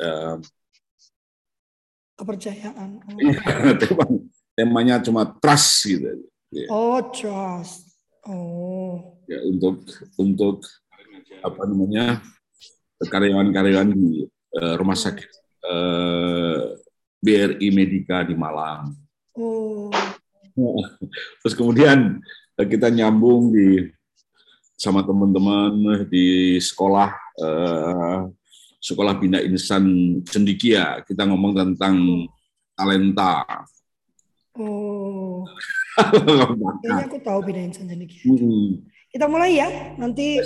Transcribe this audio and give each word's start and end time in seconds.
uh, 0.00 0.36
kepercayaan. 2.18 3.02
Oh. 3.02 3.74
tema, 3.82 4.04
temanya 4.54 5.02
cuma 5.02 5.26
trust 5.26 5.90
gitu. 5.90 6.06
Ya. 6.54 6.66
Oh, 6.70 7.02
trust. 7.10 7.98
Oh. 8.24 9.18
Ya, 9.26 9.42
untuk 9.44 9.84
untuk 10.16 10.64
apa 11.44 11.62
namanya 11.68 12.24
karyawan-karyawan 13.02 13.90
di 13.92 14.24
uh, 14.56 14.74
rumah 14.80 14.96
sakit 14.96 15.28
uh, 15.66 16.78
BRI 17.20 17.68
Medika 17.74 18.24
di 18.24 18.32
Malang. 18.38 18.94
Oh. 19.36 19.90
Terus 21.42 21.54
kemudian 21.58 22.22
kita 22.54 22.86
nyambung 22.88 23.50
di 23.50 23.90
sama 24.78 25.02
teman-teman 25.02 26.06
di 26.06 26.58
sekolah 26.62 27.10
uh, 27.42 28.30
sekolah 28.84 29.16
bina 29.16 29.40
insan 29.40 30.20
cendikia 30.28 31.00
kita 31.08 31.24
ngomong 31.24 31.56
tentang 31.56 32.28
talenta. 32.76 33.40
Oh. 34.60 35.48
Kayaknya 36.84 37.04
aku 37.08 37.18
tahu 37.24 37.40
bina 37.48 37.64
insan 37.64 37.88
cendikia. 37.88 38.28
Hmm. 38.28 38.84
Kita 39.08 39.24
mulai 39.24 39.56
ya. 39.56 39.96
Nanti 39.96 40.36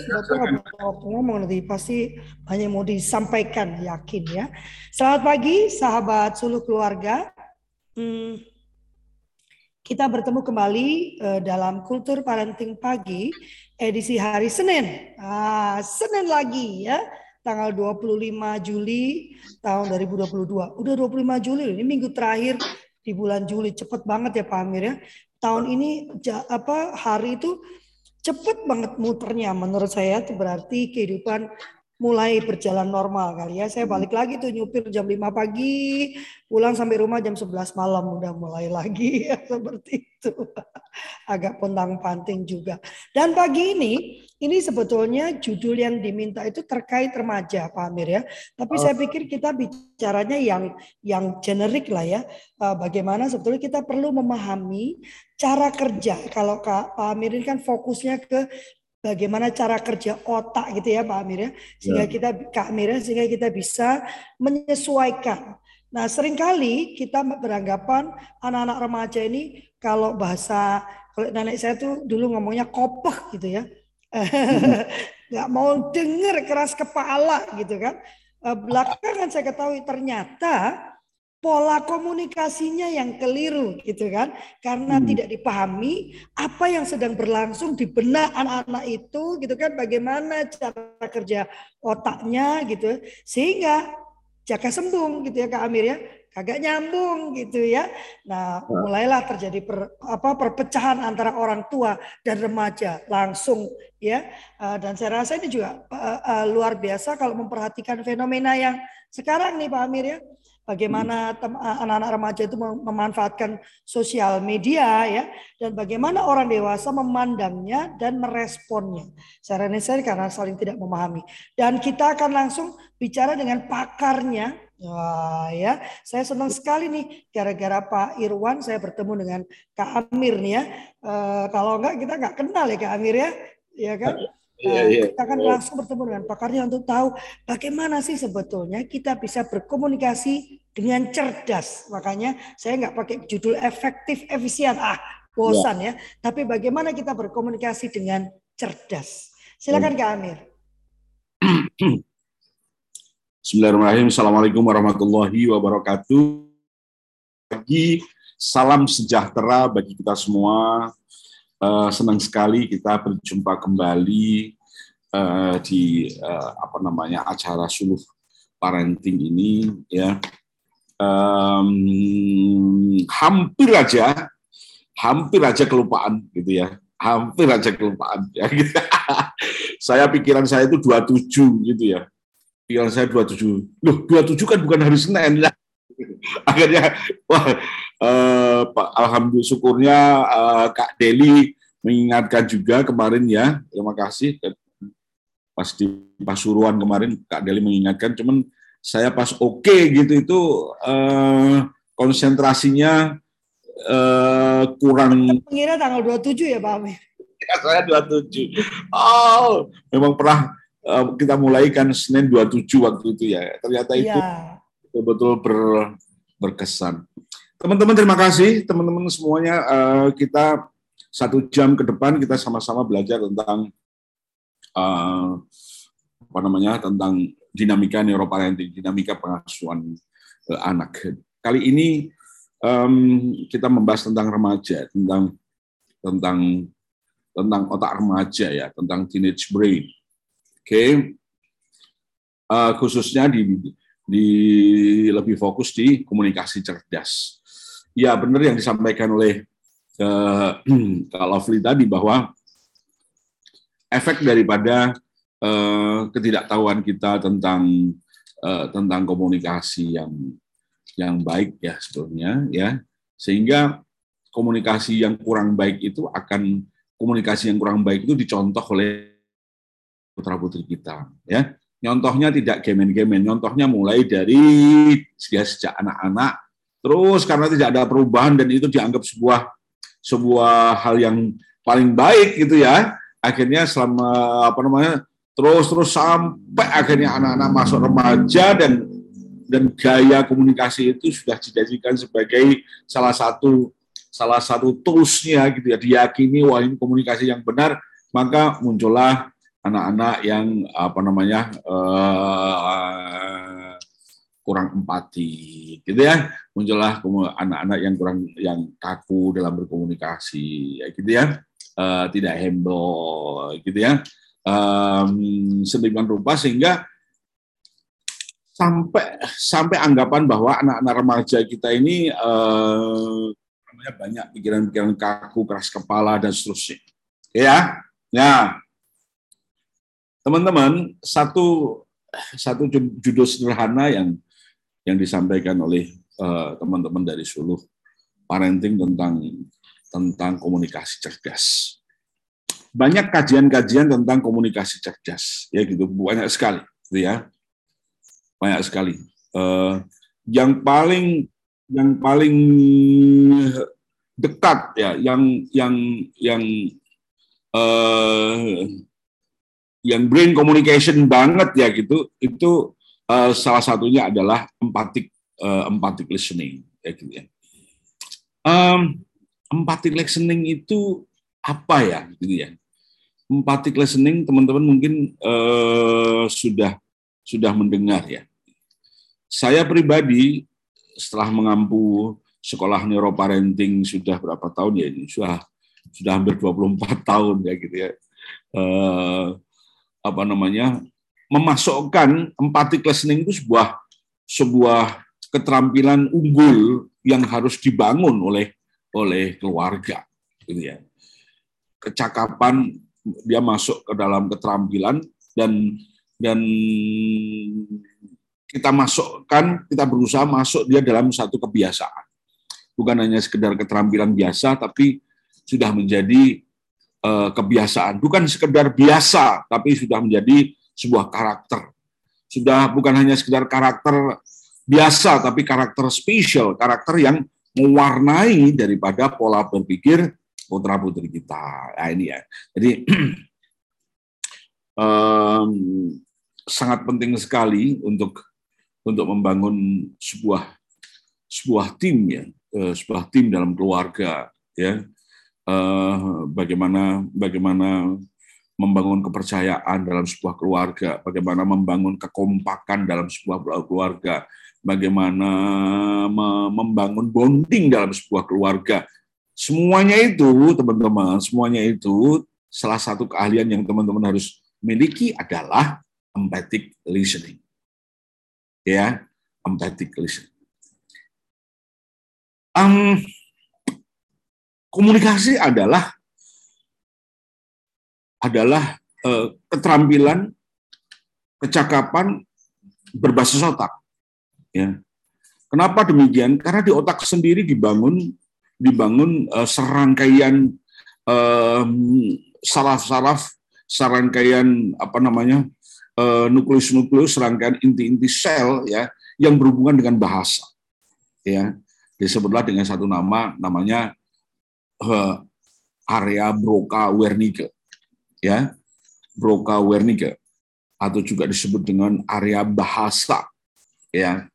waktu 0.79 1.07
ngomong 1.09 1.43
nanti 1.43 1.59
pasti 1.67 2.15
hanya 2.47 2.71
mau 2.71 2.87
disampaikan 2.87 3.83
yakin 3.83 4.25
ya. 4.31 4.47
Selamat 4.95 5.21
pagi 5.27 5.67
sahabat 5.75 6.39
suluh 6.39 6.63
keluarga. 6.63 7.35
Hmm, 7.99 8.39
kita 9.83 10.07
bertemu 10.07 10.47
kembali 10.47 10.89
uh, 11.19 11.41
dalam 11.43 11.83
Kultur 11.83 12.23
Parenting 12.23 12.79
Pagi 12.79 13.35
edisi 13.75 14.15
hari 14.15 14.47
Senin. 14.47 15.17
Ah, 15.19 15.83
Senin 15.83 16.31
lagi 16.31 16.87
ya 16.87 17.03
tanggal 17.49 17.73
25 17.73 18.29
Juli 18.61 19.33
tahun 19.65 19.89
2022. 19.89 20.77
Udah 20.77 20.95
25 21.01 21.41
Juli 21.41 21.65
ini 21.73 21.81
minggu 21.81 22.13
terakhir 22.13 22.61
di 23.01 23.17
bulan 23.17 23.49
Juli. 23.49 23.73
Cepet 23.73 24.05
banget 24.05 24.37
ya 24.37 24.45
Pak 24.45 24.61
Amir 24.61 24.85
ya. 24.85 24.95
Tahun 25.41 25.65
ini 25.65 26.13
apa 26.53 26.93
hari 26.93 27.41
itu 27.41 27.57
cepet 28.21 28.69
banget 28.69 29.01
muternya 29.01 29.57
menurut 29.57 29.89
saya 29.89 30.21
itu 30.21 30.37
berarti 30.37 30.93
kehidupan 30.93 31.49
mulai 31.99 32.39
berjalan 32.39 32.87
normal 32.87 33.35
kali 33.35 33.59
ya. 33.59 33.67
Saya 33.67 33.91
balik 33.91 34.15
lagi 34.15 34.39
tuh 34.39 34.55
nyupir 34.55 34.87
jam 34.89 35.05
5 35.05 35.19
pagi, 35.35 36.15
pulang 36.47 36.73
sampai 36.79 37.03
rumah 37.03 37.19
jam 37.19 37.35
11 37.35 37.75
malam 37.75 38.05
udah 38.19 38.33
mulai 38.33 38.71
lagi 38.71 39.27
ya 39.27 39.37
seperti 39.51 40.07
itu. 40.07 40.33
Agak 41.27 41.59
pontang 41.59 41.99
panting 41.99 42.47
juga. 42.47 42.79
Dan 43.11 43.35
pagi 43.35 43.75
ini 43.75 43.93
ini 44.39 44.63
sebetulnya 44.63 45.43
judul 45.43 45.75
yang 45.83 45.99
diminta 45.99 46.47
itu 46.47 46.63
terkait 46.63 47.11
remaja 47.11 47.67
Pak 47.75 47.85
Amir 47.91 48.09
ya. 48.09 48.23
Tapi 48.55 48.75
oh. 48.79 48.81
saya 48.81 48.95
pikir 48.95 49.27
kita 49.27 49.51
bicaranya 49.51 50.39
yang 50.39 50.79
yang 51.03 51.43
generik 51.43 51.91
lah 51.91 52.07
ya. 52.07 52.21
Eh, 52.63 52.77
bagaimana 52.79 53.27
sebetulnya 53.27 53.59
kita 53.59 53.83
perlu 53.83 54.15
memahami 54.15 55.03
cara 55.35 55.71
kerja. 55.75 56.19
Kalau 56.31 56.63
Kak 56.63 56.95
Pak 56.95 57.09
Amir 57.15 57.35
ini 57.35 57.47
kan 57.47 57.59
fokusnya 57.59 58.23
ke 58.23 58.41
bagaimana 59.15 59.49
cara 59.49 59.81
kerja 59.81 60.21
otak 60.25 60.77
gitu 60.77 60.89
ya 60.93 61.03
Pak 61.05 61.19
Amir 61.25 61.41
ya 61.41 61.51
sehingga 61.81 62.05
ya. 62.05 62.11
kita 62.11 62.29
Kak 62.53 62.69
Amir 62.69 62.89
ya, 62.93 62.99
sehingga 63.01 63.27
kita 63.29 63.49
bisa 63.49 64.05
menyesuaikan. 64.37 65.57
Nah 65.89 66.05
sering 66.07 66.37
kali 66.37 66.97
kita 66.99 67.25
beranggapan 67.25 68.13
anak-anak 68.45 68.79
remaja 68.85 69.21
ini 69.25 69.73
kalau 69.81 70.13
bahasa 70.13 70.85
kalau 71.17 71.33
nenek 71.33 71.57
saya 71.57 71.75
tuh 71.81 72.05
dulu 72.05 72.37
ngomongnya 72.37 72.69
kopeh 72.69 73.35
gitu 73.35 73.59
ya 73.59 73.65
nggak 75.31 75.49
mau 75.53 75.93
denger 75.93 76.49
keras 76.49 76.73
kepala 76.73 77.45
gitu 77.61 77.77
kan. 77.77 78.01
Eh, 78.39 78.57
belakangan 78.57 79.29
saya 79.29 79.45
ketahui 79.51 79.83
ternyata 79.83 80.55
pola 81.39 81.87
komunikasinya 81.87 82.91
yang 82.91 83.15
keliru 83.15 83.79
gitu 83.87 84.11
kan 84.11 84.35
karena 84.59 84.99
hmm. 84.99 85.07
tidak 85.07 85.27
dipahami 85.31 86.19
apa 86.35 86.65
yang 86.67 86.83
sedang 86.83 87.15
berlangsung 87.15 87.79
di 87.79 87.87
benak 87.87 88.35
anak-anak 88.35 88.85
itu 88.91 89.39
gitu 89.39 89.55
kan 89.55 89.79
bagaimana 89.79 90.51
cara 90.51 91.07
kerja 91.07 91.47
otaknya 91.79 92.67
gitu 92.67 92.99
sehingga 93.23 93.87
jaga 94.43 94.69
sembung 94.75 95.23
gitu 95.31 95.47
ya 95.47 95.49
Kak 95.53 95.63
Amir 95.63 95.85
ya 95.87 95.97
kagak 96.39 96.63
nyambung 96.63 97.35
gitu 97.35 97.59
ya. 97.67 97.91
Nah, 98.29 98.63
mulailah 98.71 99.27
terjadi 99.27 99.59
per, 99.65 99.99
apa 99.99 100.39
perpecahan 100.39 101.03
antara 101.03 101.35
orang 101.35 101.67
tua 101.67 101.99
dan 102.23 102.39
remaja 102.39 103.03
langsung 103.11 103.67
ya. 103.99 104.23
Uh, 104.63 104.79
dan 104.79 104.95
saya 104.95 105.19
rasa 105.19 105.35
ini 105.43 105.51
juga 105.51 105.83
uh, 105.91 106.21
uh, 106.23 106.45
luar 106.47 106.79
biasa 106.79 107.19
kalau 107.19 107.35
memperhatikan 107.35 108.07
fenomena 108.07 108.55
yang 108.55 108.79
sekarang 109.11 109.59
nih 109.59 109.67
Pak 109.67 109.83
Amir 109.83 110.05
ya 110.05 110.19
bagaimana 110.69 111.33
anak-anak 111.81 112.11
remaja 112.13 112.43
itu 112.45 112.61
memanfaatkan 112.61 113.57
sosial 113.89 114.45
media 114.45 115.09
ya 115.09 115.25
dan 115.57 115.73
bagaimana 115.73 116.29
orang 116.29 116.53
dewasa 116.53 116.93
memandangnya 116.93 117.97
dan 117.97 118.21
meresponnya. 118.21 119.09
Secara 119.41 119.73
saya 119.81 120.05
karena 120.05 120.29
saling 120.29 120.61
tidak 120.61 120.77
memahami. 120.77 121.25
Dan 121.57 121.81
kita 121.81 122.13
akan 122.13 122.31
langsung 122.37 122.77
bicara 123.01 123.33
dengan 123.33 123.65
pakarnya. 123.65 124.69
Wah 124.79 125.51
ya, 125.51 125.83
saya 126.07 126.23
senang 126.23 126.55
sekali 126.55 126.87
nih 126.87 127.27
gara-gara 127.35 127.83
Pak 127.83 128.23
Irwan 128.23 128.63
saya 128.63 128.79
bertemu 128.79 129.13
dengan 129.19 129.41
Kak 129.75 130.15
Amir 130.15 130.39
nih 130.39 130.53
ya. 130.55 130.63
E, 131.03 131.15
kalau 131.51 131.83
enggak 131.83 131.99
kita 131.99 132.15
enggak 132.15 132.37
kenal 132.39 132.67
ya 132.71 132.79
Kak 132.79 132.93
Amir 132.95 133.15
ya, 133.19 133.31
ya 133.75 133.95
kan? 133.99 134.15
Iya, 134.59 134.83
iya. 134.91 135.05
Kita 135.15 135.23
akan 135.23 135.39
langsung 135.39 135.79
bertemu 135.79 136.03
dengan 136.11 136.25
pakarnya 136.27 136.67
untuk 136.67 136.83
tahu 136.83 137.15
bagaimana 137.47 138.03
sih 138.03 138.19
sebetulnya 138.19 138.83
kita 138.91 139.15
bisa 139.15 139.47
berkomunikasi 139.47 140.59
dengan 140.75 141.15
cerdas. 141.15 141.87
Makanya 141.95 142.35
saya 142.59 142.75
nggak 142.83 142.95
pakai 142.99 143.17
judul 143.31 143.55
efektif, 143.55 144.27
efisien, 144.27 144.75
ah 144.75 144.99
bosan 145.31 145.79
ya. 145.79 145.95
ya. 145.95 146.03
Tapi 146.19 146.43
bagaimana 146.43 146.91
kita 146.91 147.15
berkomunikasi 147.15 147.95
dengan 147.95 148.27
cerdas. 148.59 149.31
Silakan 149.63 149.95
Kak 149.95 150.11
Amir. 150.19 150.39
Bismillahirrahmanirrahim. 153.47 154.11
Assalamualaikum 154.11 154.63
warahmatullahi 154.67 155.47
wabarakatuh. 155.55 156.51
Bagi 157.49 158.03
salam 158.35 158.91
sejahtera 158.91 159.71
bagi 159.71 159.95
kita 159.95 160.19
semua 160.19 160.91
Uh, 161.59 161.91
senang 161.91 162.23
sekali 162.23 162.71
kita 162.71 163.03
berjumpa 163.03 163.59
kembali 163.59 164.55
uh, 165.11 165.59
di 165.59 166.07
uh, 166.23 166.55
apa 166.55 166.79
namanya 166.79 167.27
acara 167.27 167.67
suluh 167.67 167.99
parenting 168.63 169.19
ini 169.19 169.67
ya. 169.91 170.23
Um, 170.99 171.71
hampir 173.07 173.71
aja 173.75 174.31
hampir 174.99 175.43
aja 175.43 175.67
kelupaan 175.67 176.27
gitu 176.31 176.63
ya. 176.63 176.79
Hampir 176.99 177.47
aja 177.51 177.71
kelupaan 177.75 178.31
ya. 178.35 178.47
Gitu. 178.51 178.71
saya 179.87 180.07
pikiran 180.11 180.47
saya 180.47 180.67
itu 180.67 180.79
27 180.79 181.27
gitu 181.75 181.85
ya. 181.99 182.07
Pikiran 182.71 182.91
saya 182.91 183.11
27 183.11 183.83
loh 183.83 183.97
27 184.07 184.47
kan 184.47 184.59
bukan 184.63 184.81
hari 184.87 184.99
Senin 184.99 185.43
ya 185.43 185.51
akhirnya 186.51 186.95
wah 187.27 187.57
Pak 188.71 188.89
alhamdulillah 188.95 189.49
syukurnya 189.49 189.99
uh, 190.29 190.67
Kak 190.71 190.95
Deli 191.01 191.59
mengingatkan 191.83 192.45
juga 192.47 192.83
kemarin 192.83 193.25
ya. 193.27 193.63
Terima 193.71 193.95
kasih. 193.95 194.39
Pas 195.55 195.69
di 195.75 195.87
Pasuruan 196.23 196.79
kemarin 196.79 197.19
Kak 197.27 197.43
Deli 197.43 197.63
mengingatkan. 197.63 198.15
Cuman 198.15 198.47
saya 198.79 199.11
pas 199.11 199.35
oke 199.35 199.65
okay, 199.65 199.91
gitu 199.91 200.13
itu 200.23 200.41
uh, 200.87 201.67
konsentrasinya 201.99 203.19
uh, 203.87 204.65
kurang. 204.79 205.43
Mengira 205.51 205.75
tanggal 205.79 206.03
27 206.05 206.55
ya 206.55 206.61
Pak 206.63 206.75
Amir. 206.79 206.99
Ya, 207.39 207.55
saya 207.63 207.81
27 207.87 208.51
oh 208.91 209.71
memang 209.95 210.19
pernah 210.19 210.53
uh, 210.83 211.15
kita 211.15 211.39
mulai 211.39 211.71
kan 211.71 211.87
Senin 211.95 212.27
27 212.31 212.67
waktu 212.83 213.07
itu 213.15 213.25
ya. 213.35 213.43
Ternyata 213.63 213.93
itu 213.95 214.19
ya. 214.19 214.58
Betul-betul 214.99 215.33
ber, 215.39 215.59
berkesan 216.43 217.07
Teman-teman 217.59 217.91
terima 217.91 218.15
kasih, 218.15 218.63
teman-teman 218.63 219.11
semuanya 219.11 219.67
uh, 219.67 220.09
kita 220.15 220.71
satu 221.11 221.51
jam 221.51 221.75
ke 221.75 221.83
depan 221.83 222.15
kita 222.23 222.39
sama-sama 222.39 222.87
belajar 222.87 223.19
tentang 223.19 223.75
uh, 224.79 225.43
apa 226.23 226.39
namanya 226.39 226.79
tentang 226.79 227.35
dinamika 227.51 228.07
neuroparenting, 228.07 228.71
dinamika 228.71 229.19
pengasuhan 229.19 229.91
uh, 230.55 230.61
anak. 230.63 231.19
Kali 231.43 231.67
ini 231.67 232.15
um, 232.63 233.35
kita 233.51 233.67
membahas 233.67 234.07
tentang 234.07 234.31
remaja, 234.31 234.87
tentang 234.95 235.35
tentang 235.99 236.39
tentang 237.35 237.63
otak 237.75 237.93
remaja 237.99 238.55
ya, 238.55 238.71
tentang 238.71 239.11
teenage 239.11 239.51
brain. 239.51 239.83
Oke, 240.63 240.63
okay. 240.63 240.91
uh, 242.55 242.71
khususnya 242.79 243.27
di 243.27 243.75
di 244.09 244.29
lebih 245.13 245.37
fokus 245.37 245.77
di 245.77 246.01
komunikasi 246.01 246.65
cerdas. 246.65 247.45
Ya 247.93 248.17
benar 248.17 248.41
yang 248.41 248.57
disampaikan 248.57 249.13
oleh 249.13 249.45
uh, 250.01 250.65
Kak 251.13 251.29
Lovely 251.29 251.61
tadi 251.61 251.85
bahwa 251.85 252.33
efek 253.93 254.25
daripada 254.25 254.97
uh, 255.45 256.09
ketidaktahuan 256.09 256.81
kita 256.81 257.21
tentang 257.21 257.93
uh, 258.41 258.65
tentang 258.73 259.05
komunikasi 259.05 260.01
yang 260.01 260.13
yang 260.97 261.21
baik 261.21 261.61
ya 261.61 261.77
sebetulnya 261.77 262.49
ya. 262.49 262.81
Sehingga 263.21 263.85
komunikasi 264.33 265.05
yang 265.05 265.21
kurang 265.21 265.53
baik 265.53 265.85
itu 265.85 266.09
akan 266.09 266.65
komunikasi 266.97 267.53
yang 267.53 267.61
kurang 267.61 267.85
baik 267.85 268.09
itu 268.09 268.17
dicontoh 268.17 268.65
oleh 268.73 269.21
putra 270.19 270.35
putri 270.35 270.67
kita 270.67 271.07
ya 271.31 271.55
nyontohnya 271.79 272.35
tidak 272.35 272.67
gemen-gemen 272.67 273.23
nyontohnya 273.23 273.71
mulai 273.71 274.03
dari 274.03 274.43
sejak 275.15 275.47
sejak 275.47 275.73
anak-anak. 275.79 276.43
Terus 276.79 277.23
karena 277.27 277.47
tidak 277.51 277.69
ada 277.75 277.83
perubahan 277.87 278.39
dan 278.39 278.49
itu 278.51 278.67
dianggap 278.71 279.03
sebuah 279.03 279.51
sebuah 280.03 280.79
hal 280.79 280.97
yang 280.99 281.17
paling 281.63 281.95
baik 281.95 282.39
gitu 282.39 282.63
ya. 282.63 282.95
Akhirnya 283.19 283.67
selama 283.67 284.11
apa 284.47 284.61
namanya 284.63 284.93
terus 285.35 285.67
terus 285.71 285.91
sampai 285.95 286.67
akhirnya 286.71 287.19
anak-anak 287.19 287.51
masuk 287.51 287.79
remaja 287.83 288.55
dan 288.55 288.87
dan 289.49 289.71
gaya 289.75 290.23
komunikasi 290.27 290.95
itu 290.95 291.15
sudah 291.15 291.39
dijadikan 291.39 291.95
sebagai 291.95 292.63
salah 292.87 293.15
satu 293.15 293.71
salah 294.11 294.43
satu 294.43 294.75
toolsnya 294.83 295.47
gitu 295.55 295.71
ya. 295.71 295.79
Diyakini 295.79 296.43
wah 296.47 296.63
ini 296.63 296.75
komunikasi 296.75 297.31
yang 297.31 297.43
benar 297.43 297.79
maka 298.11 298.59
muncullah 298.65 299.31
anak-anak 299.69 300.25
yang 300.25 300.65
apa 300.73 300.99
namanya 301.05 301.53
uh, 301.69 303.09
kurang 304.49 304.81
empati 304.81 305.31
gitu 305.85 306.01
ya. 306.01 306.33
Muncullah 306.57 307.05
anak-anak 307.37 307.79
yang 307.85 307.95
kurang 308.01 308.25
yang 308.41 308.73
kaku 308.81 309.37
dalam 309.37 309.53
berkomunikasi 309.61 310.81
ya 310.81 310.87
gitu 310.97 311.11
ya. 311.13 311.45
Uh, 311.79 312.09
tidak 312.11 312.41
humble 312.41 313.53
gitu 313.61 313.79
ya. 313.79 314.03
Um, 314.49 315.63
sedemikian 315.69 316.09
rupa 316.09 316.35
sehingga 316.35 316.89
sampai 318.57 319.23
sampai 319.37 319.79
anggapan 319.79 320.25
bahwa 320.27 320.57
anak-anak 320.59 320.95
remaja 321.05 321.39
kita 321.45 321.71
ini 321.77 322.11
uh, 322.11 323.31
banyak 323.95 324.35
pikiran-pikiran 324.35 324.97
kaku 324.99 325.47
keras 325.47 325.71
kepala 325.71 326.19
dan 326.19 326.35
seterusnya. 326.35 326.81
Ya 327.31 327.85
ya 328.09 328.57
Teman-teman, 330.29 330.93
satu 331.01 331.81
satu 332.37 332.69
judul 333.01 333.25
sederhana 333.25 333.89
yang 333.89 334.13
yang 334.85 335.01
disampaikan 335.01 335.57
oleh 335.57 335.89
eh, 335.97 336.51
teman-teman 336.61 337.01
uh, 337.01 337.09
dari 337.17 337.25
Suluh 337.25 337.57
parenting 338.29 338.77
tentang 338.77 339.25
tentang 339.89 340.37
komunikasi 340.37 341.01
cerdas. 341.01 341.45
Banyak 342.77 343.09
kajian-kajian 343.09 343.89
tentang 343.89 344.21
komunikasi 344.21 344.85
cerdas, 344.85 345.49
ya 345.49 345.65
gitu 345.65 345.89
banyak 345.89 346.29
sekali, 346.29 346.61
gitu 346.93 347.09
ya, 347.09 347.25
banyak 348.37 348.61
sekali. 348.69 349.01
Uh, 349.33 349.81
yang 350.29 350.61
paling 350.61 351.25
yang 351.73 351.97
paling 351.97 352.37
dekat 354.13 354.77
ya, 354.77 354.93
yang 354.93 355.49
yang 355.57 355.73
yang 356.21 356.43
uh, 357.57 358.69
yang 359.89 360.05
brain 360.05 360.37
communication 360.37 361.09
banget 361.09 361.57
ya 361.57 361.73
gitu 361.73 362.13
itu 362.21 362.77
uh, 363.09 363.33
salah 363.33 363.65
satunya 363.65 364.13
adalah 364.13 364.45
empathic 364.61 365.09
uh, 365.41 365.65
empathic 365.73 366.13
listening 366.13 366.61
ya 366.85 366.93
gitu 366.93 367.09
ya. 367.09 367.25
Um, 368.45 369.01
empathic 369.49 369.97
listening 369.97 370.45
itu 370.45 371.09
apa 371.41 371.81
ya 371.81 372.01
gitu 372.21 372.35
ya. 372.45 372.49
Empathic 373.29 373.77
listening 373.77 374.29
teman-teman 374.29 374.65
mungkin 374.65 375.17
uh, 375.25 376.29
sudah 376.29 376.77
sudah 377.25 377.53
mendengar 377.57 378.05
ya. 378.05 378.29
Saya 379.29 379.65
pribadi 379.65 380.49
setelah 380.97 381.29
mengampu 381.33 382.17
sekolah 382.41 382.89
neuroparenting 382.89 383.85
sudah 383.85 384.17
berapa 384.17 384.49
tahun 384.53 384.81
ya 384.81 384.87
ini 384.89 385.05
sudah 385.09 385.45
sudah 385.93 386.13
hampir 386.17 386.37
24 386.37 387.05
tahun 387.11 387.37
ya 387.45 387.55
gitu 387.57 387.77
ya. 387.77 387.91
Apa 390.09 390.25
namanya 390.25 390.81
memasukkan 391.29 392.33
empathic 392.41 392.83
listening 392.85 393.23
itu 393.23 393.45
sebuah 393.45 393.77
sebuah 394.25 395.05
keterampilan 395.29 396.09
unggul 396.13 396.89
yang 397.05 397.25
harus 397.29 397.61
dibangun 397.61 398.17
oleh 398.21 398.57
oleh 398.97 399.37
keluarga 399.37 400.05
gitu 400.49 400.73
ya. 400.73 400.81
Kecakapan 401.79 402.73
dia 403.25 403.41
masuk 403.41 403.85
ke 403.85 403.93
dalam 403.97 404.29
keterampilan 404.33 405.05
dan 405.37 405.77
dan 406.19 406.39
kita 408.49 408.73
masukkan 408.73 409.63
kita 409.69 409.85
berusaha 409.85 410.25
masuk 410.25 410.65
dia 410.67 410.81
dalam 410.81 411.13
satu 411.13 411.37
kebiasaan. 411.37 412.05
Bukan 412.73 412.97
hanya 413.05 413.21
sekedar 413.21 413.53
keterampilan 413.55 414.17
biasa 414.17 414.57
tapi 414.57 415.05
sudah 415.45 415.73
menjadi 415.73 416.45
Eh, 416.99 417.31
kebiasaan, 417.31 418.03
bukan 418.03 418.27
sekedar 418.27 418.75
biasa, 418.75 419.47
tapi 419.47 419.79
sudah 419.79 420.03
menjadi 420.03 420.51
sebuah 420.75 421.15
karakter. 421.15 421.71
Sudah 422.27 422.67
bukan 422.75 422.91
hanya 422.91 423.15
sekedar 423.15 423.47
karakter 423.47 424.19
biasa, 424.67 425.23
tapi 425.23 425.47
karakter 425.47 425.87
spesial, 425.95 426.59
karakter 426.59 426.99
yang 426.99 427.23
mewarnai 427.55 428.51
daripada 428.51 429.15
pola 429.15 429.47
berpikir 429.47 430.11
putra 430.51 430.75
putri 430.75 431.07
kita. 431.07 431.39
Nah, 431.79 431.87
ini 431.87 432.11
ya. 432.11 432.19
Jadi 432.59 432.83
um, 434.83 435.55
sangat 436.51 436.83
penting 436.83 437.15
sekali 437.15 437.79
untuk 437.87 438.27
untuk 438.83 439.07
membangun 439.07 439.87
sebuah 440.03 440.51
sebuah 441.31 441.79
tim 441.79 442.11
ya, 442.11 442.25
eh, 442.59 442.75
sebuah 442.75 443.07
tim 443.07 443.31
dalam 443.31 443.55
keluarga 443.55 444.35
ya 444.59 444.83
uh, 445.49 446.29
bagaimana 446.29 447.09
bagaimana 447.17 447.97
membangun 448.59 449.01
kepercayaan 449.07 449.87
dalam 449.87 450.05
sebuah 450.05 450.35
keluarga, 450.35 450.99
bagaimana 451.01 451.47
membangun 451.47 451.95
kekompakan 451.95 452.85
dalam 452.85 453.07
sebuah 453.07 453.65
keluarga, 453.65 454.27
bagaimana 454.67 455.31
membangun 456.51 457.07
bonding 457.07 457.71
dalam 457.71 457.95
sebuah 457.95 458.27
keluarga. 458.27 458.83
Semuanya 459.39 459.95
itu, 460.03 460.27
teman-teman, 460.59 461.23
semuanya 461.23 461.63
itu 461.63 462.27
salah 462.51 462.83
satu 462.83 463.07
keahlian 463.07 463.47
yang 463.47 463.63
teman-teman 463.63 464.11
harus 464.11 464.43
miliki 464.59 465.15
adalah 465.15 465.79
empathic 466.11 466.75
listening. 466.83 467.39
Ya, 468.67 469.07
empathic 469.47 469.95
listening. 469.95 470.35
Um, 472.59 473.07
Komunikasi 474.69 475.41
adalah 475.41 475.97
adalah 478.21 478.77
eh, 479.07 479.27
keterampilan, 479.49 480.29
kecakapan 481.41 482.21
berbasis 482.93 483.41
otak. 483.41 483.71
Ya. 484.53 484.77
Kenapa 485.49 485.89
demikian? 485.89 486.37
Karena 486.37 486.61
di 486.61 486.73
otak 486.75 487.01
sendiri 487.07 487.47
dibangun 487.47 488.13
dibangun 488.59 489.31
eh, 489.31 489.49
serangkaian 489.49 490.53
eh, 491.09 491.65
saraf-saraf, 492.45 493.33
serangkaian 493.65 494.77
apa 494.77 494.99
namanya 495.01 495.47
eh, 495.97 496.27
nukleus-nukleus, 496.29 497.17
serangkaian 497.17 497.57
inti-inti 497.65 498.11
sel 498.11 498.69
ya 498.69 498.91
yang 499.17 499.41
berhubungan 499.41 499.79
dengan 499.81 499.97
bahasa. 499.97 500.45
Ya, 501.27 501.57
disebutlah 501.99 502.47
dengan 502.47 502.65
satu 502.65 502.87
nama, 502.87 503.35
namanya 503.37 503.98
uh, 504.83 505.23
area 505.89 506.31
Broca 506.35 506.93
Wernicke 506.93 507.51
ya. 508.23 508.53
Broca 509.19 509.59
Wernicke 509.59 510.15
atau 510.79 511.03
juga 511.03 511.27
disebut 511.27 511.63
dengan 511.67 512.03
area 512.07 512.47
bahasa 512.47 513.27
ya. 513.91 514.31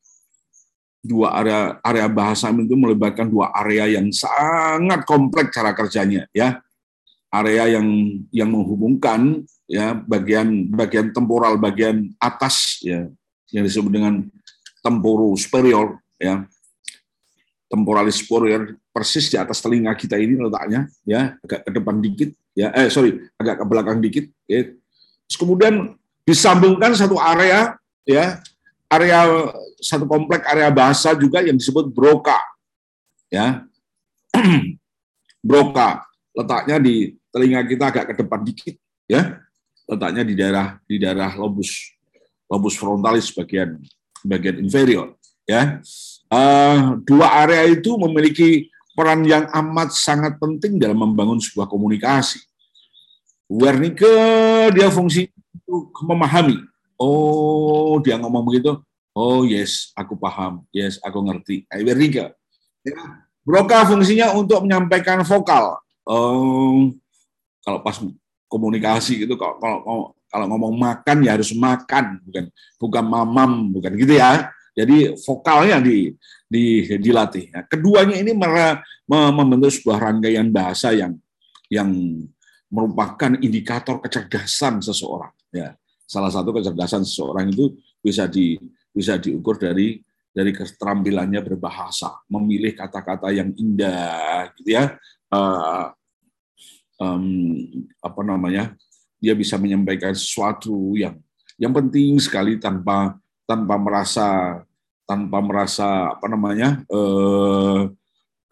Dua 1.03 1.35
area 1.35 1.79
area 1.83 2.07
bahasa 2.07 2.47
itu 2.51 2.75
melibatkan 2.79 3.27
dua 3.27 3.51
area 3.59 3.99
yang 3.99 4.07
sangat 4.11 5.03
kompleks 5.03 5.55
cara 5.55 5.75
kerjanya 5.75 6.27
ya. 6.31 6.59
Area 7.33 7.79
yang 7.79 7.87
yang 8.29 8.49
menghubungkan 8.51 9.43
ya 9.67 9.95
bagian 9.95 10.69
bagian 10.69 11.09
temporal 11.15 11.57
bagian 11.57 12.13
atas 12.21 12.77
ya 12.83 13.09
yang 13.49 13.63
disebut 13.65 13.89
dengan 13.89 14.13
temporo 14.83 15.33
superior 15.39 15.97
ya 16.19 16.45
temporalis 17.73 18.21
superior 18.21 18.77
persis 18.93 19.33
di 19.33 19.37
atas 19.41 19.57
telinga 19.57 19.89
kita 19.97 20.13
ini 20.21 20.37
letaknya 20.37 20.85
ya 21.01 21.33
agak 21.41 21.65
ke 21.65 21.69
depan 21.73 21.95
dikit 21.97 22.29
ya 22.53 22.69
eh 22.77 22.93
sorry 22.93 23.17
agak 23.41 23.57
ke 23.57 23.65
belakang 23.65 23.97
dikit 23.97 24.29
ya. 24.45 24.69
Terus 25.25 25.37
kemudian 25.41 25.97
disambungkan 26.21 26.93
satu 26.93 27.17
area 27.17 27.73
ya 28.05 28.37
area 28.93 29.49
satu 29.81 30.05
komplek 30.05 30.45
area 30.45 30.69
bahasa 30.69 31.17
juga 31.17 31.41
yang 31.41 31.57
disebut 31.57 31.89
broca 31.89 32.37
ya 33.33 33.65
broca 35.49 36.05
letaknya 36.37 36.77
di 36.77 37.17
telinga 37.33 37.65
kita 37.65 37.89
agak 37.89 38.13
ke 38.13 38.13
depan 38.21 38.45
dikit 38.45 38.75
ya 39.09 39.41
letaknya 39.89 40.21
di 40.21 40.33
daerah 40.37 40.67
di 40.85 41.01
daerah 41.01 41.33
lobus 41.33 41.97
lobus 42.45 42.77
frontalis 42.77 43.33
bagian 43.33 43.81
bagian 44.23 44.61
inferior. 44.63 45.17
Ya, 45.43 45.83
uh, 46.33 46.97
dua 47.05 47.45
area 47.45 47.69
itu 47.69 47.93
memiliki 48.01 48.73
peran 48.97 49.21
yang 49.21 49.45
amat 49.53 49.93
sangat 49.93 50.41
penting 50.41 50.81
dalam 50.81 50.97
membangun 50.97 51.37
sebuah 51.37 51.69
komunikasi. 51.69 52.41
Wernicke 53.45 54.09
dia 54.73 54.89
fungsi 54.89 55.29
itu 55.29 55.75
memahami. 56.01 56.57
Oh, 56.97 58.01
dia 58.01 58.17
ngomong 58.17 58.49
begitu. 58.49 58.81
Oh, 59.13 59.45
yes, 59.45 59.93
aku 59.93 60.17
paham. 60.17 60.65
Yes, 60.73 60.97
aku 61.05 61.21
ngerti. 61.21 61.69
Wernicke. 61.69 62.33
Ya. 62.81 62.97
Broca 63.43 63.85
fungsinya 63.85 64.33
untuk 64.33 64.63
menyampaikan 64.63 65.21
vokal. 65.21 65.77
Oh, 66.07 66.89
kalau 67.61 67.79
pas 67.83 67.99
komunikasi 68.47 69.25
itu 69.25 69.33
kalau, 69.35 69.55
kalau 69.59 70.03
kalau 70.33 70.45
ngomong 70.49 70.73
makan 70.77 71.25
ya 71.25 71.37
harus 71.37 71.53
makan 71.53 72.21
bukan 72.25 72.45
bukan 72.77 73.03
mamam 73.05 73.51
bukan 73.73 73.91
gitu 73.97 74.17
ya 74.17 74.49
jadi 74.73 75.13
vokalnya 75.21 75.77
di, 75.79 76.09
di 76.49 76.85
dilatih. 76.97 77.53
Nah, 77.53 77.63
keduanya 77.69 78.17
ini 78.17 78.33
membentuk 79.07 79.69
sebuah 79.69 80.11
rangkaian 80.11 80.49
bahasa 80.49 80.93
yang 80.93 81.13
yang 81.69 81.89
merupakan 82.73 83.37
indikator 83.37 84.01
kecerdasan 84.01 84.81
seseorang. 84.81 85.29
Ya 85.53 85.77
salah 86.13 86.29
satu 86.29 86.53
kecerdasan 86.53 87.01
seseorang 87.07 87.49
itu 87.49 87.73
bisa 88.03 88.29
di 88.29 88.59
bisa 88.93 89.17
diukur 89.17 89.57
dari 89.57 89.97
dari 90.33 90.53
keterampilannya 90.53 91.41
berbahasa 91.41 92.21
memilih 92.29 92.73
kata-kata 92.77 93.33
yang 93.33 93.53
indah 93.57 94.53
gitu 94.57 94.77
ya. 94.77 94.97
Uh, 95.33 95.89
um, 97.01 97.25
apa 98.01 98.21
namanya? 98.21 98.73
Dia 99.23 99.33
bisa 99.33 99.55
menyampaikan 99.55 100.13
sesuatu 100.13 100.93
yang 100.99 101.17
yang 101.57 101.71
penting 101.73 102.17
sekali 102.19 102.59
tanpa 102.59 103.17
tanpa 103.43 103.75
merasa 103.75 104.27
tanpa 105.03 105.37
merasa 105.43 106.15
apa 106.15 106.25
namanya 106.31 106.81
eh, 106.87 107.79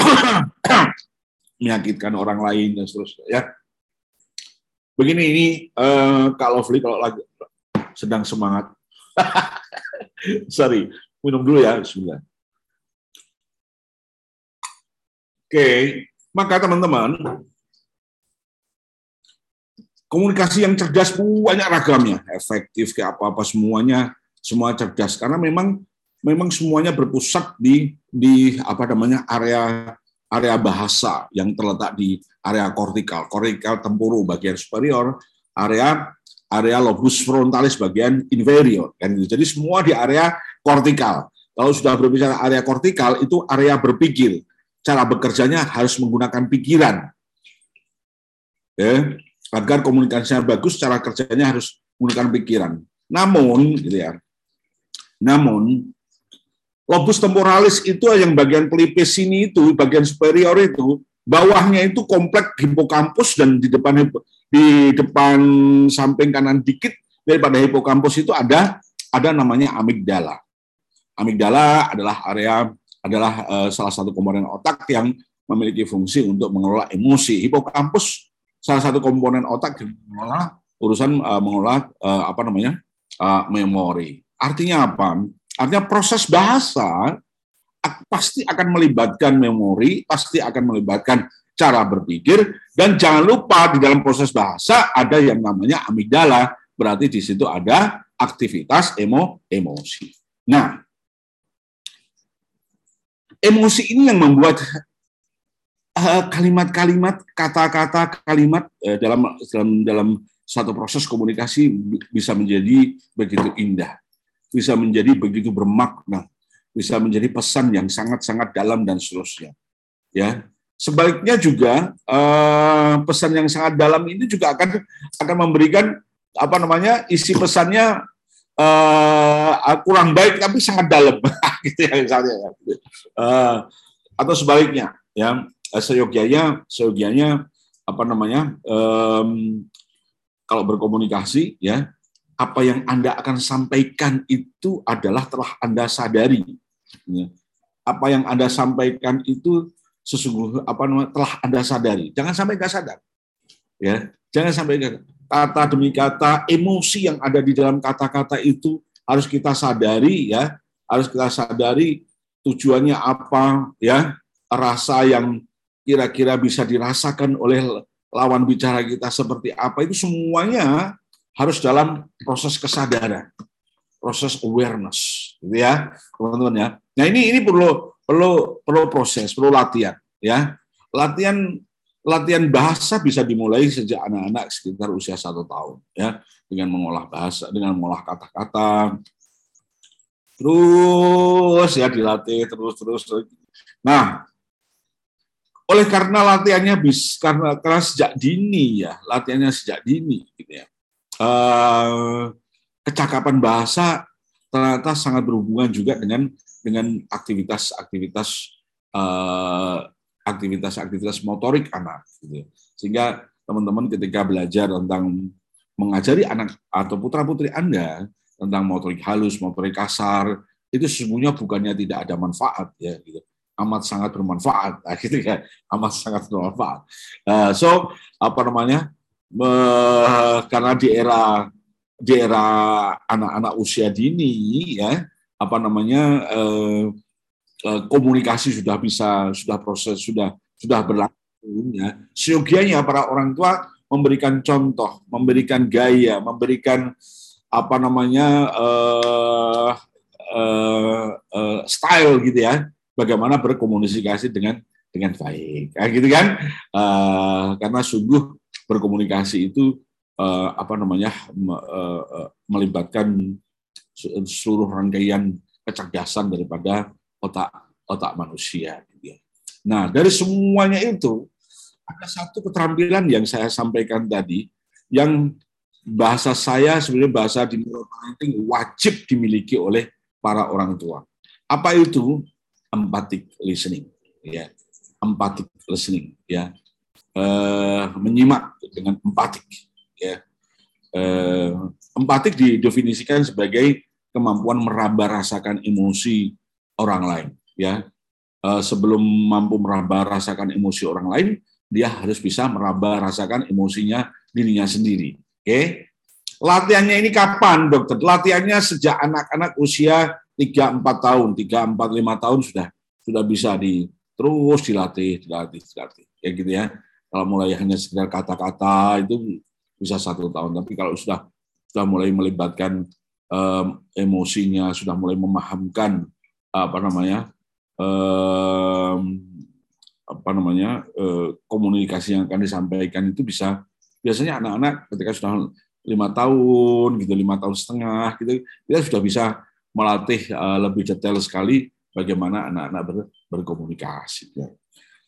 menyakitkan 1.61 2.13
orang 2.15 2.39
lain 2.41 2.75
dan 2.75 2.85
seterusnya 2.85 3.25
ya. 3.29 3.41
Begini 4.99 5.23
ini 5.31 5.47
eh, 5.71 6.25
kalau 6.35 6.61
Lovely 6.61 6.83
kalau 6.83 6.99
lagi 6.99 7.23
sedang 7.95 8.27
semangat. 8.27 8.69
Sorry 10.55 10.91
minum 11.21 11.41
dulu 11.45 11.61
ya 11.61 11.77
Bismillah. 11.79 12.19
Oke 15.47 15.67
maka 16.31 16.63
teman-teman 16.63 17.43
komunikasi 20.11 20.67
yang 20.67 20.75
cerdas 20.75 21.15
banyak 21.15 21.67
ragamnya, 21.71 22.19
efektif 22.35 22.91
kayak 22.91 23.15
apa-apa 23.15 23.43
semuanya 23.47 24.15
semua 24.41 24.73
cerdas 24.73 25.15
karena 25.15 25.37
memang 25.37 25.79
memang 26.25 26.49
semuanya 26.49 26.91
berpusat 26.93 27.55
di 27.61 27.93
di 28.09 28.57
apa 28.61 28.89
namanya 28.89 29.23
area 29.29 29.93
area 30.31 30.55
bahasa 30.57 31.29
yang 31.35 31.53
terletak 31.53 31.93
di 31.93 32.17
area 32.41 32.67
kortikal, 32.73 33.29
kortikal 33.29 33.77
tempuru 33.83 34.25
bagian 34.25 34.57
superior, 34.57 35.21
area 35.53 36.09
area 36.51 36.77
lobus 36.83 37.23
frontalis 37.23 37.77
bagian 37.77 38.25
inferior 38.27 38.91
kan. 38.99 39.13
Jadi 39.15 39.45
semua 39.47 39.85
di 39.85 39.95
area 39.95 40.35
kortikal. 40.65 41.31
Kalau 41.51 41.71
sudah 41.75 41.93
berbicara 41.99 42.39
area 42.41 42.63
kortikal 42.63 43.19
itu 43.21 43.43
area 43.47 43.75
berpikir. 43.77 44.43
Cara 44.81 45.05
bekerjanya 45.05 45.61
harus 45.61 45.99
menggunakan 46.01 46.49
pikiran. 46.49 46.95
Ya, 48.79 49.13
agar 49.53 49.85
komunikasinya 49.85 50.41
bagus, 50.41 50.79
cara 50.81 50.97
kerjanya 50.97 51.53
harus 51.53 51.77
menggunakan 52.01 52.27
pikiran. 52.39 52.71
Namun, 53.11 53.77
gitu 53.77 53.93
ya. 53.93 54.17
Namun, 55.21 55.93
lobus 56.89 57.21
temporalis 57.21 57.85
itu 57.85 58.03
yang 58.17 58.33
bagian 58.33 58.67
pelipis 58.67 59.15
sini 59.15 59.53
itu, 59.53 59.71
bagian 59.77 60.03
superior 60.03 60.57
itu, 60.57 60.99
bawahnya 61.21 61.85
itu 61.85 62.01
kompleks 62.09 62.57
hipokampus 62.57 63.37
dan 63.37 63.61
di 63.61 63.69
depan 63.69 64.09
di 64.51 64.91
depan 64.91 65.39
samping 65.87 66.33
kanan 66.33 66.59
dikit 66.65 66.91
daripada 67.23 67.61
hipokampus 67.61 68.19
itu 68.19 68.33
ada 68.33 68.81
ada 69.13 69.29
namanya 69.31 69.77
amigdala. 69.77 70.41
Amigdala 71.15 71.93
adalah 71.93 72.17
area 72.33 72.55
adalah 73.01 73.33
uh, 73.45 73.67
salah 73.69 73.93
satu 73.93 74.11
komponen 74.11 74.45
otak 74.45 74.85
yang 74.89 75.13
memiliki 75.45 75.83
fungsi 75.85 76.25
untuk 76.25 76.49
mengelola 76.49 76.89
emosi. 76.89 77.43
Hipokampus 77.45 78.31
salah 78.61 78.81
satu 78.81 78.97
komponen 79.03 79.45
otak 79.45 79.81
yang 79.83 79.93
mengolah 80.09 80.57
urusan 80.81 81.21
uh, 81.21 81.41
mengolah 81.41 81.89
uh, 82.01 82.23
apa 82.29 82.41
namanya 82.41 82.81
uh, 83.21 83.45
memori. 83.53 84.20
Artinya 84.41 84.89
apa? 84.89 85.21
Artinya 85.61 85.85
proses 85.85 86.25
bahasa 86.25 87.21
pasti 88.09 88.41
akan 88.41 88.67
melibatkan 88.73 89.37
memori, 89.37 90.01
pasti 90.05 90.41
akan 90.41 90.73
melibatkan 90.73 91.29
cara 91.53 91.85
berpikir, 91.85 92.57
dan 92.73 92.97
jangan 92.97 93.21
lupa 93.21 93.69
di 93.69 93.77
dalam 93.77 94.01
proses 94.01 94.33
bahasa 94.33 94.89
ada 94.97 95.21
yang 95.21 95.37
namanya 95.37 95.85
amigdala, 95.85 96.57
berarti 96.73 97.05
di 97.05 97.21
situ 97.21 97.45
ada 97.45 98.01
aktivitas 98.17 98.97
emo 98.97 99.45
emosi. 99.45 100.09
Nah, 100.49 100.81
emosi 103.37 103.93
ini 103.93 104.09
yang 104.09 104.17
membuat 104.17 104.57
Eh, 105.91 106.23
kalimat-kalimat, 106.31 107.19
kata-kata, 107.35 108.23
kalimat 108.23 108.63
uh, 108.79 108.95
dalam 108.95 109.27
dalam 109.51 109.69
dalam 109.83 110.09
satu 110.47 110.71
proses 110.71 111.03
komunikasi 111.03 111.67
bisa 112.07 112.31
menjadi 112.31 112.95
begitu 113.11 113.51
indah, 113.59 113.99
bisa 114.51 114.75
menjadi 114.75 115.15
begitu 115.15 115.49
bermakna, 115.49 116.27
bisa 116.75 116.99
menjadi 116.99 117.31
pesan 117.31 117.71
yang 117.71 117.87
sangat-sangat 117.87 118.51
dalam 118.51 118.83
dan 118.83 118.99
seterusnya. 118.99 119.55
Ya, 120.11 120.45
sebaliknya 120.75 121.39
juga 121.39 121.95
uh, 122.05 122.99
pesan 123.07 123.31
yang 123.31 123.47
sangat 123.47 123.79
dalam 123.79 124.03
ini 124.11 124.27
juga 124.27 124.51
akan 124.51 124.83
akan 125.23 125.35
memberikan 125.47 125.95
apa 126.35 126.55
namanya 126.59 127.07
isi 127.07 127.31
pesannya 127.31 128.03
uh, 128.59 129.75
kurang 129.87 130.11
baik 130.11 130.37
tapi 130.43 130.59
sangat 130.59 130.91
dalam, 130.91 131.17
gitu 131.65 131.87
ya 131.87 131.95
misalnya. 131.95 132.35
Uh, 133.15 133.65
atau 134.19 134.35
sebaliknya, 134.35 134.93
ya 135.15 135.47
Eh, 135.71 135.79
seyogianya 135.79 136.67
seyogianya 136.67 137.47
apa 137.87 138.03
namanya 138.03 138.59
um, 138.67 139.63
kalau 140.43 140.67
berkomunikasi 140.67 141.55
ya 141.63 141.95
apa 142.41 142.65
yang 142.65 142.81
anda 142.89 143.13
akan 143.13 143.37
sampaikan 143.37 144.25
itu 144.25 144.81
adalah 144.89 145.29
telah 145.29 145.53
anda 145.61 145.85
sadari. 145.85 146.41
Ya. 147.05 147.29
apa 147.81 148.13
yang 148.13 148.27
anda 148.29 148.45
sampaikan 148.51 149.23
itu 149.25 149.71
sesungguhnya 150.05 150.65
apa 150.65 150.83
namanya 150.89 151.09
telah 151.13 151.31
anda 151.45 151.61
sadari. 151.61 152.09
Jangan 152.17 152.33
sampai 152.33 152.57
nggak 152.57 152.73
sadar. 152.73 152.97
Ya. 153.77 154.09
Jangan 154.33 154.53
sampai 154.53 154.75
kata 155.29 155.61
demi 155.69 155.93
kata 155.93 156.49
emosi 156.49 157.09
yang 157.09 157.17
ada 157.21 157.39
di 157.39 157.53
dalam 157.53 157.77
kata-kata 157.77 158.41
itu 158.41 158.81
harus 159.05 159.29
kita 159.29 159.53
sadari 159.53 160.33
ya. 160.33 160.57
Harus 160.89 161.07
kita 161.07 161.29
sadari 161.29 162.05
tujuannya 162.41 162.97
apa 162.97 163.71
ya. 163.77 164.17
Rasa 164.51 165.07
yang 165.07 165.41
kira-kira 165.87 166.35
bisa 166.35 166.67
dirasakan 166.67 167.39
oleh 167.39 167.63
lawan 168.11 168.43
bicara 168.43 168.83
kita 168.83 169.07
seperti 169.07 169.55
apa 169.55 169.87
itu 169.87 169.95
semuanya 169.95 170.99
harus 171.37 171.57
dalam 171.63 172.07
proses 172.21 172.59
kesadaran, 172.59 173.31
proses 174.01 174.35
awareness, 174.43 175.33
gitu 175.39 175.55
ya, 175.55 175.95
teman-teman 176.17 176.55
ya. 176.55 176.67
Nah 176.99 177.05
ini 177.07 177.31
ini 177.31 177.39
perlu 177.45 177.95
perlu 178.03 178.59
perlu 178.65 178.81
proses, 178.91 179.31
perlu 179.31 179.53
latihan, 179.53 179.95
ya. 180.19 180.57
Latihan 180.91 181.37
latihan 182.01 182.43
bahasa 182.49 182.99
bisa 182.99 183.21
dimulai 183.21 183.69
sejak 183.69 184.01
anak-anak 184.09 184.51
sekitar 184.51 184.89
usia 184.91 185.15
satu 185.15 185.47
tahun, 185.47 185.79
ya, 185.95 186.19
dengan 186.49 186.67
mengolah 186.67 187.05
bahasa, 187.07 187.47
dengan 187.53 187.77
mengolah 187.77 188.03
kata-kata, 188.03 188.99
terus 190.35 191.71
ya 191.77 191.87
dilatih 191.87 192.49
terus 192.49 192.75
terus. 192.75 193.05
Nah 193.85 194.25
oleh 195.69 195.87
karena 195.87 196.35
latihannya 196.35 196.75
bis 196.81 197.15
karena 197.15 197.55
karena 197.61 197.79
sejak 197.79 198.11
dini 198.19 198.83
ya, 198.83 198.99
latihannya 199.07 199.53
sejak 199.53 199.85
dini 199.85 200.27
gitu 200.35 200.59
ya. 200.59 200.65
Uh, 201.21 202.33
kecakapan 202.81 203.37
bahasa 203.37 204.09
ternyata 204.49 204.97
sangat 204.97 205.21
berhubungan 205.21 205.69
juga 205.69 205.93
dengan 206.01 206.33
dengan 206.65 206.97
aktivitas-aktivitas 207.13 208.49
uh, 208.97 209.85
aktivitas-aktivitas 210.25 211.21
motorik 211.21 211.69
anak 211.69 212.09
gitu. 212.25 212.49
Sehingga 212.73 213.21
teman-teman 213.45 213.85
ketika 213.85 214.25
belajar 214.25 214.65
tentang 214.65 215.29
mengajari 215.77 216.25
anak 216.25 216.57
atau 216.73 216.97
putra-putri 216.97 217.53
Anda 217.53 218.09
tentang 218.41 218.65
motorik 218.65 219.05
halus, 219.05 219.37
motorik 219.37 219.77
kasar, 219.77 220.41
itu 220.73 220.85
sesungguhnya 220.87 221.35
bukannya 221.35 221.77
tidak 221.77 222.09
ada 222.09 222.15
manfaat 222.17 222.73
ya 222.79 222.97
gitu 223.03 223.21
amat 223.61 223.83
sangat 223.85 224.09
bermanfaat 224.15 224.81
gitu 225.03 225.21
ya 225.21 225.43
amat 225.75 225.91
sangat 225.93 226.25
bermanfaat 226.31 226.79
uh, 227.27 227.51
so 227.51 227.91
apa 228.17 228.39
namanya 228.47 228.89
karena 230.51 230.71
di 230.75 230.87
era 230.91 231.47
di 232.01 232.13
era 232.17 232.45
anak-anak 233.05 233.53
usia 233.61 233.93
dini 233.93 234.75
ya 234.81 235.05
apa 235.37 235.57
namanya 235.61 236.25
eh, 236.33 236.83
eh, 237.65 237.81
komunikasi 237.85 238.61
sudah 238.61 238.75
bisa 238.81 239.29
sudah 239.37 239.57
proses 239.61 240.01
sudah 240.01 240.33
sudah 240.57 240.81
berlangsung 240.81 241.69
ya. 241.77 241.97
Siogianya 242.13 242.81
para 242.81 243.09
orang 243.09 243.37
tua 243.37 243.69
memberikan 243.89 244.41
contoh 244.41 245.05
memberikan 245.09 245.69
gaya 245.69 246.17
memberikan 246.17 246.93
apa 247.53 247.75
namanya 247.77 248.27
eh, 248.49 249.71
eh, 250.33 251.07
eh, 251.17 251.59
style 251.69 252.17
gitu 252.25 252.39
ya 252.41 252.65
bagaimana 252.97 253.37
berkomunikasi 253.37 254.29
dengan 254.33 254.61
dengan 254.91 255.15
baik. 255.15 255.71
Kayak 255.73 255.91
gitu 255.95 256.07
kan? 256.11 256.25
Uh, 256.75 257.55
karena 257.55 257.79
sungguh 257.79 258.35
berkomunikasi 258.65 259.53
itu 259.53 259.79
uh, 260.17 260.53
apa 260.57 260.77
namanya 260.77 261.13
uh, 261.31 262.29
melibatkan 262.49 263.37
seluruh 264.25 264.69
rangkaian 264.69 265.37
kecerdasan 265.65 266.29
daripada 266.33 266.89
otak 267.21 267.49
otak 267.85 268.17
manusia 268.17 268.81
gitu 268.93 269.13
ya. 269.13 269.17
nah 269.61 269.83
dari 269.91 270.09
semuanya 270.09 270.81
itu 270.81 271.29
ada 271.85 272.07
satu 272.07 272.41
keterampilan 272.41 273.05
yang 273.11 273.25
saya 273.27 273.51
sampaikan 273.51 274.07
tadi 274.07 274.47
yang 274.87 275.35
bahasa 275.81 276.31
saya 276.37 276.77
sebenarnya 276.77 277.13
bahasa 277.13 277.41
di 277.43 277.61
neuroparenting 277.61 278.33
wajib 278.45 278.93
dimiliki 279.09 279.57
oleh 279.57 279.89
para 280.21 280.47
orang 280.47 280.77
tua. 280.77 281.01
Apa 281.49 281.73
itu? 281.73 282.21
Empathic 282.71 283.27
listening 283.43 283.89
ya. 284.23 284.47
Empathic 285.03 285.49
listening 285.67 286.15
ya 286.29 286.55
uh, 287.17 287.91
menyimak 287.97 288.55
dengan 288.71 288.99
empatik 289.01 289.43
ya 289.97 290.21
uh, 290.95 291.71
empatik 291.97 292.35
didefinisikan 292.35 293.23
sebagai 293.25 293.83
kemampuan 294.11 294.59
meraba 294.59 295.21
rasakan 295.21 295.63
emosi 295.63 296.35
orang 296.79 297.03
lain 297.03 297.27
ya 297.55 297.87
uh, 298.43 298.61
sebelum 298.63 299.01
mampu 299.01 299.55
meraba 299.59 300.17
rasakan 300.17 300.51
emosi 300.55 300.83
orang 300.87 301.07
lain 301.07 301.27
dia 301.71 301.87
harus 301.87 302.19
bisa 302.19 302.47
meraba 302.51 302.99
rasakan 302.99 303.47
emosinya 303.47 304.11
dirinya 304.31 304.67
sendiri 304.67 305.15
oke 305.15 305.45
okay? 305.47 305.63
latihannya 306.41 306.95
ini 307.05 307.09
kapan 307.13 307.71
dokter 307.71 307.99
latihannya 307.99 308.57
sejak 308.59 308.99
anak-anak 308.99 309.55
usia 309.61 310.19
3 310.35 310.81
4 310.81 310.83
tahun 310.83 311.29
3 311.37 311.77
4 311.77 311.77
5 311.77 312.23
tahun 312.23 312.39
sudah 312.41 312.67
sudah 313.01 313.23
bisa 313.25 313.57
di 313.57 313.89
terus 314.21 314.61
dilatih, 314.61 315.25
dilatih, 315.25 315.61
dilatih, 315.65 316.05
kayak 316.21 316.33
gitu 316.37 316.51
ya. 316.53 316.65
Kalau 317.11 317.25
mulai 317.27 317.51
hanya 317.59 317.75
sekedar 317.75 318.07
kata-kata 318.07 319.03
itu 319.03 319.43
bisa 319.75 319.99
satu 319.99 320.31
tahun, 320.31 320.55
tapi 320.63 320.79
kalau 320.79 320.95
sudah 320.95 321.27
sudah 321.67 321.83
mulai 321.83 322.07
melibatkan 322.15 322.87
um, 323.27 323.83
emosinya, 323.91 324.71
sudah 324.71 324.95
mulai 324.95 325.19
memahamkan 325.19 326.07
apa 326.51 326.77
namanya 326.79 327.31
um, 327.75 329.19
apa 330.07 330.29
namanya 330.35 330.83
uh, 330.99 331.35
komunikasi 331.47 332.15
yang 332.15 332.23
akan 332.27 332.43
disampaikan 332.43 333.03
itu 333.07 333.23
bisa 333.23 333.63
biasanya 334.03 334.43
anak-anak 334.43 334.91
ketika 334.91 335.11
sudah 335.15 335.31
lima 335.87 336.07
tahun 336.11 336.99
gitu 336.99 337.13
lima 337.15 337.39
tahun 337.39 337.55
setengah 337.55 338.19
gitu 338.19 338.43
kita 338.67 338.79
sudah 338.91 339.01
bisa 339.01 339.23
melatih 339.71 340.27
uh, 340.35 340.59
lebih 340.67 340.83
detail 340.83 341.15
sekali 341.23 341.71
bagaimana 341.95 342.51
anak-anak 342.51 342.83
ber, 342.83 342.97
berkomunikasi. 343.31 344.35
Ya. 344.35 344.51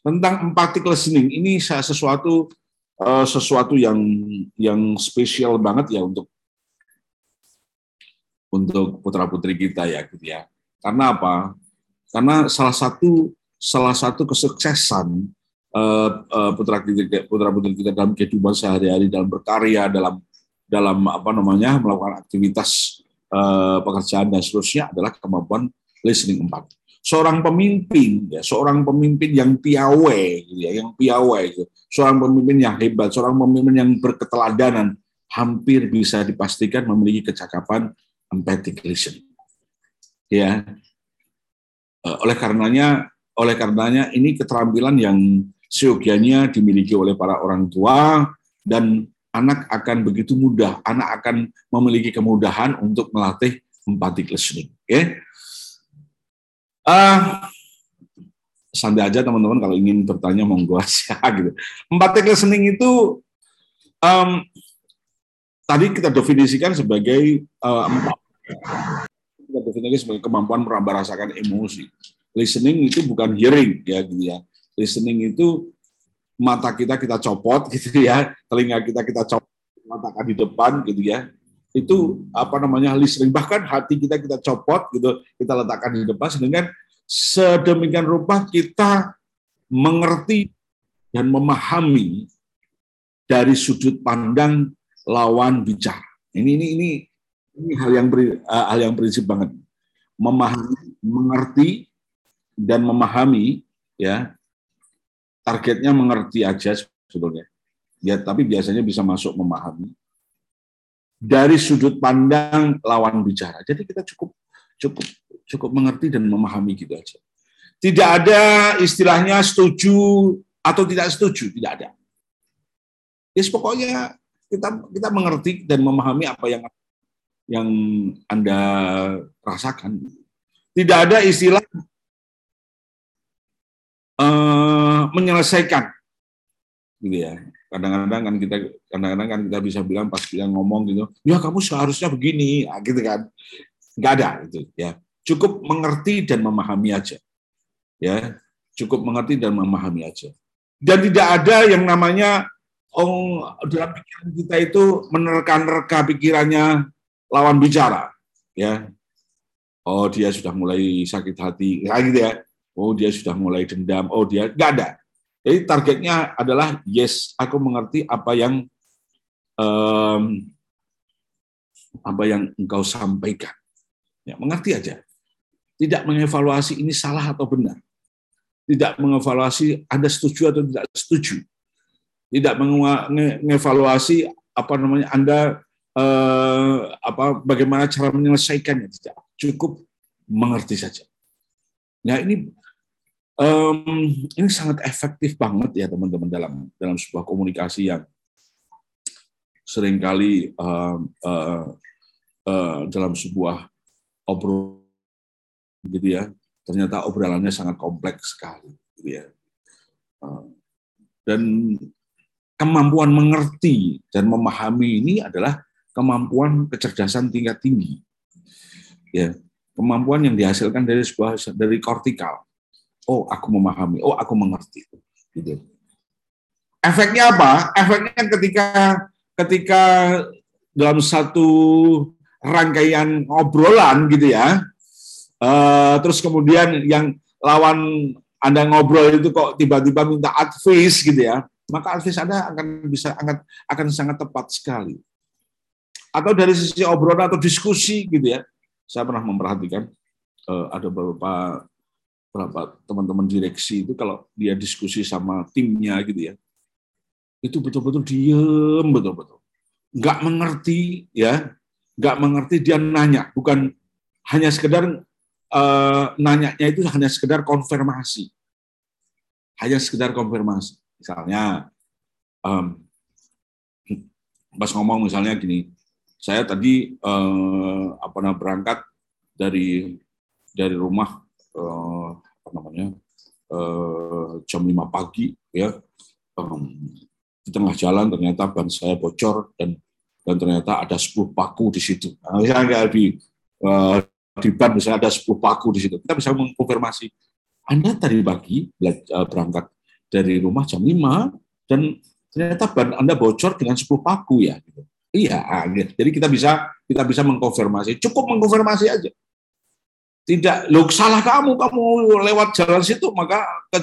Tentang 0.04 0.52
empathic 0.52 0.84
listening 0.84 1.32
ini 1.32 1.64
sesuatu 1.64 2.52
uh, 3.00 3.24
sesuatu 3.24 3.80
yang 3.80 3.98
yang 4.60 5.00
spesial 5.00 5.56
banget 5.56 5.96
ya 5.96 6.04
untuk 6.04 6.28
untuk 8.54 9.02
putra 9.02 9.26
putri 9.26 9.58
kita 9.58 9.88
ya 9.90 10.06
gitu 10.06 10.28
ya. 10.28 10.46
Karena 10.84 11.16
apa? 11.16 11.56
Karena 12.14 12.46
salah 12.52 12.76
satu 12.76 13.32
salah 13.58 13.96
satu 13.96 14.28
kesuksesan 14.28 15.08
uh, 15.74 16.10
uh, 16.28 16.52
putra 16.54 16.84
kita 16.84 17.26
putra 17.26 17.50
putri 17.50 17.74
kita 17.74 17.96
dalam 17.96 18.14
kehidupan 18.14 18.54
sehari-hari 18.54 19.10
dalam 19.10 19.26
berkarya 19.26 19.90
dalam 19.90 20.22
dalam 20.68 21.00
apa 21.10 21.32
namanya 21.34 21.80
melakukan 21.82 22.22
aktivitas 22.22 23.02
uh, 23.34 23.82
pekerjaan 23.82 24.30
dan 24.30 24.42
seterusnya 24.44 24.92
adalah 24.94 25.16
kemampuan 25.16 25.72
listening 26.06 26.46
empat. 26.46 26.70
Seorang 27.04 27.44
pemimpin, 27.44 28.32
ya, 28.32 28.40
seorang 28.40 28.88
pemimpin 28.88 29.36
yang 29.36 29.60
piawai, 29.60 30.48
gitu 30.48 30.60
ya, 30.64 30.72
yang 30.80 30.96
piawai, 30.96 31.44
gitu. 31.52 31.68
seorang 31.92 32.18
pemimpin 32.24 32.58
yang 32.64 32.76
hebat, 32.80 33.12
seorang 33.12 33.36
pemimpin 33.36 33.76
yang 33.76 33.92
berketeladanan, 34.00 34.96
hampir 35.34 35.92
bisa 35.92 36.24
dipastikan 36.24 36.88
memiliki 36.88 37.34
kecakapan 37.34 37.92
empathic 38.32 38.80
listening. 38.88 39.28
Ya, 40.32 40.64
eh, 42.08 42.18
oleh 42.24 42.36
karenanya, 42.40 43.12
oleh 43.36 43.60
karenanya 43.60 44.16
ini 44.16 44.40
keterampilan 44.40 44.96
yang 44.96 45.18
seyogianya 45.68 46.54
dimiliki 46.54 46.94
oleh 46.94 47.18
para 47.18 47.42
orang 47.42 47.66
tua 47.68 48.30
dan 48.64 49.10
anak 49.34 49.66
akan 49.74 50.06
begitu 50.06 50.38
mudah, 50.38 50.80
anak 50.86 51.20
akan 51.20 51.50
memiliki 51.74 52.14
kemudahan 52.14 52.78
untuk 52.78 53.10
melatih 53.10 53.58
empathic 53.90 54.30
listening. 54.30 54.70
Oke. 54.86 55.18
Uh, 56.84 57.40
santai 58.74 59.06
aja 59.08 59.24
teman-teman 59.24 59.62
kalau 59.62 59.76
ingin 59.78 60.04
bertanya 60.04 60.44
monggo 60.44 60.76
aja 60.82 61.16
gitu. 61.38 61.52
Empat 61.88 62.20
listening 62.26 62.76
itu 62.76 63.22
um, 64.02 64.30
tadi 65.64 65.94
kita 65.94 66.10
definisikan 66.10 66.74
sebagai 66.74 67.46
uh, 67.62 67.86
empat 67.88 68.18
kita 69.48 69.60
definisikan 69.64 70.00
sebagai 70.02 70.24
kemampuan 70.26 70.66
meraba 70.66 71.00
rasakan 71.00 71.32
emosi. 71.38 71.88
Listening 72.34 72.90
itu 72.90 73.06
bukan 73.06 73.38
hearing 73.38 73.86
ya 73.86 74.02
gitu 74.02 74.24
ya. 74.34 74.38
Listening 74.74 75.32
itu 75.32 75.70
mata 76.36 76.74
kita 76.74 76.98
kita 76.98 77.22
copot 77.22 77.70
gitu 77.74 77.94
ya, 78.04 78.34
telinga 78.50 78.82
kita 78.82 79.06
kita 79.06 79.22
copot, 79.24 79.54
mata 79.86 80.10
di 80.26 80.34
depan 80.34 80.82
gitu 80.84 81.00
ya 81.00 81.30
itu 81.74 82.22
apa 82.32 82.62
namanya 82.62 82.94
listening. 82.94 83.34
Bahkan 83.34 83.66
hati 83.66 83.98
kita 83.98 84.22
kita 84.22 84.38
copot 84.40 84.94
gitu 84.94 85.26
kita 85.42 85.54
letakkan 85.58 85.98
di 85.98 86.06
depan 86.06 86.30
sedangkan 86.30 86.70
sedemikian 87.10 88.06
rupa 88.06 88.46
kita 88.46 89.18
mengerti 89.68 90.54
dan 91.10 91.34
memahami 91.34 92.30
dari 93.26 93.58
sudut 93.58 93.98
pandang 94.06 94.70
lawan 95.10 95.66
bicara. 95.66 96.06
Ini 96.34 96.46
ini 96.46 96.68
ini 96.78 96.90
ini 97.58 97.74
hal 97.82 97.92
yang 97.94 98.08
uh, 98.46 98.66
hal 98.70 98.80
yang 98.80 98.94
prinsip 98.94 99.26
banget. 99.26 99.50
Memahami 100.14 100.94
mengerti 101.02 101.70
dan 102.54 102.86
memahami 102.86 103.66
ya. 103.98 104.38
Targetnya 105.44 105.92
mengerti 105.92 106.48
aja 106.48 106.72
sebetulnya. 107.12 107.44
Ya 108.00 108.16
tapi 108.16 108.48
biasanya 108.48 108.80
bisa 108.80 109.04
masuk 109.04 109.36
memahami 109.36 109.92
dari 111.24 111.56
sudut 111.56 112.04
pandang 112.04 112.84
lawan 112.84 113.24
bicara. 113.24 113.64
Jadi 113.64 113.88
kita 113.88 114.04
cukup 114.04 114.36
cukup 114.76 115.06
cukup 115.48 115.70
mengerti 115.72 116.12
dan 116.12 116.28
memahami 116.28 116.76
gitu 116.76 116.92
aja. 117.00 117.16
Tidak 117.80 118.08
ada 118.08 118.42
istilahnya 118.84 119.40
setuju 119.40 119.96
atau 120.60 120.84
tidak 120.84 121.08
setuju, 121.16 121.48
tidak 121.56 121.72
ada. 121.80 121.88
Yes, 123.32 123.48
pokoknya 123.48 124.20
kita 124.52 124.84
kita 124.92 125.10
mengerti 125.16 125.52
dan 125.64 125.80
memahami 125.80 126.28
apa 126.28 126.46
yang 126.52 126.64
yang 127.48 127.70
Anda 128.28 128.60
rasakan. 129.44 130.12
Tidak 130.74 130.98
ada 131.08 131.24
istilah 131.24 131.62
uh, 134.20 135.08
menyelesaikan 135.14 135.94
gitu 137.04 137.18
ya 137.20 137.36
kadang-kadang 137.74 138.22
kan 138.22 138.36
kita 138.38 138.56
kadang-kadang 138.86 139.28
kan 139.34 139.40
kita 139.50 139.60
bisa 139.66 139.80
bilang 139.82 140.06
pas 140.14 140.22
kita 140.22 140.46
ngomong 140.46 140.94
gitu 140.94 141.10
ya 141.26 141.42
kamu 141.42 141.58
seharusnya 141.58 142.14
begini. 142.14 142.70
Nah, 142.70 142.78
gitu 142.86 143.02
kan. 143.02 143.26
Nggak 143.98 144.12
ada 144.22 144.30
itu 144.46 144.62
ya. 144.78 145.02
Cukup 145.26 145.66
mengerti 145.66 146.22
dan 146.22 146.46
memahami 146.46 146.94
aja 146.94 147.18
ya. 147.98 148.38
Cukup 148.78 149.02
mengerti 149.02 149.42
dan 149.42 149.58
memahami 149.58 150.06
aja. 150.06 150.30
Dan 150.78 151.02
tidak 151.10 151.28
ada 151.42 151.58
yang 151.66 151.82
namanya 151.82 152.46
oh 152.94 153.58
dalam 153.66 153.98
pikiran 153.98 154.30
kita 154.38 154.56
itu 154.62 154.84
menerka-nerka 155.10 155.98
pikirannya 156.14 156.86
lawan 157.34 157.58
bicara 157.58 158.14
ya. 158.54 158.86
Oh 159.82 160.06
dia 160.08 160.30
sudah 160.30 160.54
mulai 160.54 161.04
sakit 161.10 161.36
hati 161.42 161.90
kayak 161.90 162.02
gitu 162.06 162.20
ya. 162.22 162.32
Oh 162.78 162.94
dia 162.94 163.10
sudah 163.10 163.34
mulai 163.34 163.66
dendam. 163.66 164.10
Oh 164.14 164.26
dia 164.30 164.50
nggak 164.54 164.72
ada 164.78 165.03
jadi 165.44 165.68
targetnya 165.68 166.40
adalah 166.40 166.80
yes, 166.88 167.36
aku 167.36 167.60
mengerti 167.60 168.08
apa 168.08 168.32
yang 168.32 168.64
um, 169.60 170.24
apa 172.00 172.24
yang 172.24 172.56
engkau 172.56 172.82
sampaikan. 172.82 173.52
Ya, 174.24 174.40
mengerti 174.40 174.72
aja. 174.72 175.04
Tidak 175.76 176.08
mengevaluasi 176.08 176.80
ini 176.80 176.96
salah 176.96 177.36
atau 177.36 177.44
benar. 177.44 177.76
Tidak 178.64 178.96
mengevaluasi 178.96 179.84
Anda 179.92 180.08
setuju 180.08 180.56
atau 180.56 180.64
tidak 180.64 180.88
setuju. 180.96 181.44
Tidak 182.32 182.56
mengevaluasi 182.56 184.32
apa 184.56 184.74
namanya 184.80 185.12
Anda 185.12 185.40
eh, 185.92 186.78
apa 187.04 187.44
bagaimana 187.44 187.92
cara 187.92 188.16
menyelesaikannya 188.16 188.88
tidak 188.90 189.20
cukup 189.36 189.84
mengerti 190.24 190.80
saja. 190.80 191.04
Nah 192.08 192.24
ini 192.24 192.48
um, 193.40 193.82
ini 194.38 194.50
sangat 194.50 194.84
efektif 194.86 195.38
banget 195.38 195.72
ya 195.74 195.86
teman-teman 195.90 196.30
dalam 196.30 196.54
dalam 196.78 196.98
sebuah 196.98 197.26
komunikasi 197.26 197.90
yang 197.90 198.04
sering 199.64 199.98
kali 199.98 200.52
uh, 200.60 201.00
uh, 201.24 201.66
uh, 202.46 202.80
dalam 202.92 203.16
sebuah 203.16 203.70
obrol 204.28 204.84
gitu 205.88 206.20
ya. 206.20 206.30
Ternyata 206.64 207.04
obrolannya 207.04 207.52
sangat 207.52 207.76
kompleks 207.76 208.36
sekali 208.38 208.72
gitu 209.00 209.20
ya. 209.20 209.26
Uh, 210.24 210.48
dan 211.28 211.42
kemampuan 212.60 213.12
mengerti 213.12 214.00
dan 214.12 214.28
memahami 214.28 215.04
ini 215.04 215.14
adalah 215.20 215.64
kemampuan 215.92 216.68
kecerdasan 216.68 217.32
tingkat 217.32 217.60
tinggi 217.60 218.00
ya. 219.12 219.34
Kemampuan 219.74 220.22
yang 220.22 220.38
dihasilkan 220.38 220.86
dari 220.86 221.02
sebuah 221.02 221.34
dari 221.58 221.82
kortikal 221.82 222.46
oh 223.08 223.28
aku 223.28 223.48
memahami. 223.52 224.00
Oh 224.04 224.16
aku 224.16 224.34
mengerti. 224.36 224.86
Gitu. 225.34 225.60
Efeknya 226.84 227.32
apa? 227.32 227.72
Efeknya 227.74 228.24
ketika 228.38 228.68
ketika 229.40 229.84
dalam 230.76 231.00
satu 231.00 231.48
rangkaian 232.44 233.24
obrolan 233.32 234.12
gitu 234.12 234.36
ya, 234.36 234.62
uh, 235.40 235.96
terus 236.04 236.20
kemudian 236.20 236.84
yang 236.84 237.16
lawan 237.40 238.12
anda 238.44 238.68
ngobrol 238.68 239.16
itu 239.16 239.32
kok 239.32 239.56
tiba-tiba 239.56 240.04
minta 240.04 240.36
advice 240.36 241.00
gitu 241.00 241.24
ya, 241.24 241.48
maka 241.72 241.96
advice 241.96 242.20
anda 242.20 242.52
akan 242.52 242.92
bisa 242.92 243.16
akan 243.16 243.36
akan 243.72 243.88
sangat 243.88 244.20
tepat 244.20 244.52
sekali. 244.52 245.00
Atau 246.14 246.36
dari 246.36 246.54
sisi 246.54 246.84
obrolan 246.84 247.32
atau 247.32 247.40
diskusi 247.40 248.06
gitu 248.12 248.28
ya, 248.38 248.44
saya 248.86 249.08
pernah 249.08 249.24
memperhatikan 249.24 249.88
uh, 250.52 250.68
ada 250.70 250.92
beberapa 250.92 251.64
beberapa 252.34 252.82
teman-teman 252.90 253.30
direksi 253.30 253.86
itu 253.86 253.94
kalau 253.94 254.26
dia 254.34 254.58
diskusi 254.58 255.06
sama 255.06 255.46
timnya 255.54 256.02
gitu 256.02 256.34
ya, 256.34 256.34
itu 257.46 257.62
betul-betul 257.62 258.02
diem 258.02 258.88
betul-betul. 258.90 259.38
Nggak 259.94 260.18
mengerti 260.26 261.06
ya. 261.14 261.54
Nggak 261.94 262.18
mengerti 262.18 262.56
dia 262.58 262.82
nanya. 262.82 263.30
Bukan 263.38 263.70
hanya 264.34 264.50
sekedar 264.50 265.06
uh, 265.54 266.06
nanyanya 266.18 266.66
itu 266.66 266.82
hanya 266.90 267.06
sekedar 267.06 267.46
konfirmasi. 267.46 268.34
Hanya 269.62 269.78
sekedar 269.78 270.10
konfirmasi. 270.18 270.82
Misalnya 270.98 271.70
um, 272.42 272.82
pas 274.58 274.74
ngomong 274.74 275.06
misalnya 275.06 275.38
gini 275.38 275.70
saya 276.22 276.46
tadi 276.46 276.96
uh, 277.02 277.98
apa 278.00 278.34
berangkat 278.38 278.80
dari 279.36 279.98
dari 280.54 280.78
rumah 280.78 281.23
uh, 281.58 282.10
apa 282.18 282.50
namanya 282.54 282.88
uh, 283.54 284.42
jam 284.46 284.62
5 284.66 284.74
pagi 284.90 285.34
ya 285.54 285.74
um, 286.38 286.70
di 287.44 287.50
tengah 287.52 287.76
jalan 287.76 288.08
ternyata 288.08 288.48
ban 288.48 288.72
saya 288.72 288.96
bocor 288.96 289.52
dan 289.60 289.76
dan 290.24 290.36
ternyata 290.40 290.80
ada 290.80 290.96
10 290.96 291.36
paku 291.36 291.68
di 291.76 291.82
situ. 291.84 292.16
Nah, 292.24 292.40
di 292.88 293.20
uh, 293.60 294.00
di 294.40 294.50
ban 294.56 294.72
misalnya 294.72 295.08
ada 295.08 295.12
10 295.12 295.28
paku 295.38 295.76
di 295.76 295.80
situ. 295.84 296.00
Kita 296.00 296.16
bisa 296.16 296.32
mengkonfirmasi, 296.32 297.12
Anda 297.68 298.00
tadi 298.00 298.24
pagi 298.24 298.72
uh, 298.72 299.28
berangkat 299.28 299.68
dari 300.08 300.40
rumah 300.40 300.64
jam 300.64 300.80
5 300.80 301.68
dan 301.68 302.00
ternyata 302.32 302.66
ban 302.72 302.96
Anda 302.98 303.14
bocor 303.20 303.60
dengan 303.60 303.76
10 303.76 303.84
paku 304.00 304.48
ya. 304.48 304.58
Iya, 305.14 305.46
ah, 305.46 305.70
gitu. 305.70 305.94
jadi 305.94 306.10
kita 306.10 306.28
bisa 306.32 306.74
kita 306.90 307.06
bisa 307.06 307.22
mengkonfirmasi. 307.22 308.02
Cukup 308.02 308.34
mengkonfirmasi 308.34 308.86
aja. 308.90 309.12
Tidak, 310.24 310.72
lo 310.72 310.88
salah 310.88 311.20
kamu, 311.20 311.60
kamu 311.60 311.84
lewat 312.32 312.56
jalan 312.56 312.80
situ 312.80 313.12
maka 313.12 313.44
ke, 313.68 313.80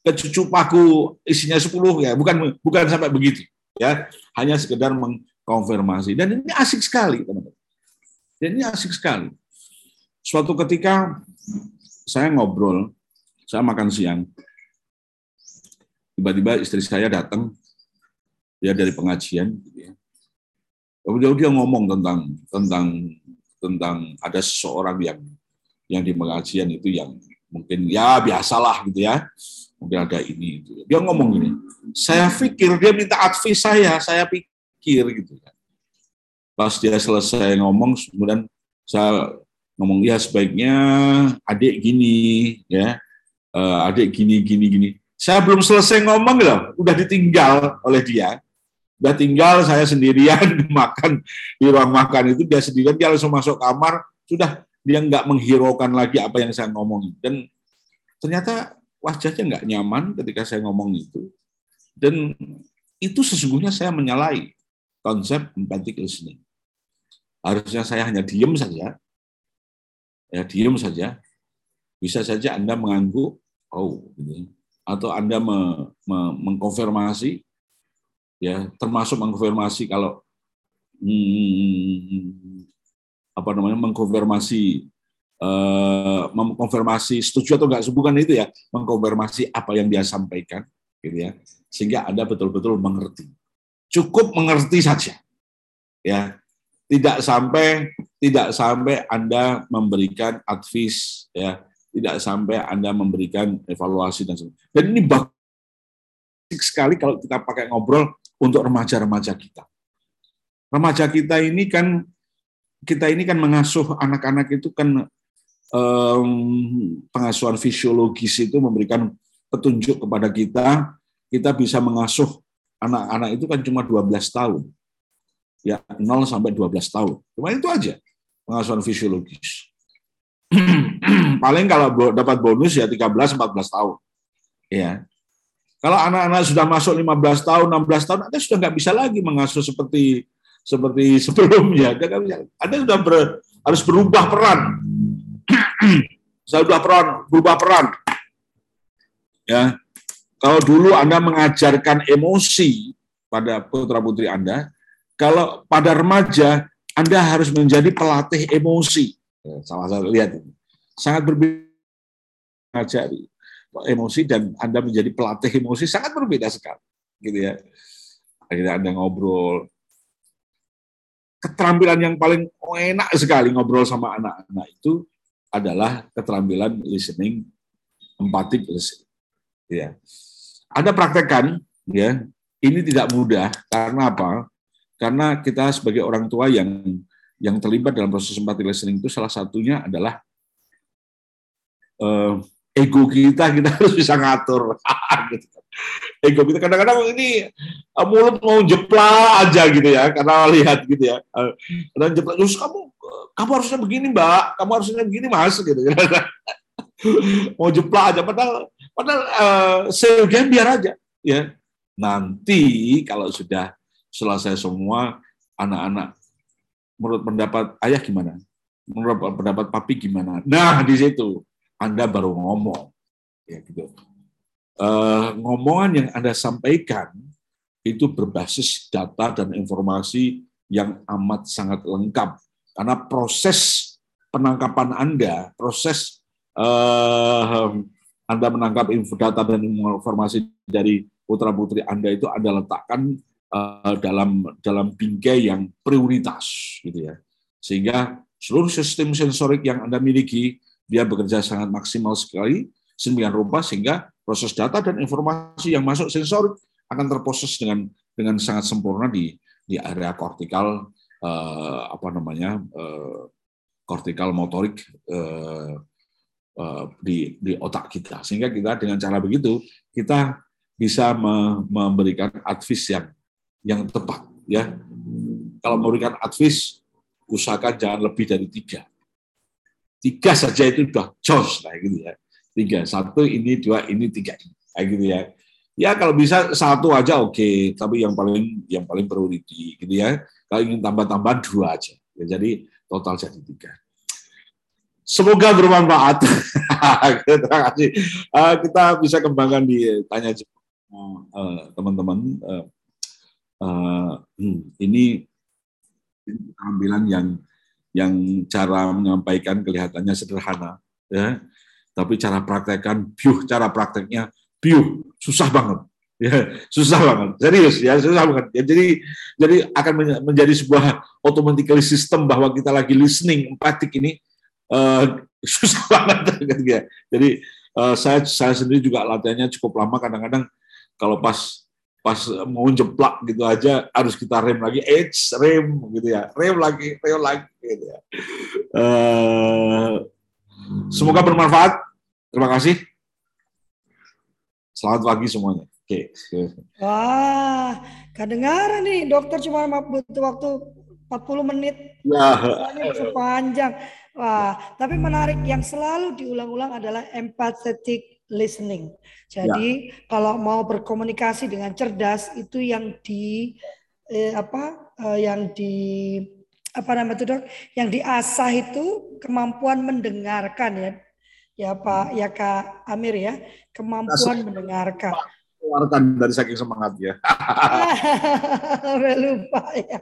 ke 0.00 0.10
cucu 0.16 0.48
paku 0.48 1.12
isinya 1.28 1.60
10 1.60 1.76
ya, 2.00 2.16
bukan 2.16 2.56
bukan 2.64 2.88
sampai 2.88 3.12
begitu 3.12 3.44
ya, 3.76 4.08
hanya 4.40 4.56
sekedar 4.56 4.96
mengkonfirmasi 4.96 6.16
dan 6.16 6.40
ini 6.40 6.52
asik 6.56 6.80
sekali 6.80 7.20
teman-teman. 7.20 7.52
Dan 8.40 8.48
ini 8.56 8.62
asik 8.64 8.96
sekali. 8.96 9.28
Suatu 10.24 10.56
ketika 10.64 11.20
saya 12.08 12.32
ngobrol, 12.32 12.92
saya 13.44 13.60
makan 13.60 13.92
siang, 13.92 14.24
tiba-tiba 16.16 16.64
istri 16.64 16.80
saya 16.80 17.12
datang, 17.12 17.52
dia 18.56 18.72
dari 18.72 18.92
pengajian, 18.96 19.52
gitu 19.68 19.78
ya. 19.84 19.92
Dia 21.36 21.52
ngomong 21.52 21.84
tentang 21.92 22.32
tentang 22.48 22.86
tentang 23.60 23.96
ada 24.24 24.40
seseorang 24.40 24.96
yang 25.04 25.20
yang 25.88 26.02
di 26.02 26.12
pengajian 26.16 26.68
itu 26.72 26.88
yang 26.90 27.16
mungkin 27.52 27.86
ya 27.86 28.18
biasalah 28.18 28.82
gitu 28.88 29.06
ya 29.06 29.28
mungkin 29.84 29.98
ada 30.08 30.18
ini. 30.24 30.64
Gitu. 30.64 30.88
Dia 30.88 30.98
ngomong 31.04 31.28
gini, 31.36 31.48
saya 31.92 32.32
pikir 32.32 32.80
dia 32.80 32.96
minta 32.96 33.20
advice 33.20 33.60
saya, 33.60 34.00
saya 34.00 34.24
pikir 34.24 35.04
gitu 35.20 35.36
kan. 35.44 35.52
Pas 36.56 36.72
dia 36.80 36.96
selesai 36.96 37.60
ngomong, 37.60 37.92
kemudian 38.08 38.48
saya 38.88 39.36
ngomong 39.76 40.00
ya 40.08 40.16
sebaiknya 40.16 40.74
adik 41.44 41.84
gini 41.84 42.16
ya, 42.64 42.96
uh, 43.52 43.84
adik 43.92 44.08
gini 44.16 44.40
gini 44.40 44.66
gini. 44.72 44.88
Saya 45.20 45.44
belum 45.44 45.60
selesai 45.60 46.00
ngomong 46.00 46.40
loh, 46.40 46.60
udah 46.80 46.94
ditinggal 46.96 47.78
oleh 47.84 48.00
dia. 48.00 48.40
Udah 48.96 49.12
tinggal 49.12 49.60
saya 49.66 49.84
sendirian 49.84 50.64
makan 50.78 51.20
di 51.60 51.66
ruang 51.68 51.92
makan 51.92 52.32
itu 52.32 52.46
dia 52.48 52.62
sendirian 52.64 52.96
dia 52.96 53.12
langsung 53.12 53.34
masuk 53.34 53.60
kamar, 53.60 54.00
sudah 54.24 54.64
dia 54.84 55.00
nggak 55.00 55.24
menghiraukan 55.24 55.90
lagi 55.96 56.20
apa 56.20 56.44
yang 56.44 56.52
saya 56.52 56.68
ngomongin 56.68 57.16
dan 57.24 57.48
ternyata 58.20 58.76
wajahnya 59.04 59.42
nggak 59.44 59.64
nyaman 59.68 60.04
ketika 60.16 60.48
saya 60.48 60.64
ngomong 60.64 60.96
itu. 60.96 61.28
Dan 61.92 62.32
itu 62.96 63.20
sesungguhnya 63.20 63.68
saya 63.68 63.92
menyalahi 63.92 64.56
konsep 65.04 65.52
empathic 65.52 66.00
listening. 66.00 66.40
Harusnya 67.44 67.84
saya 67.84 68.08
hanya 68.08 68.24
diem 68.24 68.56
saja, 68.56 68.96
ya 70.32 70.42
diem 70.48 70.72
saja. 70.80 71.20
Bisa 72.00 72.24
saja 72.24 72.56
Anda 72.56 72.76
mengangguk, 72.76 73.36
oh, 73.72 74.12
ini. 74.16 74.48
atau 74.84 75.08
Anda 75.12 75.40
me, 75.40 75.88
me, 76.04 76.18
mengkonfirmasi, 76.44 77.40
ya 78.40 78.68
termasuk 78.76 79.16
mengkonfirmasi 79.16 79.88
kalau 79.88 80.20
hmm, 81.00 82.68
apa 83.34 83.50
namanya 83.52 83.78
mengkonfirmasi 83.78 84.94
Eh, 85.34 86.24
mengkonfirmasi 86.30 87.18
setuju 87.20 87.58
atau 87.58 87.66
enggak 87.66 87.84
bukan 87.90 88.14
itu 88.16 88.38
ya 88.38 88.48
mengkonfirmasi 88.70 89.50
apa 89.50 89.74
yang 89.76 89.90
dia 89.92 90.06
sampaikan 90.06 90.62
gitu 91.02 91.26
ya. 91.26 91.36
Sehingga 91.68 92.06
anda 92.08 92.22
betul-betul 92.24 92.78
mengerti. 92.78 93.28
Cukup 93.90 94.30
mengerti 94.32 94.80
saja 94.80 95.18
ya. 96.06 96.38
Tidak 96.86 97.18
sampai 97.18 97.90
tidak 98.22 98.54
sampai 98.54 99.04
anda 99.10 99.66
memberikan 99.68 100.38
advice 100.46 101.26
ya. 101.34 101.60
Tidak 101.90 102.22
sampai 102.22 102.62
anda 102.64 102.94
memberikan 102.94 103.58
evaluasi 103.66 104.24
dan 104.24 104.38
sebagainya. 104.38 104.70
Dan 104.70 104.84
ini 104.94 105.00
bagus 105.02 105.34
sekali 106.62 106.94
kalau 106.94 107.18
kita 107.18 107.42
pakai 107.42 107.68
ngobrol 107.68 108.16
untuk 108.38 108.62
remaja-remaja 108.64 109.34
kita. 109.34 109.66
Remaja 110.70 111.10
kita 111.10 111.42
ini 111.42 111.66
kan 111.66 112.06
kita 112.84 113.10
ini 113.10 113.24
kan 113.24 113.40
mengasuh 113.40 113.96
anak-anak 113.98 114.52
itu 114.54 114.68
kan 114.70 115.08
um, 115.74 116.30
pengasuhan 117.10 117.58
fisiologis 117.58 118.38
itu 118.44 118.56
memberikan 118.62 119.10
petunjuk 119.50 120.02
kepada 120.04 120.28
kita, 120.30 120.94
kita 121.32 121.50
bisa 121.50 121.82
mengasuh 121.82 122.38
anak-anak 122.78 123.34
itu 123.34 123.44
kan 123.50 123.60
cuma 123.64 123.80
12 123.82 124.06
tahun. 124.30 124.62
Ya, 125.64 125.80
0 125.96 126.28
sampai 126.28 126.52
12 126.52 126.76
tahun. 126.92 127.16
Cuma 127.32 127.48
itu 127.50 127.66
aja 127.72 127.94
pengasuhan 128.44 128.84
fisiologis. 128.84 129.72
Paling 131.44 131.66
kalau 131.66 132.12
dapat 132.12 132.36
bonus 132.38 132.76
ya 132.76 132.84
13 132.84 133.00
14 133.00 133.40
tahun. 133.74 133.96
Ya. 134.68 135.08
Kalau 135.80 136.00
anak-anak 136.00 136.48
sudah 136.48 136.64
masuk 136.64 136.96
15 136.96 137.44
tahun, 137.44 137.66
16 137.68 138.08
tahun, 138.08 138.20
Anda 138.28 138.38
sudah 138.40 138.56
nggak 138.56 138.74
bisa 138.76 138.90
lagi 138.96 139.20
mengasuh 139.20 139.60
seperti 139.60 140.24
seperti 140.64 141.06
sebelumnya. 141.28 141.94
Anda 142.58 142.76
sudah 142.82 142.98
ber, 143.04 143.14
harus 143.62 143.80
berubah 143.84 144.24
peran 144.32 144.60
sudah 146.48 146.80
peran, 146.80 147.06
berubah 147.28 147.56
peran. 147.56 147.86
Ya, 149.44 149.76
kalau 150.40 150.60
dulu 150.60 150.96
Anda 150.96 151.20
mengajarkan 151.20 152.08
emosi 152.08 152.96
pada 153.28 153.60
putra 153.60 154.00
putri 154.00 154.24
Anda, 154.28 154.72
kalau 155.20 155.68
pada 155.68 155.92
remaja 155.92 156.68
Anda 156.96 157.20
harus 157.20 157.52
menjadi 157.52 157.92
pelatih 157.92 158.48
emosi. 158.48 159.12
Ya, 159.44 159.60
salah 159.66 159.88
satu 159.92 160.08
lihat 160.08 160.40
ini. 160.40 160.52
Sangat 160.96 161.26
berbeda 161.26 161.68
mengajari 162.72 163.28
emosi 163.90 164.20
dan 164.24 164.54
Anda 164.62 164.80
menjadi 164.80 165.10
pelatih 165.12 165.50
emosi 165.60 165.84
sangat 165.84 166.14
berbeda 166.14 166.48
sekali, 166.48 166.80
gitu 167.20 167.38
ya. 167.50 167.58
Akhirnya 168.48 168.72
Anda 168.78 168.90
ngobrol, 168.94 169.68
keterampilan 171.44 172.00
yang 172.00 172.14
paling 172.16 172.48
enak 172.64 173.12
sekali 173.20 173.52
ngobrol 173.52 173.84
sama 173.84 174.16
anak-anak 174.16 174.66
itu 174.72 175.04
adalah 175.52 176.08
keterampilan 176.16 176.80
listening, 176.82 177.44
empatik 178.16 178.64
listening. 178.64 179.06
Ya. 179.68 179.94
Ada 180.72 180.90
praktekan, 180.90 181.60
ya. 181.86 182.24
Ini 182.64 182.80
tidak 182.80 183.12
mudah 183.12 183.52
karena 183.68 184.08
apa? 184.08 184.48
Karena 184.96 185.36
kita 185.44 185.68
sebagai 185.68 186.00
orang 186.00 186.32
tua 186.32 186.48
yang 186.48 186.80
yang 187.36 187.60
terlibat 187.60 187.92
dalam 187.92 188.08
proses 188.08 188.40
empatik 188.40 188.64
listening 188.64 188.96
itu 188.96 189.12
salah 189.12 189.28
satunya 189.28 189.84
adalah 189.84 190.24
uh, 192.00 192.40
ego 192.74 193.06
kita 193.06 193.54
kita 193.54 193.68
harus 193.78 193.94
bisa 193.94 194.18
ngatur. 194.18 194.76
gitu 195.32 195.54
ego 196.24 196.42
kita 196.46 196.58
kadang-kadang 196.62 197.12
ini 197.12 197.50
uh, 197.98 198.06
mulut 198.06 198.40
mau 198.40 198.62
jeplak 198.64 199.44
aja 199.46 199.68
gitu 199.68 199.88
ya 199.90 200.08
karena 200.14 200.48
lihat 200.48 200.78
gitu 200.88 201.02
ya. 201.02 201.20
Uh, 201.34 201.52
dan 201.98 202.14
jeplak 202.16 202.34
terus 202.40 202.56
kamu 202.56 202.88
kamu 203.34 203.50
harusnya 203.60 203.78
begini 203.78 204.06
mbak. 204.14 204.56
Kamu 204.56 204.70
harusnya 204.72 205.04
begini 205.04 205.26
mas. 205.28 205.58
Gitu. 205.60 205.80
Mau 207.60 207.68
jeplak 207.68 208.16
aja 208.16 208.20
padahal 208.24 208.70
padahal 208.96 209.22
uh, 209.90 210.46
biar 210.48 210.80
aja 210.80 210.92
ya. 211.20 211.52
Nanti 211.94 213.02
kalau 213.06 213.30
sudah 213.30 213.76
selesai 214.10 214.58
semua 214.58 215.22
anak-anak 215.54 216.16
menurut 216.98 217.22
pendapat 217.22 217.64
ayah 217.84 218.00
gimana? 218.00 218.32
Menurut 218.88 219.18
pendapat 219.36 219.66
papi 219.68 219.94
gimana? 220.08 220.40
Nah 220.46 220.80
di 220.82 220.94
situ 220.96 221.44
anda 221.80 222.04
baru 222.08 222.32
ngomong 222.32 222.90
ya 223.44 223.60
gitu 223.60 223.92
uh, 224.80 225.34
ngomongan 225.38 225.90
yang 225.94 226.08
Anda 226.14 226.32
sampaikan 226.34 227.14
itu 227.84 228.08
berbasis 228.08 228.88
data 228.88 229.44
dan 229.44 229.52
informasi 229.52 230.40
yang 230.72 231.04
amat 231.04 231.44
sangat 231.44 231.84
lengkap. 231.84 232.40
Karena 232.74 232.96
proses 232.96 233.92
penangkapan 234.32 234.96
Anda, 234.96 235.52
proses 235.54 236.24
uh, 236.56 237.76
Anda 238.24 238.46
menangkap 238.48 238.88
info 238.88 239.14
data 239.20 239.44
dan 239.44 239.60
informasi 239.68 240.48
dari 240.64 241.04
putra-putri 241.28 241.84
Anda 241.84 242.08
itu 242.16 242.24
Anda 242.26 242.64
letakkan 242.64 243.20
uh, 243.52 243.94
dalam 244.00 244.48
dalam 244.64 244.96
bingkai 244.96 245.52
yang 245.52 245.68
prioritas 245.84 246.48
gitu 246.80 247.12
ya. 247.12 247.14
Sehingga 247.60 248.24
seluruh 248.40 248.72
sistem 248.72 249.12
sensorik 249.12 249.60
yang 249.60 249.84
Anda 249.84 250.00
miliki 250.00 250.56
dia 250.84 251.02
bekerja 251.04 251.40
sangat 251.40 251.68
maksimal 251.72 252.12
sekali 252.14 252.68
sembilan 252.94 253.32
rupa 253.32 253.58
sehingga 253.64 254.08
proses 254.22 254.54
data 254.54 254.80
dan 254.80 255.00
informasi 255.02 255.74
yang 255.74 255.82
masuk 255.84 256.08
sensorik 256.08 256.54
akan 256.88 257.06
terproses 257.10 257.58
dengan 257.58 257.88
dengan 258.14 258.38
sangat 258.38 258.68
sempurna 258.68 259.10
di 259.10 259.34
di 259.64 259.80
area 259.80 260.14
kortikal 260.14 260.92
eh, 261.24 261.82
apa 261.90 262.08
namanya 262.14 262.60
eh, 262.60 264.30
motorik 264.32 264.80
eh, 265.08 265.74
eh, 266.56 266.84
di 267.02 267.36
di 267.40 267.52
otak 267.58 267.90
kita. 267.90 268.22
Sehingga 268.22 268.52
kita 268.52 268.78
dengan 268.78 269.00
cara 269.00 269.18
begitu 269.18 269.60
kita 269.90 270.38
bisa 270.74 271.14
me, 271.14 271.64
memberikan 271.68 272.30
advice 272.44 272.86
yang 272.92 273.06
yang 273.64 273.80
tepat 273.88 274.24
ya. 274.46 274.76
Kalau 275.64 275.80
memberikan 275.80 276.14
advice 276.20 276.84
usahakan 277.24 277.80
jangan 277.80 278.00
lebih 278.04 278.28
dari 278.28 278.46
tiga 278.52 278.84
tiga 280.04 280.36
saja 280.36 280.68
itu 280.68 280.84
sudah 280.92 281.16
jos 281.24 281.64
lah 281.64 281.72
gitu 281.80 282.04
ya. 282.04 282.12
Tiga 282.52 282.78
satu 282.84 283.24
ini 283.24 283.56
dua 283.56 283.88
ini 283.88 284.12
tiga 284.12 284.36
kayak 284.76 284.86
gitu 284.92 285.04
ya. 285.08 285.20
Ya 285.74 285.90
kalau 285.96 286.12
bisa 286.12 286.52
satu 286.52 286.92
aja 286.92 287.18
oke 287.18 287.34
okay. 287.34 287.72
tapi 287.72 288.04
yang 288.04 288.12
paling 288.12 288.68
yang 288.68 288.84
paling 288.84 289.08
priority 289.08 289.80
gitu 289.80 289.94
ya. 289.96 290.20
Kalau 290.52 290.60
ingin 290.60 290.84
tambah-tambah 290.84 291.40
dua 291.48 291.80
aja. 291.80 291.96
Ya, 292.14 292.36
jadi 292.36 292.68
total 292.84 293.16
jadi 293.16 293.40
tiga. 293.40 293.72
Semoga 295.04 295.56
bermanfaat. 295.56 296.20
Terima 297.24 297.58
kasih 297.72 297.88
uh, 298.28 298.54
kita 298.60 298.84
bisa 299.00 299.16
kembangkan 299.24 299.64
di 299.64 300.04
tanya 300.12 300.36
uh, 300.92 301.72
teman-teman. 301.72 302.18
Uh, 302.44 302.64
uh, 303.64 304.12
hmm, 304.36 304.68
ini 304.78 305.24
keterampilan 306.24 307.02
yang 307.08 307.26
yang 307.94 308.12
cara 308.50 308.90
menyampaikan 308.90 309.62
kelihatannya 309.62 310.14
sederhana 310.18 310.82
ya 311.08 311.38
tapi 311.94 312.18
cara 312.18 312.42
praktekkan, 312.42 313.06
biuh 313.14 313.46
cara 313.46 313.70
prakteknya, 313.70 314.28
biuh 314.58 315.06
susah 315.22 315.48
banget. 315.48 315.80
Ya, 316.14 316.46
susah 316.70 317.02
banget, 317.02 317.30
serius 317.42 317.76
ya, 317.82 317.98
susah 317.98 318.22
banget. 318.22 318.46
Ya, 318.54 318.62
jadi 318.62 319.02
jadi 319.34 319.56
akan 319.74 319.94
menjadi 320.22 320.54
sebuah 320.62 321.02
automatically 321.26 321.82
system 321.82 322.30
bahwa 322.30 322.54
kita 322.54 322.70
lagi 322.70 322.94
listening, 322.94 323.50
empatik 323.50 323.90
ini 323.98 324.18
uh, 324.70 325.22
susah 325.58 325.82
banget. 325.90 326.18
ya. 326.66 326.80
Jadi 327.10 327.42
uh, 327.74 327.94
saya 327.98 328.22
saya 328.26 328.54
sendiri 328.54 328.82
juga 328.82 329.02
latihannya 329.06 329.50
cukup 329.58 329.82
lama. 329.82 329.98
Kadang-kadang 329.98 330.46
kalau 330.98 331.18
pas 331.18 331.63
pas 332.04 332.20
mau 332.44 332.68
jeplak 332.68 333.24
gitu 333.24 333.48
aja 333.48 333.88
harus 333.96 334.12
kita 334.12 334.36
rem 334.44 334.60
lagi, 334.60 334.84
edge 334.84 335.32
rem 335.40 335.80
gitu 335.96 336.12
ya, 336.12 336.28
rem 336.36 336.60
lagi, 336.60 337.00
rem 337.00 337.20
lagi 337.24 337.48
gitu 337.64 337.84
ya. 337.88 337.98
Uh, 338.76 340.04
Semoga 340.88 341.20
bermanfaat. 341.24 341.80
Terima 342.32 342.48
kasih. 342.50 342.80
Selamat 344.74 345.00
pagi 345.06 345.26
semuanya. 345.30 345.64
Oke. 345.84 346.10
Wah, 346.80 347.78
kedengaran 348.16 348.82
nih 348.82 349.06
dokter 349.06 349.38
cuma 349.44 349.68
butuh 349.68 350.22
waktu 350.24 350.50
40 351.06 351.50
menit. 351.54 351.76
Ya. 352.02 352.40
Sepanjang. 352.96 353.72
Wah, 354.14 354.54
tapi 354.78 354.94
menarik 354.98 355.38
yang 355.46 355.62
selalu 355.62 356.14
diulang-ulang 356.18 356.78
adalah 356.78 357.06
empathetic 357.14 358.13
listening. 358.34 358.90
Jadi 359.30 359.88
ya. 359.88 360.10
kalau 360.10 360.34
mau 360.34 360.66
berkomunikasi 360.66 361.46
dengan 361.46 361.70
cerdas 361.78 362.34
itu 362.34 362.58
yang 362.58 362.98
di 363.06 363.54
eh, 364.10 364.34
apa 364.34 364.92
eh, 364.98 365.18
yang 365.24 365.54
di 365.54 365.74
apa 366.74 366.90
nama 366.98 367.14
itu 367.14 367.24
dok? 367.24 367.42
Yang 367.78 367.88
diasah 368.02 368.50
itu 368.50 368.84
kemampuan 369.22 369.86
mendengarkan 369.86 370.72
ya, 370.74 370.92
ya 371.54 371.70
Pak, 371.78 372.06
ya 372.18 372.28
Kak 372.34 372.82
Amir 372.90 373.14
ya, 373.14 373.34
kemampuan 373.70 374.42
Asal, 374.42 374.46
mendengarkan. 374.46 375.14
Keluarkan 375.62 376.02
dari 376.18 376.34
saking 376.34 376.58
semangat 376.58 376.92
ya. 376.98 377.14
lupa 379.24 379.62
ya. 379.78 379.98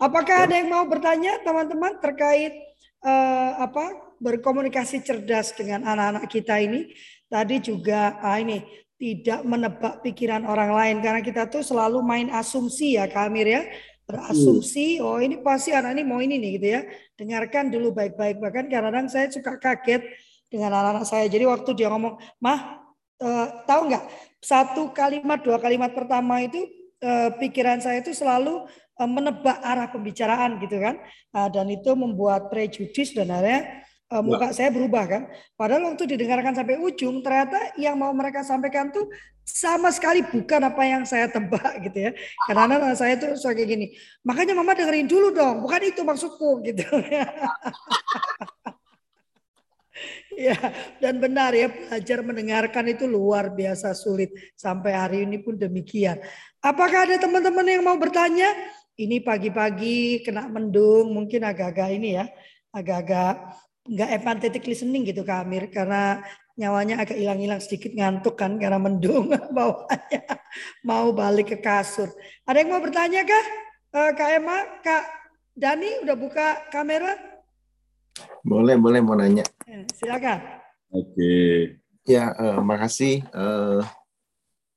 Apakah 0.00 0.48
ada 0.48 0.58
yang 0.58 0.72
mau 0.72 0.82
bertanya 0.88 1.38
teman-teman 1.44 2.00
terkait 2.00 2.56
uh, 3.04 3.62
apa 3.62 4.16
berkomunikasi 4.18 5.04
cerdas 5.04 5.52
dengan 5.54 5.84
anak-anak 5.86 6.24
kita 6.26 6.58
ini? 6.58 6.90
Tadi 7.34 7.58
juga 7.58 8.22
ah, 8.22 8.38
ini 8.38 8.62
tidak 8.94 9.42
menebak 9.42 10.06
pikiran 10.06 10.46
orang 10.46 10.70
lain. 10.70 10.96
Karena 11.02 11.18
kita 11.18 11.50
tuh 11.50 11.66
selalu 11.66 11.98
main 11.98 12.30
asumsi 12.30 12.94
ya 12.94 13.10
Kak 13.10 13.26
Amir 13.26 13.50
ya. 13.50 13.62
Berasumsi 14.04 15.00
oh 15.00 15.16
ini 15.16 15.40
pasti 15.40 15.72
anak 15.72 15.96
ini 15.98 16.04
mau 16.06 16.22
ini 16.22 16.38
nih 16.38 16.50
gitu 16.60 16.66
ya. 16.78 16.80
Dengarkan 17.18 17.74
dulu 17.74 17.90
baik-baik. 17.90 18.38
Bahkan 18.38 18.70
kadang-kadang 18.70 19.10
saya 19.10 19.26
suka 19.34 19.58
kaget 19.58 20.06
dengan 20.46 20.70
anak-anak 20.78 21.04
saya. 21.10 21.26
Jadi 21.26 21.42
waktu 21.42 21.70
dia 21.74 21.90
ngomong 21.90 22.22
mah 22.38 22.84
uh, 23.18 23.46
tahu 23.66 23.90
nggak? 23.90 24.04
Satu 24.38 24.94
kalimat 24.94 25.42
dua 25.42 25.58
kalimat 25.58 25.90
pertama 25.90 26.38
itu 26.44 26.62
uh, 27.02 27.34
pikiran 27.40 27.82
saya 27.82 27.98
itu 27.98 28.14
selalu 28.14 28.62
uh, 29.00 29.10
menebak 29.10 29.58
arah 29.58 29.90
pembicaraan 29.90 30.62
gitu 30.62 30.78
kan. 30.78 31.02
Uh, 31.34 31.50
dan 31.50 31.66
itu 31.66 31.90
membuat 31.98 32.46
prejudis 32.46 33.10
dan 33.10 33.32
akhirnya 33.32 33.82
uh, 34.12 34.22
muka 34.24 34.52
saya 34.52 34.68
berubah 34.74 35.04
kan. 35.08 35.22
Padahal 35.56 35.94
waktu 35.94 36.16
didengarkan 36.16 36.52
sampai 36.52 36.76
ujung 36.76 37.24
ternyata 37.24 37.72
yang 37.80 37.96
mau 37.96 38.12
mereka 38.12 38.44
sampaikan 38.44 38.92
tuh 38.92 39.08
sama 39.44 39.92
sekali 39.92 40.24
bukan 40.24 40.60
apa 40.64 40.82
yang 40.88 41.02
saya 41.04 41.28
tebak 41.28 41.84
gitu 41.88 42.10
ya. 42.10 42.12
Karena 42.48 42.62
anak 42.68 42.96
saya 42.96 43.14
tuh 43.16 43.36
suka 43.36 43.56
kayak 43.56 43.68
gini. 43.68 43.86
Makanya 44.24 44.56
mama 44.56 44.72
dengerin 44.76 45.08
dulu 45.08 45.32
dong, 45.32 45.64
bukan 45.64 45.80
itu 45.84 46.00
maksudku 46.04 46.60
gitu. 46.68 46.84
ya, 50.34 50.58
dan 50.98 51.22
benar 51.22 51.54
ya 51.54 51.70
belajar 51.70 52.18
mendengarkan 52.24 52.84
itu 52.90 53.06
luar 53.06 53.54
biasa 53.54 53.94
sulit 53.94 54.34
sampai 54.58 54.92
hari 54.96 55.18
ini 55.28 55.38
pun 55.38 55.54
demikian. 55.54 56.18
Apakah 56.64 57.06
ada 57.06 57.16
teman-teman 57.20 57.68
yang 57.68 57.84
mau 57.84 57.94
bertanya? 58.00 58.48
Ini 58.94 59.26
pagi-pagi 59.26 60.22
kena 60.22 60.46
mendung, 60.46 61.10
mungkin 61.10 61.42
agak-agak 61.42 61.98
ini 61.98 62.14
ya, 62.14 62.30
agak-agak 62.70 63.63
nggak 63.84 64.10
empathetic 64.20 64.64
listening 64.64 65.04
gitu 65.04 65.20
Kak 65.22 65.44
Amir 65.44 65.68
karena 65.68 66.24
nyawanya 66.54 67.02
agak 67.02 67.18
hilang-hilang 67.18 67.60
sedikit 67.60 67.92
ngantuk 67.92 68.38
kan 68.38 68.56
karena 68.56 68.78
mendung 68.80 69.28
bawahnya 69.56 70.40
mau 70.86 71.10
balik 71.12 71.52
ke 71.52 71.58
kasur. 71.60 72.08
Ada 72.48 72.62
yang 72.64 72.70
mau 72.72 72.80
bertanya 72.80 73.26
kah? 73.26 73.46
Uh, 73.94 74.10
Kak 74.14 74.30
Emma, 74.40 74.58
Kak 74.82 75.04
Dani 75.54 76.02
udah 76.02 76.16
buka 76.18 76.66
kamera? 76.70 77.14
Boleh, 78.42 78.74
boleh 78.78 79.00
mau 79.02 79.18
nanya. 79.18 79.46
Ya, 79.66 79.82
silakan. 79.94 80.38
Oke. 80.90 81.34
Ya, 82.06 82.34
uh, 82.36 82.58
makasih 82.62 83.26
uh, 83.34 83.82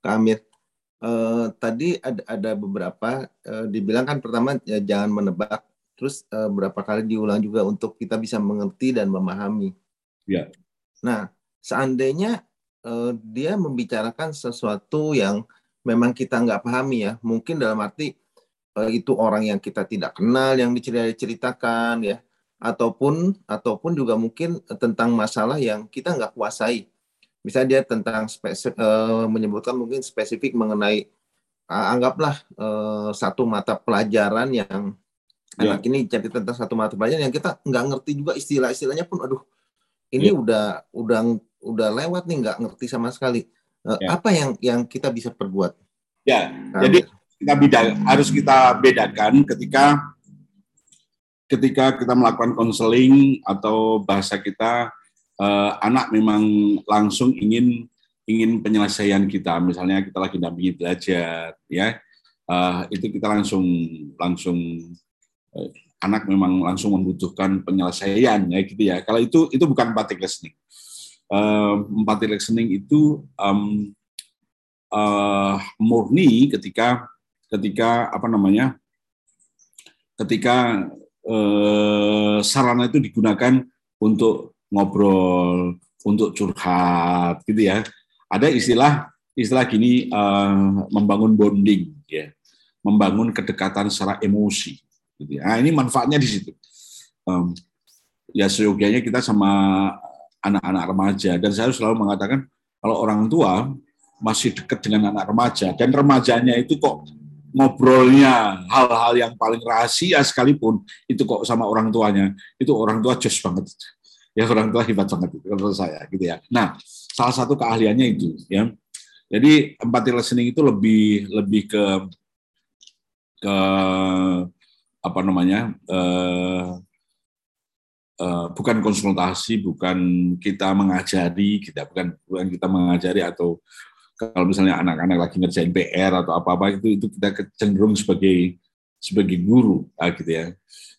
Kak 0.01 0.17
Amir. 0.17 0.39
Uh, 0.97 1.53
tadi 1.61 2.01
ada 2.01 2.25
ada 2.25 2.51
beberapa 2.57 3.29
uh, 3.45 3.65
dibilang 3.69 4.01
kan 4.01 4.17
pertama 4.17 4.57
ya 4.65 4.81
jangan 4.81 5.13
menebak 5.13 5.61
terus 5.97 6.23
uh, 6.29 6.47
berapa 6.47 6.77
kali 6.77 7.03
diulang 7.09 7.41
juga 7.41 7.65
untuk 7.65 7.97
kita 7.97 8.15
bisa 8.21 8.37
mengerti 8.37 8.93
dan 8.93 9.09
memahami. 9.09 9.73
Ya. 10.29 10.53
Nah, 11.01 11.33
seandainya 11.57 12.45
uh, 12.85 13.17
dia 13.17 13.57
membicarakan 13.57 14.31
sesuatu 14.31 15.17
yang 15.17 15.43
memang 15.81 16.13
kita 16.13 16.37
nggak 16.37 16.61
pahami 16.61 17.09
ya, 17.09 17.13
mungkin 17.25 17.57
dalam 17.57 17.81
arti 17.81 18.13
uh, 18.77 18.87
itu 18.87 19.17
orang 19.17 19.49
yang 19.49 19.59
kita 19.59 19.83
tidak 19.89 20.21
kenal 20.21 20.53
yang 20.53 20.71
diceritakan 20.77 22.05
ya, 22.05 22.21
ataupun 22.61 23.33
ataupun 23.49 23.91
juga 23.97 24.13
mungkin 24.13 24.61
tentang 24.77 25.17
masalah 25.17 25.57
yang 25.57 25.89
kita 25.89 26.13
nggak 26.13 26.37
kuasai. 26.37 26.85
Misalnya 27.41 27.79
dia 27.79 27.81
tentang 27.87 28.29
spesif, 28.29 28.75
uh, 28.77 29.25
menyebutkan 29.25 29.73
mungkin 29.73 30.03
spesifik 30.05 30.53
mengenai 30.53 31.09
uh, 31.71 31.85
anggaplah 31.95 32.35
uh, 32.59 33.09
satu 33.15 33.47
mata 33.47 33.73
pelajaran 33.79 34.51
yang 34.51 34.93
anak 35.57 35.81
ini 35.89 36.05
cerita 36.05 36.37
tentang 36.37 36.57
satu 36.57 36.77
mata 36.77 36.93
pelajaran 36.93 37.27
yang 37.27 37.33
kita 37.33 37.57
nggak 37.65 37.83
ngerti 37.89 38.11
juga 38.13 38.31
istilah-istilahnya 38.37 39.09
pun 39.09 39.25
aduh 39.25 39.41
ini 40.13 40.31
ya. 40.31 40.33
udah 40.37 40.65
udah 40.93 41.19
udah 41.65 41.89
lewat 41.91 42.23
nih 42.29 42.37
nggak 42.45 42.57
ngerti 42.63 42.85
sama 42.87 43.11
sekali. 43.11 43.49
Uh, 43.83 43.99
ya. 43.99 44.15
Apa 44.15 44.29
yang 44.31 44.49
yang 44.63 44.79
kita 44.87 45.11
bisa 45.11 45.33
perbuat? 45.33 45.75
Ya, 46.27 46.51
nah, 46.51 46.83
jadi 46.83 47.07
kita 47.39 47.53
beda, 47.55 47.79
harus 48.03 48.27
kita 48.33 48.75
bedakan 48.81 49.47
ketika 49.47 50.03
ketika 51.47 51.95
kita 51.95 52.11
melakukan 52.11 52.51
konseling 52.59 53.39
atau 53.47 54.03
bahasa 54.03 54.35
kita 54.35 54.91
uh, 55.39 55.71
anak 55.79 56.11
memang 56.11 56.43
langsung 56.83 57.31
ingin 57.31 57.87
ingin 58.27 58.59
penyelesaian 58.59 59.23
kita 59.31 59.55
misalnya 59.63 60.03
kita 60.03 60.19
lagi 60.19 60.35
dampingi 60.35 60.75
belajar 60.75 61.55
ya 61.71 61.95
uh, 62.51 62.83
itu 62.91 63.07
kita 63.07 63.31
langsung 63.31 63.63
langsung 64.19 64.59
anak 65.97 66.29
memang 66.29 66.61
langsung 66.61 66.93
membutuhkan 66.93 67.65
penyelesaian 67.65 68.45
ya 68.47 68.59
gitu 68.61 68.81
ya 68.81 69.01
kalau 69.01 69.17
itu 69.17 69.49
itu 69.49 69.63
bukan 69.65 69.91
empathic 69.93 70.21
listening 70.21 70.53
empathic 71.27 72.39
listening 72.39 72.71
itu 72.71 73.25
um, 73.35 73.91
uh, 74.93 75.59
murni 75.75 76.47
ketika 76.47 77.09
ketika 77.51 78.07
apa 78.13 78.27
namanya 78.31 78.79
ketika 80.17 80.87
uh, 81.27 82.39
sarana 82.41 82.89
itu 82.89 82.97
digunakan 82.97 83.61
untuk 84.01 84.57
ngobrol, 84.73 85.77
untuk 86.03 86.33
curhat, 86.35 87.41
gitu 87.47 87.69
ya. 87.69 87.83
Ada 88.27 88.51
istilah 88.51 89.07
istilah 89.37 89.63
gini 89.69 90.09
uh, 90.11 90.87
membangun 90.91 91.37
bonding, 91.37 91.93
ya, 92.09 92.33
membangun 92.83 93.31
kedekatan 93.31 93.87
secara 93.87 94.19
emosi. 94.19 94.81
Gitu 95.17 95.41
ya. 95.41 95.43
Nah 95.45 95.57
ini 95.61 95.69
manfaatnya 95.73 96.21
di 96.21 96.27
situ. 96.29 96.51
Um, 97.27 97.51
ya 98.31 98.47
seyogianya 98.47 99.03
kita 99.03 99.19
sama 99.19 99.49
anak-anak 100.39 100.83
remaja 100.93 101.31
dan 101.35 101.51
saya 101.51 101.73
selalu 101.73 102.07
mengatakan 102.07 102.47
kalau 102.79 102.95
orang 103.03 103.27
tua 103.27 103.73
masih 104.21 104.55
dekat 104.55 104.79
dengan 104.79 105.11
anak 105.11 105.27
remaja 105.27 105.75
dan 105.75 105.89
remajanya 105.91 106.55
itu 106.55 106.79
kok 106.79 107.03
ngobrolnya 107.51 108.63
hal-hal 108.69 109.13
yang 109.17 109.33
paling 109.35 109.59
rahasia 109.59 110.21
sekalipun 110.23 110.85
itu 111.09 111.25
kok 111.25 111.43
sama 111.43 111.65
orang 111.65 111.91
tuanya 111.91 112.31
itu 112.61 112.71
orang 112.71 113.01
tua 113.01 113.17
jos 113.17 113.37
banget 113.43 113.65
ya 114.37 114.45
orang 114.45 114.69
tua 114.69 114.85
hebat 114.85 115.09
banget 115.09 115.29
itu 115.33 115.47
menurut 115.49 115.73
saya 115.73 116.05
gitu 116.13 116.21
ya. 116.21 116.37
Nah, 116.53 116.77
salah 117.17 117.33
satu 117.33 117.57
keahliannya 117.57 118.05
itu 118.13 118.37
ya. 118.45 118.69
Jadi 119.27 119.75
empathy 119.81 120.11
listening 120.13 120.53
itu 120.53 120.61
lebih 120.61 121.25
lebih 121.33 121.61
ke 121.65 121.83
ke 123.41 123.55
apa 125.07 125.19
namanya? 125.23 125.71
Uh, 125.87 126.83
uh, 128.19 128.45
bukan 128.53 128.83
konsultasi, 128.83 129.61
bukan 129.61 129.97
kita 130.37 130.73
mengajari, 130.75 131.63
kita 131.63 131.87
bukan 131.87 132.13
bukan 132.27 132.47
kita 132.51 132.67
mengajari 132.67 133.21
atau 133.23 133.61
kalau 134.17 134.49
misalnya 134.49 134.81
anak-anak 134.81 135.17
lagi 135.29 135.37
ngerjain 135.37 135.69
PR 135.69 136.25
atau 136.25 136.33
apa-apa 136.33 136.81
itu 136.81 136.97
itu 136.97 137.05
kita 137.13 137.47
cenderung 137.53 137.93
sebagai 137.93 138.57
sebagai 138.97 139.37
guru 139.39 139.85
ah, 139.95 140.09
gitu 140.09 140.31
ya. 140.33 140.45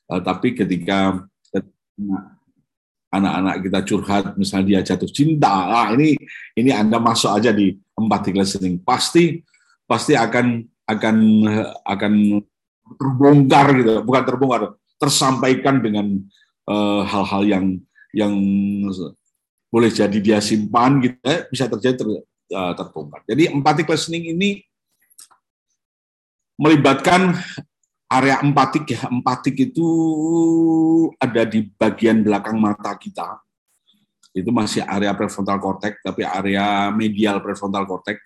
Uh, 0.06 0.22
tapi 0.22 0.54
ketika 0.54 1.26
anak-anak 3.10 3.56
kita 3.64 3.80
curhat, 3.84 4.24
misalnya 4.38 4.66
dia 4.70 4.80
jatuh 4.94 5.10
cinta, 5.10 5.50
ah 5.50 5.88
ini 5.96 6.14
ini 6.54 6.70
Anda 6.70 7.02
masuk 7.02 7.34
aja 7.34 7.50
di 7.50 7.74
empathic 7.98 8.38
listening, 8.38 8.78
pasti 8.80 9.42
pasti 9.88 10.14
akan 10.14 10.62
akan 10.88 11.16
akan 11.84 12.12
terbongkar 12.96 13.66
gitu, 13.76 13.92
bukan 14.06 14.22
terbongkar, 14.24 14.62
tersampaikan 14.96 15.82
dengan 15.82 16.06
eh, 16.68 17.02
hal-hal 17.04 17.42
uh, 17.44 17.48
yang 17.48 17.64
yang 18.16 18.34
boleh 19.68 19.92
jadi 19.92 20.18
dia 20.22 20.38
simpan 20.40 21.04
gitu, 21.04 21.20
ya, 21.20 21.44
bisa 21.52 21.68
terjadi 21.68 22.00
ter, 22.00 22.08
uh, 22.56 22.72
terbongkar. 22.72 23.20
Jadi 23.28 23.52
empathic 23.52 23.84
listening 23.92 24.32
ini 24.32 24.64
melibatkan 26.56 27.36
area 28.08 28.40
empatik 28.40 28.88
ya, 28.88 29.12
empatik 29.12 29.68
itu 29.68 29.86
ada 31.20 31.44
di 31.44 31.68
bagian 31.76 32.24
belakang 32.24 32.56
mata 32.56 32.96
kita. 32.96 33.44
Itu 34.32 34.48
masih 34.48 34.84
area 34.88 35.12
prefrontal 35.12 35.60
cortex, 35.60 36.00
tapi 36.00 36.24
area 36.24 36.88
medial 36.88 37.44
prefrontal 37.44 37.84
cortex. 37.84 38.18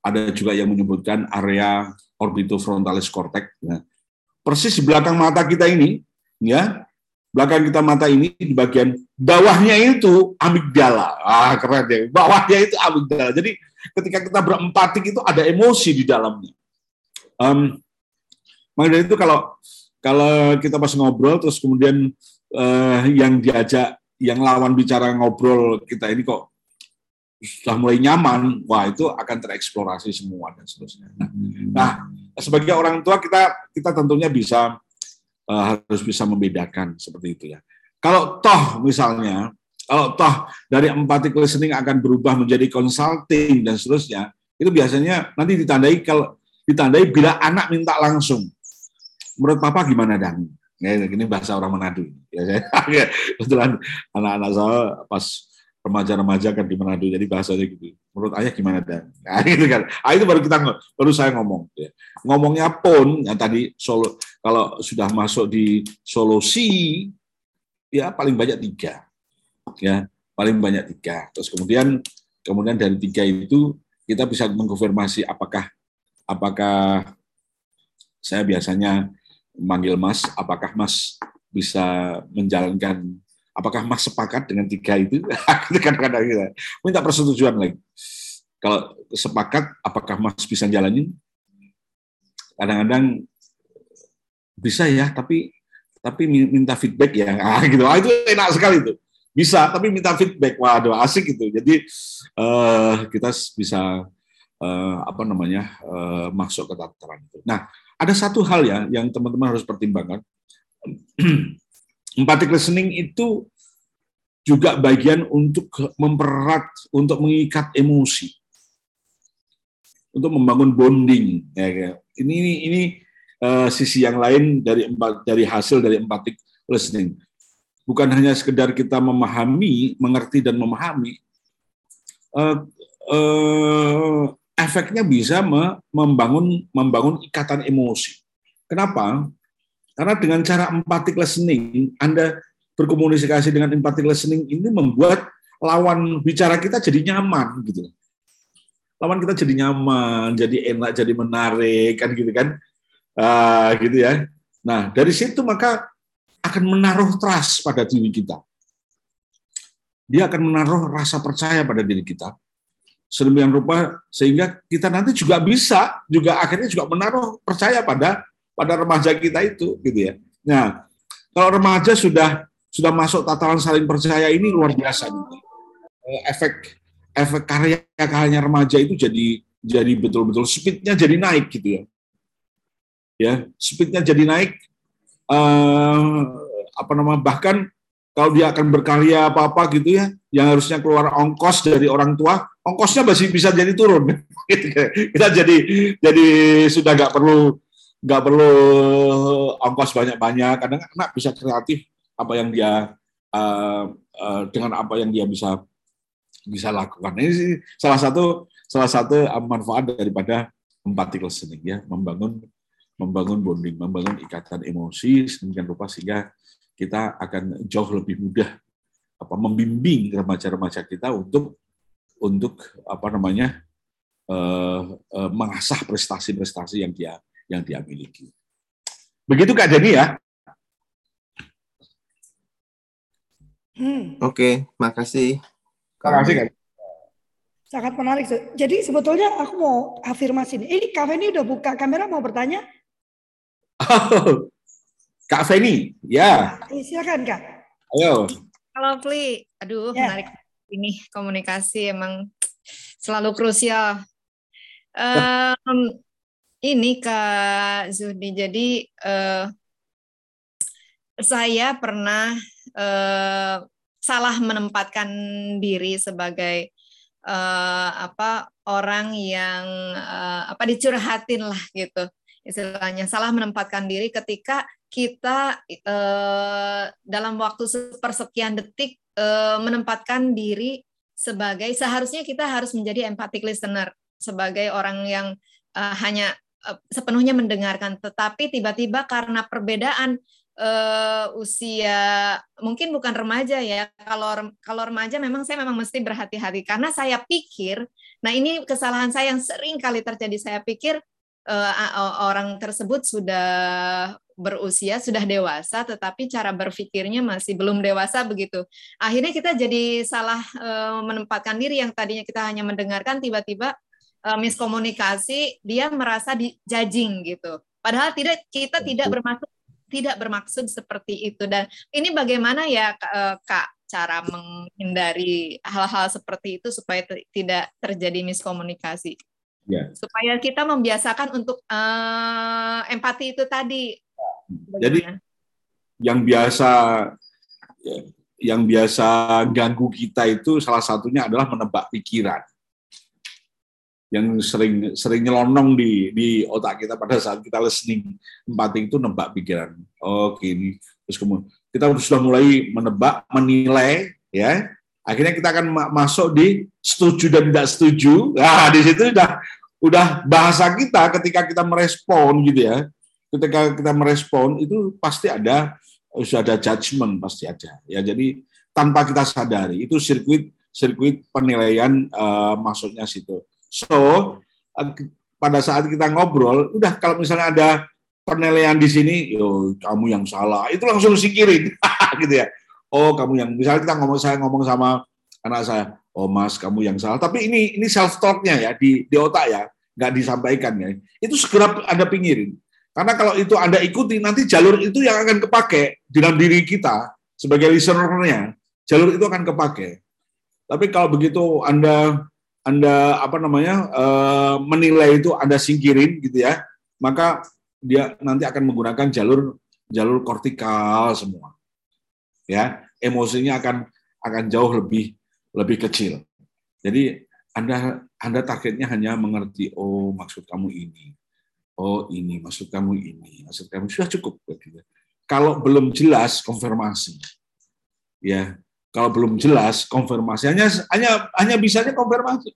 Ada 0.00 0.32
juga 0.32 0.56
yang 0.56 0.72
menyebutkan 0.72 1.28
area 1.28 1.92
orbitofrontalis 2.16 3.12
cortex. 3.12 3.52
Ya. 3.60 3.84
Persis 4.48 4.80
di 4.80 4.82
belakang 4.88 5.12
mata 5.12 5.44
kita 5.44 5.68
ini, 5.68 6.00
ya, 6.40 6.88
belakang 7.36 7.68
kita 7.68 7.84
mata 7.84 8.08
ini 8.08 8.32
di 8.32 8.56
bagian 8.56 8.96
bawahnya 9.12 9.76
itu 9.76 10.32
amigdala. 10.40 11.20
Ah, 11.20 11.52
keren 11.60 11.84
ya. 11.84 12.08
Bawahnya 12.08 12.58
itu 12.64 12.76
amigdala. 12.80 13.36
Jadi 13.36 13.60
ketika 14.00 14.24
kita 14.24 14.40
berempatik 14.40 15.04
itu 15.12 15.20
ada 15.20 15.44
emosi 15.44 15.90
di 15.92 16.04
dalamnya. 16.08 16.56
Um, 17.36 17.76
maka 18.72 18.88
dari 18.88 19.04
itu 19.04 19.14
kalau 19.20 19.52
kalau 20.02 20.56
kita 20.58 20.80
pas 20.80 20.94
ngobrol 20.96 21.38
terus 21.38 21.60
kemudian 21.60 22.10
uh, 22.56 23.04
yang 23.06 23.38
diajak 23.38 23.98
yang 24.18 24.42
lawan 24.42 24.74
bicara 24.74 25.14
ngobrol 25.14 25.82
kita 25.86 26.10
ini 26.10 26.26
kok 26.26 26.50
sudah 27.38 27.78
mulai 27.78 28.02
nyaman, 28.02 28.66
wah 28.66 28.90
itu 28.90 29.06
akan 29.06 29.36
tereksplorasi 29.38 30.10
semua 30.10 30.50
dan 30.58 30.66
seterusnya. 30.66 31.06
Nah, 31.14 31.30
nah 31.70 31.90
sebagai 32.34 32.74
orang 32.74 32.98
tua 33.06 33.22
kita 33.22 33.70
kita 33.70 33.94
tentunya 33.94 34.26
bisa 34.26 34.74
uh, 35.46 35.62
harus 35.70 36.02
bisa 36.02 36.26
membedakan 36.26 36.98
seperti 36.98 37.28
itu 37.38 37.44
ya. 37.54 37.62
Kalau 38.02 38.42
toh 38.42 38.82
misalnya, 38.82 39.54
kalau 39.86 40.18
toh 40.18 40.50
dari 40.66 40.90
empathic 40.90 41.30
listening 41.34 41.70
akan 41.74 42.02
berubah 42.02 42.34
menjadi 42.34 42.66
consulting 42.66 43.62
dan 43.62 43.78
seterusnya, 43.78 44.34
itu 44.58 44.70
biasanya 44.74 45.34
nanti 45.38 45.62
ditandai 45.62 46.02
kalau 46.02 46.38
ditandai 46.66 47.08
bila 47.08 47.38
anak 47.38 47.70
minta 47.70 47.94
langsung 48.02 48.44
menurut 49.38 49.62
papa 49.62 49.86
gimana 49.86 50.18
dan 50.18 50.44
ya 50.82 50.94
ini 50.94 51.24
bahasa 51.24 51.54
orang 51.54 51.74
Manado 51.74 52.04
ya 52.28 52.42
saya 52.44 52.62
ya, 52.90 53.04
kebetulan 53.38 53.78
anak-anak 54.12 54.50
saya 54.52 54.78
pas 55.06 55.24
remaja-remaja 55.82 56.52
kan 56.52 56.66
di 56.66 56.74
Manado 56.74 57.06
jadi 57.06 57.26
bahasanya 57.26 57.64
gitu. 57.64 57.94
Menurut 58.12 58.32
ayah 58.38 58.52
gimana 58.52 58.78
dan? 58.82 59.08
Nah, 59.22 59.40
gitu 59.48 59.64
kan. 59.70 59.86
Nah, 59.86 60.12
itu 60.12 60.24
baru 60.26 60.40
kita 60.42 60.56
baru 60.98 61.10
saya 61.14 61.30
ngomong 61.38 61.70
ya. 61.78 61.88
ngomongnya 62.26 62.66
pun 62.70 63.22
yang 63.24 63.38
tadi 63.38 63.72
solo 63.78 64.18
kalau 64.42 64.78
sudah 64.82 65.08
masuk 65.10 65.48
di 65.50 65.86
solusi 66.02 67.08
ya 67.88 68.10
paling 68.12 68.34
banyak 68.34 68.58
tiga. 68.58 69.06
Ya 69.78 70.10
paling 70.38 70.58
banyak 70.58 70.94
tiga. 70.96 71.30
Terus 71.34 71.50
kemudian 71.50 72.02
kemudian 72.46 72.76
dari 72.78 72.96
tiga 72.98 73.26
itu 73.26 73.74
kita 74.08 74.24
bisa 74.24 74.46
mengkonfirmasi 74.48 75.26
apakah 75.26 75.68
apakah 76.28 77.12
saya 78.18 78.44
biasanya 78.44 79.08
manggil 79.58 79.98
Mas, 79.98 80.22
apakah 80.38 80.70
Mas 80.78 81.18
bisa 81.50 82.18
menjalankan, 82.30 83.18
apakah 83.58 83.82
Mas 83.82 84.06
sepakat 84.06 84.46
dengan 84.46 84.70
tiga 84.70 84.94
itu? 84.94 85.18
Kadang-kadang 85.82 86.22
kita 86.22 86.46
minta 86.86 87.02
persetujuan 87.02 87.58
lagi. 87.58 87.76
Kalau 88.62 88.94
sepakat, 89.10 89.74
apakah 89.82 90.14
Mas 90.22 90.46
bisa 90.46 90.70
jalanin? 90.70 91.10
Kadang-kadang 92.54 93.26
bisa 94.54 94.86
ya, 94.86 95.10
tapi 95.10 95.50
tapi 95.98 96.30
minta 96.30 96.78
feedback 96.78 97.10
ya, 97.10 97.34
ah, 97.58 97.62
gitu. 97.66 97.82
Ah, 97.82 97.98
itu 97.98 98.10
enak 98.30 98.54
sekali 98.54 98.78
itu. 98.78 98.94
Bisa, 99.34 99.70
tapi 99.70 99.90
minta 99.90 100.14
feedback. 100.14 100.58
Waduh, 100.58 100.94
asik 101.02 101.34
itu. 101.34 101.50
Jadi 101.50 101.86
uh, 102.38 103.06
kita 103.10 103.30
bisa 103.54 104.06
uh, 104.58 104.96
apa 105.06 105.22
namanya 105.22 105.78
uh, 105.86 106.30
masuk 106.34 106.70
ke 106.70 106.74
tataran 106.74 107.22
itu. 107.22 107.38
Nah, 107.46 107.70
ada 107.98 108.14
satu 108.14 108.42
hal 108.42 108.66
ya 108.66 108.78
yang 108.90 109.10
teman-teman 109.10 109.54
harus 109.54 109.62
pertimbangkan. 109.62 110.22
Empathic 112.18 112.50
listening 112.50 112.90
itu 112.98 113.46
juga 114.42 114.74
bagian 114.74 115.28
untuk 115.30 115.70
mempererat, 115.94 116.66
untuk 116.90 117.22
mengikat 117.22 117.70
emosi, 117.78 118.34
untuk 120.10 120.34
membangun 120.34 120.74
bonding. 120.74 121.46
Ya, 121.54 121.68
ya. 121.70 121.90
Ini 122.18 122.36
ini 122.66 122.82
uh, 123.44 123.70
sisi 123.70 124.02
yang 124.02 124.18
lain 124.18 124.66
dari 124.66 124.90
empat 124.90 125.22
dari 125.22 125.46
hasil 125.46 125.78
dari 125.78 126.02
empathic 126.02 126.40
listening. 126.66 127.14
Bukan 127.86 128.10
hanya 128.10 128.34
sekedar 128.34 128.74
kita 128.74 128.98
memahami, 128.98 129.96
mengerti 129.96 130.42
dan 130.42 130.58
memahami, 130.58 131.16
uh, 132.34 132.66
uh, 133.08 134.34
efeknya 134.58 135.06
bisa 135.06 135.38
membangun 135.94 136.66
membangun 136.74 137.22
ikatan 137.24 137.62
emosi. 137.64 138.18
Kenapa? 138.66 139.30
Karena 139.98 140.14
dengan 140.14 140.46
cara 140.46 140.70
empathic 140.70 141.18
listening, 141.18 141.90
Anda 141.98 142.38
berkomunikasi 142.78 143.50
dengan 143.50 143.74
empathic 143.74 144.06
listening 144.06 144.46
ini 144.46 144.70
membuat 144.70 145.26
lawan 145.58 146.22
bicara 146.22 146.54
kita 146.62 146.78
jadi 146.78 147.10
nyaman 147.10 147.66
gitu. 147.66 147.90
Lawan 149.02 149.18
kita 149.18 149.42
jadi 149.42 149.66
nyaman, 149.66 150.38
jadi 150.38 150.70
enak, 150.70 150.94
jadi 150.94 151.12
menarik 151.18 151.98
kan 151.98 152.14
gitu 152.14 152.30
kan 152.30 152.54
uh, 153.18 153.74
gitu 153.82 154.06
ya. 154.06 154.30
Nah 154.62 154.94
dari 154.94 155.10
situ 155.10 155.42
maka 155.42 155.90
akan 156.46 156.78
menaruh 156.78 157.18
trust 157.18 157.66
pada 157.66 157.82
diri 157.82 158.14
kita. 158.14 158.38
Dia 160.06 160.30
akan 160.30 160.40
menaruh 160.46 160.94
rasa 160.94 161.18
percaya 161.18 161.66
pada 161.66 161.82
diri 161.82 162.06
kita. 162.06 162.38
Sedemikian 163.10 163.50
rupa 163.50 163.98
sehingga 164.14 164.62
kita 164.70 164.86
nanti 164.86 165.10
juga 165.10 165.42
bisa 165.42 165.98
juga 166.06 166.38
akhirnya 166.38 166.70
juga 166.70 166.86
menaruh 166.86 167.42
percaya 167.42 167.82
pada 167.82 168.22
pada 168.58 168.74
remaja 168.74 169.14
kita 169.14 169.46
itu 169.46 169.78
gitu 169.86 169.98
ya. 170.10 170.12
Nah, 170.42 170.90
kalau 171.30 171.54
remaja 171.54 171.94
sudah 171.94 172.50
sudah 172.68 172.90
masuk 172.90 173.22
tataran 173.22 173.62
saling 173.62 173.86
percaya 173.86 174.26
ini 174.34 174.50
luar 174.50 174.74
biasa 174.74 175.06
gitu. 175.06 175.34
Efek 176.26 176.78
efek 177.18 177.42
karya-karyanya 177.44 178.40
remaja 178.42 178.78
itu 178.78 178.94
jadi 178.94 179.42
jadi 179.58 179.92
betul-betul 179.98 180.46
speednya 180.46 180.94
jadi 180.94 181.18
naik 181.18 181.50
gitu 181.50 181.68
ya 181.68 181.82
ya 183.18 183.34
speednya 183.58 184.00
jadi 184.06 184.22
naik 184.22 184.54
uh, 185.26 186.22
apa 186.78 186.92
nama 186.94 187.18
bahkan 187.18 187.66
kalau 188.14 188.34
dia 188.34 188.50
akan 188.54 188.70
berkarya 188.70 189.30
apa 189.30 189.50
apa 189.50 189.66
gitu 189.74 189.98
ya 189.98 190.14
yang 190.30 190.54
harusnya 190.54 190.78
keluar 190.78 191.10
ongkos 191.18 191.66
dari 191.66 191.90
orang 191.90 192.14
tua 192.14 192.46
ongkosnya 192.62 193.02
masih 193.02 193.34
bisa 193.34 193.50
jadi 193.50 193.74
turun 193.74 194.06
gitu 194.50 194.70
kita 195.14 195.26
jadi 195.34 195.56
jadi 195.98 196.26
sudah 196.70 196.94
nggak 196.94 197.12
perlu 197.18 197.58
nggak 197.98 198.22
perlu 198.22 198.52
ongkos 199.58 199.90
banyak 199.90 200.16
banyak 200.16 200.54
kadang 200.62 200.80
anak 200.82 201.10
bisa 201.18 201.34
kreatif 201.34 201.82
apa 202.14 202.32
yang 202.38 202.48
dia 202.54 202.94
uh, 203.34 203.84
uh, 203.94 204.42
dengan 204.50 204.78
apa 204.78 204.98
yang 204.98 205.10
dia 205.10 205.26
bisa 205.26 205.62
bisa 206.46 206.72
lakukan. 206.72 207.12
Ini 207.18 207.60
salah 207.76 207.98
satu 208.00 208.48
salah 208.70 208.88
satu 208.88 209.26
manfaat 209.44 209.92
daripada 209.92 210.48
empathic 210.86 211.26
listening 211.26 211.62
ya. 211.62 211.78
Membangun 211.86 212.40
membangun 212.98 213.38
bonding, 213.38 213.78
membangun 213.78 214.18
ikatan 214.26 214.66
emosi 214.66 215.30
sedemikian 215.30 215.66
rupa 215.70 215.86
sehingga 215.86 216.34
kita 216.74 217.18
akan 217.18 217.66
jauh 217.66 217.90
lebih 217.94 218.18
mudah 218.18 218.58
apa 219.18 219.34
membimbing 219.34 220.14
remaja-remaja 220.14 220.86
kita 220.86 221.10
untuk 221.10 221.58
untuk 222.22 222.58
apa 222.86 223.06
namanya 223.10 223.62
uh, 224.30 224.94
uh, 224.94 225.30
mengasah 225.30 225.82
prestasi-prestasi 225.86 226.86
yang 226.86 226.94
dia 226.94 227.18
yang 227.48 227.64
dia 227.64 227.80
miliki. 227.82 228.28
Begitu 229.24 229.52
Kak 229.56 229.68
Jenny 229.72 229.96
ya. 229.96 230.16
Hmm. 233.78 234.18
Oke, 234.20 234.68
makasih. 234.76 235.40
Terima 236.00 236.20
kasih 236.22 236.34
Kak. 236.34 236.46
Sangat 237.68 237.92
menarik. 238.00 238.24
Jadi 238.56 238.80
sebetulnya 238.80 239.28
aku 239.40 239.54
mau 239.60 239.78
afirmasi 240.00 240.56
ini. 240.56 240.66
Ini 240.72 240.86
kafe 240.92 241.20
ini 241.20 241.28
udah 241.32 241.44
buka 241.44 241.76
kamera 241.76 242.08
mau 242.08 242.24
bertanya? 242.24 242.64
Oh, 243.78 244.48
Kak 245.28 245.44
Feni, 245.46 245.94
ya. 246.02 246.58
ya. 246.72 246.82
Silakan 246.82 247.22
Kak. 247.28 247.40
Ayo. 247.94 248.26
Halo 248.74 249.02
Fli, 249.04 249.44
aduh 249.60 249.90
ya. 249.90 250.06
menarik 250.06 250.28
ini 250.72 251.02
komunikasi 251.12 251.92
emang 251.92 252.30
selalu 252.98 253.36
krusial. 253.36 254.02
Um, 254.96 256.00
ini 256.64 256.98
Kak 256.98 257.94
Zuhdi, 257.94 258.34
jadi 258.34 258.68
uh, 259.04 259.44
saya 261.18 261.74
pernah 261.78 262.34
uh, 262.74 263.56
salah 263.98 264.36
menempatkan 264.38 265.10
diri 265.58 265.98
sebagai 265.98 266.70
uh, 267.26 267.90
apa 268.08 268.48
orang 268.66 269.14
yang 269.14 269.66
uh, 269.94 270.50
apa 270.50 270.62
dicurhatin 270.66 271.46
lah 271.46 271.62
gitu. 271.74 272.06
Istilahnya 272.48 273.04
salah 273.04 273.28
menempatkan 273.28 273.84
diri 273.84 274.08
ketika 274.08 274.64
kita 274.88 275.60
eh, 275.68 276.84
dalam 277.04 277.34
waktu 277.36 277.68
sepersekian 277.68 278.56
detik 278.56 278.96
eh, 279.20 279.58
menempatkan 279.60 280.32
diri 280.32 280.80
sebagai 281.12 281.68
seharusnya 281.76 282.24
kita 282.24 282.48
harus 282.48 282.72
menjadi 282.72 283.12
empathic 283.12 283.44
listener 283.44 283.92
sebagai 284.16 284.72
orang 284.72 285.04
yang 285.04 285.26
eh, 285.76 285.94
hanya 286.00 286.32
eh, 286.32 286.47
sepenuhnya 286.90 287.32
mendengarkan 287.32 287.96
tetapi 288.02 288.50
tiba-tiba 288.50 289.06
karena 289.06 289.46
perbedaan 289.46 290.18
uh, 290.58 291.26
usia 291.38 292.36
mungkin 292.58 292.90
bukan 292.90 293.14
remaja 293.14 293.62
ya. 293.62 293.88
Kalau 293.94 294.52
kalau 294.60 294.82
remaja 294.84 295.16
memang 295.22 295.46
saya 295.46 295.62
memang 295.62 295.78
mesti 295.78 296.02
berhati-hati 296.02 296.66
karena 296.66 296.90
saya 296.90 297.22
pikir, 297.22 297.86
nah 298.20 298.34
ini 298.34 298.66
kesalahan 298.66 299.14
saya 299.14 299.32
yang 299.32 299.40
sering 299.40 299.78
kali 299.78 300.02
terjadi. 300.02 300.36
Saya 300.36 300.60
pikir 300.60 300.98
uh, 301.46 301.74
orang 302.26 302.58
tersebut 302.58 303.06
sudah 303.06 303.48
berusia, 304.38 305.02
sudah 305.02 305.26
dewasa, 305.26 305.82
tetapi 305.82 306.30
cara 306.30 306.54
berpikirnya 306.54 307.26
masih 307.26 307.58
belum 307.58 307.82
dewasa 307.82 308.22
begitu. 308.22 308.62
Akhirnya 309.02 309.34
kita 309.34 309.58
jadi 309.58 310.06
salah 310.06 310.38
uh, 310.62 311.02
menempatkan 311.02 311.58
diri 311.58 311.82
yang 311.82 311.90
tadinya 311.90 312.22
kita 312.22 312.46
hanya 312.46 312.62
mendengarkan, 312.62 313.18
tiba-tiba 313.18 313.74
uh, 314.24 314.38
miskomunikasi, 314.38 315.60
dia 315.62 315.90
merasa 315.92 316.34
di 316.34 316.56
judging 316.64 317.26
gitu. 317.26 317.60
Padahal 317.78 318.14
tidak 318.14 318.42
kita 318.50 318.82
tidak 318.82 319.08
bermaksud 319.12 319.50
tidak 319.88 320.20
bermaksud 320.20 320.68
seperti 320.68 321.32
itu 321.32 321.48
dan 321.48 321.64
ini 321.88 322.12
bagaimana 322.12 322.68
ya 322.68 322.92
kak 323.40 323.72
cara 323.88 324.20
menghindari 324.20 325.56
hal-hal 325.64 326.12
seperti 326.12 326.60
itu 326.60 326.68
supaya 326.68 327.00
tidak 327.32 327.72
terjadi 327.80 328.20
miskomunikasi 328.20 329.16
Ya. 329.68 329.92
Supaya 329.92 330.40
kita 330.40 330.64
membiasakan 330.64 331.44
untuk 331.44 331.60
uh, 331.68 332.80
empati 332.88 333.36
itu 333.36 333.44
tadi. 333.44 334.00
Bagaimana? 334.48 334.80
Jadi 334.80 335.00
yang 336.00 336.24
biasa 336.24 336.70
yang 338.40 338.64
biasa 338.64 339.06
ganggu 339.52 339.92
kita 339.92 340.24
itu 340.24 340.56
salah 340.64 340.80
satunya 340.80 341.28
adalah 341.28 341.44
menebak 341.44 341.92
pikiran. 341.92 342.40
Yang 344.08 344.48
sering 344.48 344.74
sering 344.96 345.22
nyelonong 345.24 345.76
di 345.76 346.12
di 346.16 346.28
otak 346.48 346.80
kita 346.80 346.96
pada 346.96 347.20
saat 347.20 347.44
kita 347.44 347.60
listening 347.60 348.16
empati 348.48 348.88
itu 348.88 348.96
nebak 348.96 349.36
pikiran. 349.36 349.76
Oh, 350.00 350.36
gini. 350.40 350.80
Terus 351.04 351.16
kemudian 351.20 351.48
kita 351.68 351.92
sudah 352.00 352.20
mulai 352.24 352.72
menebak, 352.72 353.28
menilai 353.28 354.16
ya 354.32 354.72
akhirnya 355.04 355.32
kita 355.36 355.48
akan 355.52 355.66
masuk 355.92 356.36
di 356.36 356.68
setuju 356.80 357.28
dan 357.28 357.52
tidak 357.52 357.68
setuju. 357.68 358.32
Nah, 358.32 358.72
di 358.72 358.80
situ 358.80 359.12
sudah 359.12 359.40
udah 359.78 360.26
bahasa 360.26 360.66
kita 360.74 361.06
ketika 361.18 361.46
kita 361.46 361.62
merespon 361.62 362.42
gitu 362.50 362.66
ya 362.66 362.90
ketika 363.30 363.78
kita 363.78 363.92
merespon 363.94 364.58
itu 364.58 364.96
pasti 364.98 365.30
ada 365.30 365.78
sudah 366.10 366.42
ada 366.42 366.56
judgement 366.58 367.22
pasti 367.22 367.46
aja 367.46 367.78
ya 367.86 368.00
jadi 368.02 368.42
tanpa 368.74 369.06
kita 369.06 369.22
sadari 369.22 369.86
itu 369.86 370.02
sirkuit 370.02 370.50
sirkuit 370.74 371.22
penilaian 371.30 372.10
uh, 372.10 372.58
masuknya 372.58 373.06
situ 373.06 373.38
so 373.68 374.40
pada 375.38 375.62
saat 375.62 375.86
kita 375.86 376.10
ngobrol 376.10 376.74
udah 376.74 376.98
kalau 376.98 377.22
misalnya 377.22 377.46
ada 377.54 377.68
penilaian 378.28 378.76
di 378.76 378.88
sini 378.90 379.16
yo 379.32 379.72
kamu 379.80 380.12
yang 380.12 380.24
salah. 380.28 380.68
Itu 380.68 380.84
langsung 380.84 381.16
singkirin 381.16 381.72
gitu 382.22 382.34
ya. 382.44 382.46
Oh 382.92 383.16
kamu 383.16 383.32
yang 383.40 383.50
misalnya 383.56 383.88
kita 383.88 383.94
ngomong 383.96 384.20
saya 384.20 384.36
ngomong 384.36 384.62
sama 384.66 385.04
anak 385.40 385.62
saya 385.64 385.84
oh 386.12 386.28
mas 386.28 386.60
kamu 386.60 386.84
yang 386.92 386.98
salah. 387.00 387.16
Tapi 387.16 387.48
ini 387.48 387.80
ini 387.80 387.86
self 387.88 388.20
talknya 388.20 388.58
ya 388.58 388.70
di 388.76 389.08
di 389.08 389.16
otak 389.16 389.46
ya 389.48 389.62
nggak 389.96 390.12
disampaikan 390.12 390.74
ya. 390.76 390.88
Itu 391.22 391.40
segera 391.40 391.80
anda 391.88 392.04
pinggirin. 392.04 392.58
Karena 392.92 393.14
kalau 393.14 393.38
itu 393.38 393.54
anda 393.54 393.78
ikuti 393.78 394.18
nanti 394.18 394.44
jalur 394.44 394.82
itu 394.82 395.00
yang 395.06 395.22
akan 395.22 395.38
kepake 395.46 396.02
dalam 396.10 396.34
diri 396.34 396.66
kita 396.66 397.14
sebagai 397.38 397.70
listenernya 397.70 398.58
jalur 398.84 399.14
itu 399.14 399.24
akan 399.24 399.46
kepake. 399.46 400.02
Tapi 400.68 400.84
kalau 400.92 401.08
begitu 401.14 401.62
anda 401.64 402.26
anda 402.68 403.24
apa 403.24 403.40
namanya 403.40 403.88
uh, 403.88 404.56
menilai 404.60 405.16
itu 405.24 405.32
anda 405.32 405.56
singkirin 405.56 406.20
gitu 406.20 406.44
ya 406.44 406.60
maka 407.00 407.40
dia 407.80 408.12
nanti 408.20 408.44
akan 408.44 408.68
menggunakan 408.68 409.08
jalur 409.08 409.56
jalur 409.88 410.20
kortikal 410.20 411.16
semua 411.16 411.56
ya 412.44 412.84
emosinya 413.00 413.56
akan 413.62 413.88
akan 414.22 414.44
jauh 414.50 414.72
lebih 414.76 415.14
lebih 415.54 415.88
kecil. 415.88 416.22
Jadi 416.82 417.18
Anda 417.56 418.02
Anda 418.18 418.40
targetnya 418.42 418.86
hanya 418.90 419.18
mengerti 419.18 419.72
oh 419.74 420.12
maksud 420.12 420.46
kamu 420.46 420.70
ini. 420.70 421.06
oh 421.78 422.10
ini 422.10 422.42
maksud 422.42 422.74
kamu 422.74 422.90
ini, 422.98 423.46
maksud 423.46 423.70
kamu 423.70 423.86
sudah 423.86 424.10
cukup. 424.10 424.42
Gitu. 424.50 424.82
Kalau 425.30 425.62
belum 425.62 425.94
jelas 425.94 426.42
konfirmasi, 426.42 427.22
ya 428.18 428.58
kalau 428.88 429.12
belum 429.12 429.36
jelas 429.36 429.84
konfirmasi 429.84 430.48
hanya 430.48 430.66
hanya 430.92 431.28
hanya 431.36 431.56
bisanya 431.60 431.92
konfirmasi. 431.92 432.52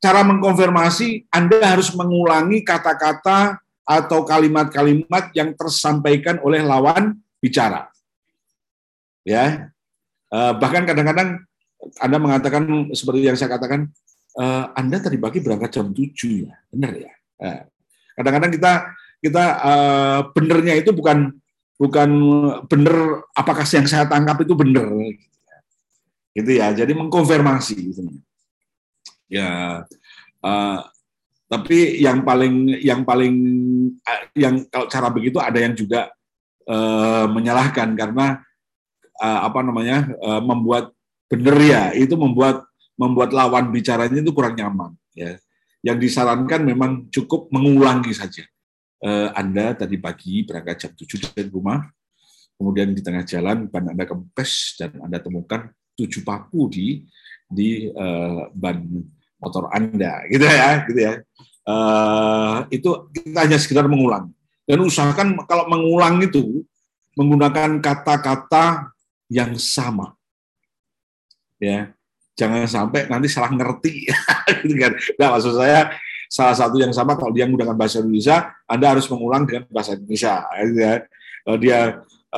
Cara 0.00 0.24
mengkonfirmasi 0.24 1.28
Anda 1.32 1.60
harus 1.60 1.92
mengulangi 1.96 2.64
kata-kata 2.64 3.60
atau 3.86 4.26
kalimat-kalimat 4.26 5.30
yang 5.32 5.54
tersampaikan 5.54 6.42
oleh 6.42 6.60
lawan 6.60 7.16
bicara. 7.38 7.88
Ya, 9.26 9.70
eh, 10.30 10.52
bahkan 10.58 10.86
kadang-kadang 10.86 11.42
Anda 12.02 12.18
mengatakan 12.18 12.90
seperti 12.94 13.26
yang 13.26 13.38
saya 13.38 13.54
katakan, 13.54 13.90
eh, 14.38 14.64
Anda 14.74 14.98
tadi 14.98 15.18
pagi 15.18 15.38
berangkat 15.38 15.70
jam 15.70 15.90
7 15.94 16.50
ya, 16.50 16.54
benar 16.70 16.92
ya. 16.94 17.12
Eh, 17.42 17.60
kadang-kadang 18.18 18.52
kita 18.54 18.72
kita 19.16 19.44
benernya 20.36 20.76
itu 20.76 20.92
bukan 20.92 21.34
bukan 21.76 22.10
benar 22.66 23.28
apakah 23.36 23.64
yang 23.68 23.84
saya 23.84 24.08
tangkap 24.08 24.40
itu 24.40 24.56
benar 24.56 24.88
gitu 26.32 26.50
ya 26.52 26.72
jadi 26.72 26.92
mengkonfirmasi 26.96 27.76
gitu 27.92 28.00
ya 29.28 29.84
uh, 30.40 30.80
tapi 31.46 32.02
yang 32.02 32.26
paling 32.26 32.80
yang 32.82 33.06
paling 33.06 33.34
yang 34.34 34.66
kalau 34.66 34.86
cara 34.90 35.08
begitu 35.12 35.38
ada 35.38 35.62
yang 35.62 35.76
juga 35.76 36.10
uh, 36.66 37.30
menyalahkan 37.30 37.94
karena 37.94 38.42
uh, 39.22 39.40
apa 39.46 39.60
namanya 39.62 40.10
uh, 40.20 40.42
membuat 40.42 40.90
benar 41.30 41.56
ya 41.62 41.82
itu 41.94 42.18
membuat 42.18 42.66
membuat 42.98 43.30
lawan 43.30 43.70
bicaranya 43.70 44.18
itu 44.18 44.32
kurang 44.32 44.56
nyaman 44.58 44.96
ya. 45.14 45.38
Yang 45.86 46.10
disarankan 46.10 46.66
memang 46.66 47.06
cukup 47.14 47.46
mengulangi 47.54 48.10
saja 48.10 48.42
eh, 49.02 49.28
Anda 49.32 49.76
tadi 49.76 49.96
pagi 50.00 50.46
berangkat 50.46 50.76
jam 50.86 50.92
7 50.92 51.32
dari 51.32 51.48
rumah, 51.52 51.84
kemudian 52.56 52.92
di 52.96 53.00
tengah 53.04 53.24
jalan 53.26 53.68
ban 53.68 53.92
Anda 53.92 54.08
kempes 54.08 54.80
dan 54.80 54.96
Anda 55.02 55.20
temukan 55.20 55.68
tujuh 55.96 56.24
paku 56.24 56.72
di 56.72 56.86
di 57.46 57.90
eh, 57.90 58.42
ban 58.52 58.78
motor 59.40 59.68
Anda, 59.72 60.22
gitu 60.32 60.44
ya, 60.44 60.70
gitu 60.88 61.00
ya. 61.00 61.12
Eh, 61.66 62.56
itu 62.78 62.90
kita 63.12 63.44
hanya 63.44 63.58
sekedar 63.58 63.90
mengulang 63.90 64.30
dan 64.66 64.78
usahakan 64.82 65.38
kalau 65.46 65.66
mengulang 65.66 66.22
itu 66.22 66.62
menggunakan 67.16 67.80
kata-kata 67.80 68.92
yang 69.32 69.56
sama, 69.56 70.14
ya 71.56 71.96
jangan 72.36 72.68
sampai 72.68 73.08
nanti 73.08 73.32
salah 73.32 73.48
ngerti, 73.50 74.06
gitu 74.62 74.76
kan? 74.76 74.92
Nah, 75.16 75.28
maksud 75.34 75.56
saya 75.56 75.88
salah 76.26 76.54
satu 76.54 76.76
yang 76.78 76.92
sama 76.92 77.14
kalau 77.14 77.32
dia 77.32 77.46
menggunakan 77.46 77.76
bahasa 77.78 78.02
Indonesia, 78.02 78.52
Anda 78.66 78.96
harus 78.96 79.06
mengulang 79.10 79.46
dengan 79.46 79.64
bahasa 79.70 79.94
Indonesia. 79.94 80.42
Ya. 80.74 80.92
Kalau 81.46 81.58
dia 81.62 81.78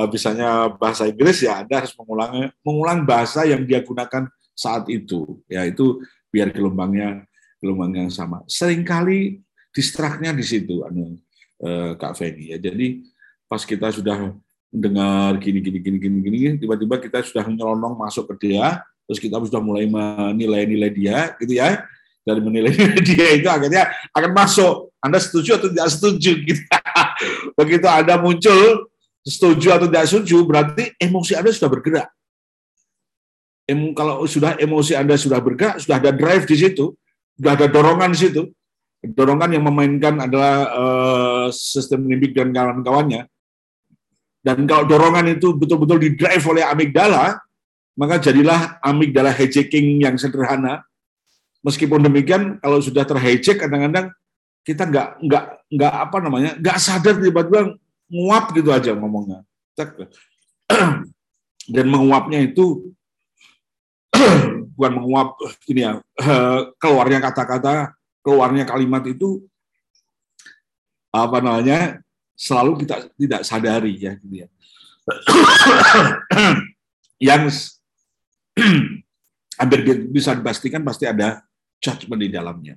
misalnya 0.07 0.49
eh, 0.49 0.69
bahasa 0.77 1.03
Inggris 1.09 1.43
ya 1.43 1.65
Anda 1.65 1.83
harus 1.83 1.93
mengulang 1.97 2.53
mengulang 2.63 2.99
bahasa 3.09 3.43
yang 3.49 3.65
dia 3.65 3.83
gunakan 3.83 4.29
saat 4.53 4.87
itu. 4.93 5.41
Ya 5.51 5.65
itu 5.67 6.05
biar 6.29 6.53
gelombangnya 6.53 7.25
gelombang 7.59 8.07
yang 8.07 8.13
sama. 8.13 8.45
Seringkali 8.47 9.43
distraknya 9.75 10.31
di 10.31 10.45
situ, 10.45 10.85
anu, 10.87 11.19
eh, 11.65 11.93
Kak 11.99 12.15
Feni. 12.15 12.55
Ya 12.55 12.59
jadi 12.61 13.03
pas 13.49 13.65
kita 13.65 13.91
sudah 13.91 14.37
mendengar 14.69 15.41
gini 15.41 15.65
gini 15.65 15.79
gini 15.81 15.97
gini 15.97 16.19
gini, 16.21 16.41
tiba-tiba 16.61 17.01
kita 17.01 17.25
sudah 17.25 17.49
nyelonong 17.49 17.97
masuk 17.97 18.29
ke 18.37 18.53
dia, 18.53 18.85
terus 19.09 19.17
kita 19.17 19.41
sudah 19.41 19.65
mulai 19.65 19.89
menilai-nilai 19.89 20.93
dia, 20.93 21.33
gitu 21.41 21.57
ya 21.57 21.89
dari 22.29 22.45
menilai 22.45 22.77
dia 23.09 23.33
itu 23.33 23.49
akhirnya 23.49 23.89
akan 24.13 24.31
masuk. 24.37 24.93
Anda 25.01 25.17
setuju 25.17 25.57
atau 25.57 25.69
tidak 25.73 25.89
setuju? 25.89 26.31
Gitu. 26.49 26.63
Begitu 27.57 27.87
Anda 27.89 28.21
muncul 28.21 28.93
setuju 29.25 29.75
atau 29.75 29.87
tidak 29.89 30.07
setuju, 30.07 30.45
berarti 30.45 30.93
emosi 31.01 31.33
Anda 31.41 31.51
sudah 31.51 31.71
bergerak. 31.73 32.09
Em, 33.69 33.93
kalau 33.97 34.25
sudah 34.29 34.57
emosi 34.61 34.93
Anda 34.97 35.17
sudah 35.17 35.41
bergerak, 35.41 35.81
sudah 35.81 35.97
ada 36.01 36.13
drive 36.13 36.45
di 36.45 36.57
situ, 36.57 36.93
sudah 37.37 37.53
ada 37.57 37.67
dorongan 37.69 38.13
di 38.13 38.19
situ. 38.21 38.43
Dorongan 38.99 39.55
yang 39.55 39.63
memainkan 39.63 40.19
adalah 40.19 40.55
uh, 40.75 41.47
sistem 41.55 42.11
limbik 42.11 42.35
dan 42.35 42.51
kawan-kawannya. 42.51 43.31
Dan 44.43 44.67
kalau 44.67 44.89
dorongan 44.89 45.39
itu 45.39 45.55
betul-betul 45.55 46.03
di 46.03 46.11
drive 46.19 46.43
oleh 46.51 46.67
amigdala, 46.67 47.39
maka 47.95 48.19
jadilah 48.19 48.79
amigdala 48.83 49.31
hijacking 49.31 50.03
yang 50.03 50.19
sederhana, 50.19 50.83
Meskipun 51.69 52.01
demikian, 52.01 52.57
kalau 52.65 52.81
sudah 52.81 53.05
terhijack, 53.05 53.61
kadang-kadang 53.61 54.09
kita 54.65 54.89
nggak 54.89 55.09
nggak 55.21 55.45
nggak 55.69 55.93
apa 55.93 56.17
namanya 56.25 56.51
nggak 56.57 56.79
sadar 56.81 57.21
tiba-tiba 57.21 57.77
nguap 58.09 58.57
gitu 58.57 58.73
aja 58.73 58.97
ngomongnya. 58.97 59.45
Dan 61.75 61.87
menguapnya 61.93 62.41
itu 62.41 62.97
bukan 64.79 64.93
menguap 64.97 65.37
ini 65.69 65.85
ya 65.85 65.93
keluarnya 66.83 67.19
kata-kata 67.21 67.93
keluarnya 68.25 68.65
kalimat 68.65 69.05
itu 69.05 69.45
apa 71.13 71.43
namanya 71.43 71.99
selalu 72.39 72.87
kita 72.87 73.11
tidak 73.19 73.43
sadari 73.43 73.99
ya 73.99 74.15
gitu 74.23 74.47
ya 74.47 74.49
yang 77.19 77.51
hampir 79.59 80.07
bisa 80.07 80.39
dipastikan 80.39 80.87
pasti 80.87 81.11
ada 81.11 81.43
judgment 81.79 82.21
di 82.23 82.31
dalamnya. 82.31 82.75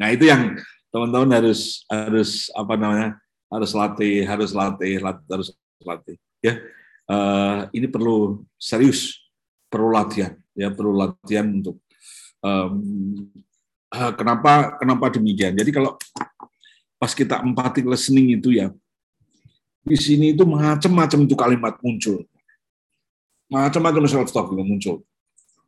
Nah 0.00 0.08
itu 0.12 0.28
yang 0.28 0.56
teman-teman 0.90 1.30
harus 1.38 1.84
harus 1.86 2.50
apa 2.56 2.74
namanya 2.74 3.08
harus 3.52 3.70
latih 3.76 4.24
harus 4.26 4.50
latih, 4.56 4.98
latih 4.98 5.26
harus 5.28 5.48
latih 5.84 6.16
ya. 6.40 6.58
Uh, 7.10 7.66
ini 7.74 7.90
perlu 7.90 8.46
serius 8.54 9.18
perlu 9.66 9.90
latihan 9.90 10.38
ya 10.54 10.70
perlu 10.70 10.94
latihan 10.94 11.42
untuk 11.50 11.82
um, 12.38 12.74
uh, 13.90 14.12
kenapa 14.14 14.78
kenapa 14.78 15.10
demikian? 15.18 15.58
Jadi 15.58 15.70
kalau 15.74 15.98
pas 17.00 17.10
kita 17.10 17.42
empathic 17.42 17.86
listening 17.86 18.38
itu 18.38 18.54
ya 18.54 18.70
di 19.80 19.96
sini 19.96 20.36
itu 20.36 20.44
macam-macam 20.46 21.18
itu 21.24 21.34
kalimat 21.34 21.74
muncul. 21.82 22.22
Macam-macam 23.50 24.06
self 24.06 24.30
talk 24.30 24.54
muncul 24.54 25.02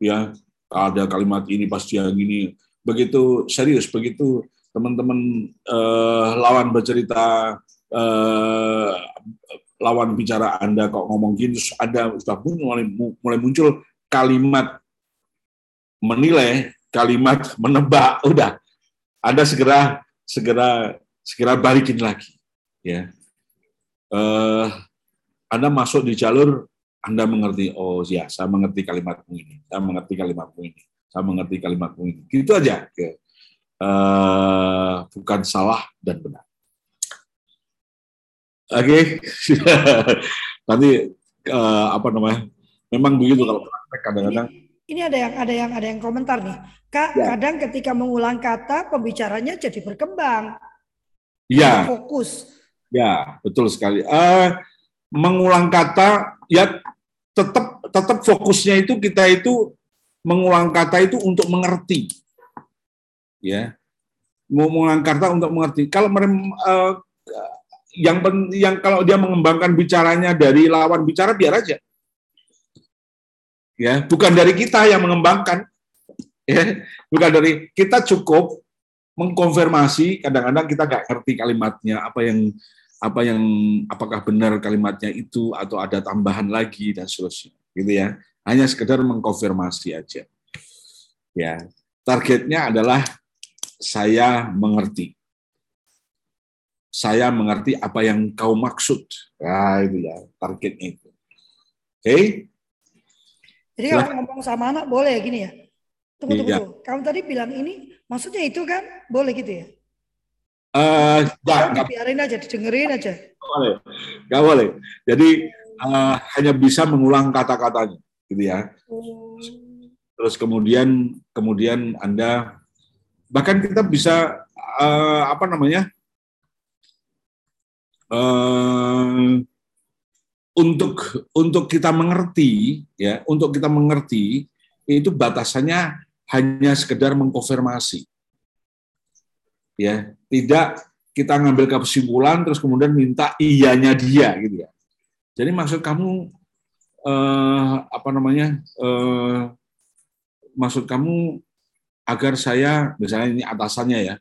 ya 0.03 0.35
ada 0.73 1.05
kalimat 1.05 1.45
ini 1.47 1.69
pasti 1.69 2.01
yang 2.01 2.11
gini. 2.17 2.57
Begitu 2.83 3.47
serius 3.47 3.87
begitu 3.87 4.43
teman-teman 4.73 5.49
eh, 5.53 6.29
lawan 6.35 6.73
bercerita 6.73 7.55
eh, 7.93 8.91
lawan 9.77 10.17
bicara 10.17 10.57
anda 10.57 10.89
kok 10.89 11.05
ngomong 11.05 11.37
gini 11.37 11.55
terus 11.59 11.71
ada 11.77 12.11
sudah 12.17 12.41
mulai 12.41 12.87
mulai 13.21 13.37
muncul 13.37 13.85
kalimat 14.09 14.81
menilai 16.01 16.73
kalimat 16.89 17.53
menebak 17.55 18.19
udah. 18.27 18.59
Anda 19.23 19.47
segera 19.47 20.03
segera 20.27 20.99
segera 21.23 21.55
balikin 21.55 22.01
lagi 22.01 22.35
ya. 22.83 23.07
Eh, 24.11 24.67
anda 25.53 25.69
masuk 25.69 26.03
di 26.03 26.17
jalur 26.17 26.65
anda 27.03 27.27
mengerti, 27.27 27.75
oh 27.75 27.99
ya, 28.07 28.31
saya 28.31 28.47
mengerti 28.47 28.87
kalimatmu 28.87 29.33
ini, 29.35 29.59
saya 29.67 29.83
mengerti 29.83 30.13
kalimatmu 30.15 30.59
ini, 30.63 30.81
saya 31.11 31.23
mengerti 31.27 31.55
kalimatmu 31.59 32.03
ini. 32.07 32.21
Gitu 32.31 32.51
aja. 32.55 32.87
Ya. 32.87 33.11
Uh, 33.83 35.03
bukan 35.11 35.43
salah 35.43 35.83
dan 35.99 36.23
benar. 36.23 36.47
Oke, 38.71 38.87
okay. 38.87 39.03
nanti 40.71 41.11
uh, 41.51 41.87
apa 41.91 42.07
namanya? 42.07 42.47
Memang 42.87 43.19
begitu 43.19 43.43
kalau 43.43 43.67
praktek 43.67 44.01
kadang-kadang. 44.07 44.47
Ini 44.87 45.01
ada 45.03 45.17
yang 45.19 45.33
ada 45.35 45.53
yang 45.53 45.71
ada 45.75 45.87
yang 45.91 45.99
komentar 45.99 46.39
nih. 46.39 46.57
Kak, 46.87 47.09
ya. 47.19 47.35
kadang 47.35 47.59
ketika 47.67 47.91
mengulang 47.91 48.39
kata 48.39 48.87
pembicaranya 48.87 49.59
jadi 49.59 49.83
berkembang. 49.83 50.55
Iya. 51.51 51.83
Fokus. 51.89 52.47
Ya, 52.93 53.41
betul 53.43 53.67
sekali. 53.67 54.05
Uh, 54.05 54.55
mengulang 55.11 55.67
kata 55.67 56.39
ya 56.47 56.81
tetap 57.33 57.81
tetap 57.89 58.17
fokusnya 58.21 58.85
itu 58.85 58.97
kita 59.01 59.25
itu 59.29 59.73
mengulang 60.23 60.71
kata 60.71 61.03
itu 61.03 61.19
untuk 61.19 61.49
mengerti. 61.49 62.09
Ya. 63.43 63.75
Mengulang 64.47 65.03
kata 65.03 65.33
untuk 65.35 65.51
mengerti. 65.51 65.89
Kalau 65.89 66.07
uh, 66.09 67.01
yang 67.93 68.21
yang 68.53 68.75
kalau 68.81 69.05
dia 69.05 69.19
mengembangkan 69.19 69.73
bicaranya 69.77 70.33
dari 70.33 70.65
lawan 70.65 71.05
bicara 71.05 71.35
biar 71.37 71.61
aja. 71.61 71.77
Ya, 73.73 74.05
bukan 74.05 74.31
dari 74.31 74.53
kita 74.53 74.85
yang 74.87 75.01
mengembangkan. 75.03 75.65
Ya, 76.43 76.83
bukan 77.07 77.29
dari 77.31 77.71
kita 77.71 78.03
cukup 78.03 78.59
mengkonfirmasi 79.15 80.25
kadang-kadang 80.25 80.65
kita 80.67 80.83
nggak 80.89 81.03
ngerti 81.07 81.31
kalimatnya 81.37 82.03
apa 82.03 82.19
yang 82.25 82.51
apa 83.03 83.19
yang 83.27 83.43
apakah 83.91 84.23
benar 84.23 84.55
kalimatnya 84.63 85.11
itu 85.11 85.51
atau 85.51 85.75
ada 85.75 85.99
tambahan 85.99 86.47
lagi 86.47 86.95
dan 86.95 87.03
seterusnya 87.03 87.51
gitu 87.75 87.91
ya 87.91 88.15
hanya 88.47 88.63
sekedar 88.63 89.03
mengkonfirmasi 89.03 89.91
aja 89.91 90.23
ya 91.35 91.53
targetnya 92.07 92.71
adalah 92.71 93.03
saya 93.75 94.47
mengerti 94.55 95.19
saya 96.93 97.33
mengerti 97.33 97.73
apa 97.73 98.05
yang 98.05 98.29
kau 98.37 98.53
maksud. 98.53 99.01
Nah, 99.41 99.81
itu 99.81 100.05
ya 100.05 100.29
targetnya 100.37 100.93
itu. 100.93 101.09
Oke? 101.09 102.05
Okay? 102.05 102.23
Jadi 103.73 103.87
kalau 103.89 104.21
ngomong 104.21 104.45
sama 104.45 104.69
anak 104.69 104.85
boleh 104.85 105.17
gini 105.25 105.49
ya? 105.49 105.51
Tunggu, 106.21 106.37
tunggu, 106.37 106.53
iya. 106.53 106.61
tunggu. 106.61 106.73
Kamu 106.85 107.01
tadi 107.01 107.19
bilang 107.25 107.49
ini, 107.49 107.97
maksudnya 108.05 108.45
itu 108.45 108.61
kan 108.69 108.85
boleh 109.09 109.33
gitu 109.33 109.51
ya? 109.57 109.65
Uh, 110.73 111.21
ya, 111.45 111.85
biarin 111.85 112.17
aja, 112.17 112.35
didengerin 112.41 112.97
aja. 112.97 113.13
Gak 113.13 113.45
boleh, 113.45 113.73
gak 114.25 114.41
boleh. 114.41 114.67
Jadi 115.05 115.29
uh, 115.85 116.17
hanya 116.33 116.49
bisa 116.57 116.89
mengulang 116.89 117.29
kata-katanya, 117.29 118.01
gitu 118.25 118.41
ya. 118.41 118.73
Oh. 118.89 119.37
Terus 120.17 120.33
kemudian, 120.33 121.13
kemudian 121.29 121.93
anda 122.01 122.57
bahkan 123.29 123.61
kita 123.61 123.85
bisa 123.85 124.45
uh, 124.81 125.29
apa 125.29 125.45
namanya? 125.45 125.93
Uh, 128.09 129.41
untuk 130.53 131.25
untuk 131.33 131.65
kita 131.65 131.89
mengerti 131.89 132.85
ya 132.93 133.25
untuk 133.25 133.57
kita 133.57 133.65
mengerti 133.65 134.45
itu 134.85 135.09
batasannya 135.09 135.97
hanya 136.29 136.73
sekedar 136.77 137.17
mengkonfirmasi. 137.17 138.05
Ya, 139.73 140.13
tidak 140.33 140.81
kita 141.13 141.37
ngambil 141.37 141.69
kesimpulan 141.69 142.41
terus 142.41 142.57
kemudian 142.57 142.89
minta 142.89 143.37
iyanya 143.37 143.93
dia 143.93 144.33
gitu 144.41 144.65
ya. 144.65 144.69
Jadi 145.37 145.53
maksud 145.53 145.85
kamu 145.85 146.33
eh, 147.05 147.75
apa 147.85 148.09
namanya? 148.09 148.57
Eh, 148.57 149.41
maksud 150.57 150.89
kamu 150.89 151.37
agar 152.09 152.33
saya 152.33 152.97
misalnya 152.97 153.29
ini 153.29 153.43
atasannya 153.45 153.99
ya, 154.01 154.15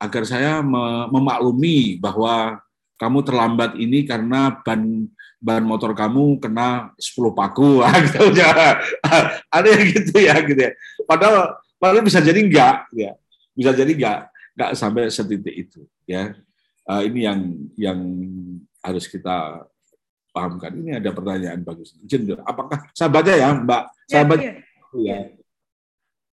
agar 0.00 0.24
saya 0.24 0.64
memaklumi 1.12 2.00
bahwa 2.00 2.58
kamu 2.98 3.18
terlambat 3.22 3.78
ini 3.78 4.02
karena 4.08 4.58
ban 4.64 5.06
ban 5.38 5.62
motor 5.62 5.94
kamu 5.94 6.42
kena 6.42 6.90
10 6.98 7.30
paku 7.30 7.86
gitu 8.10 8.34
ya. 8.34 8.74
ada 9.46 9.66
yang 9.70 9.84
gitu 9.86 10.18
ya 10.18 10.34
gitu 10.42 10.58
ya 10.58 10.72
padahal 11.06 11.62
padahal 11.78 12.02
bisa 12.02 12.18
jadi 12.18 12.42
enggak 12.42 12.90
ya 12.90 13.14
bisa 13.54 13.70
jadi 13.70 13.86
enggak 13.94 14.20
enggak 14.58 14.74
sampai 14.74 15.06
setitik 15.06 15.54
itu 15.54 15.86
ya. 16.02 16.34
Uh, 16.82 17.06
ini 17.06 17.22
yang 17.22 17.40
yang 17.78 17.98
harus 18.82 19.06
kita 19.06 19.62
pahamkan. 20.34 20.74
Ini 20.74 20.98
ada 20.98 21.14
pertanyaan 21.14 21.62
bagus. 21.62 21.94
Apakah 22.42 22.90
saya 22.90 23.06
baca 23.06 23.30
ya 23.30 23.54
mbak? 23.54 23.82
Saya 24.10 24.24
baca 24.26 24.42
ya, 24.42 24.54
ya. 24.98 25.18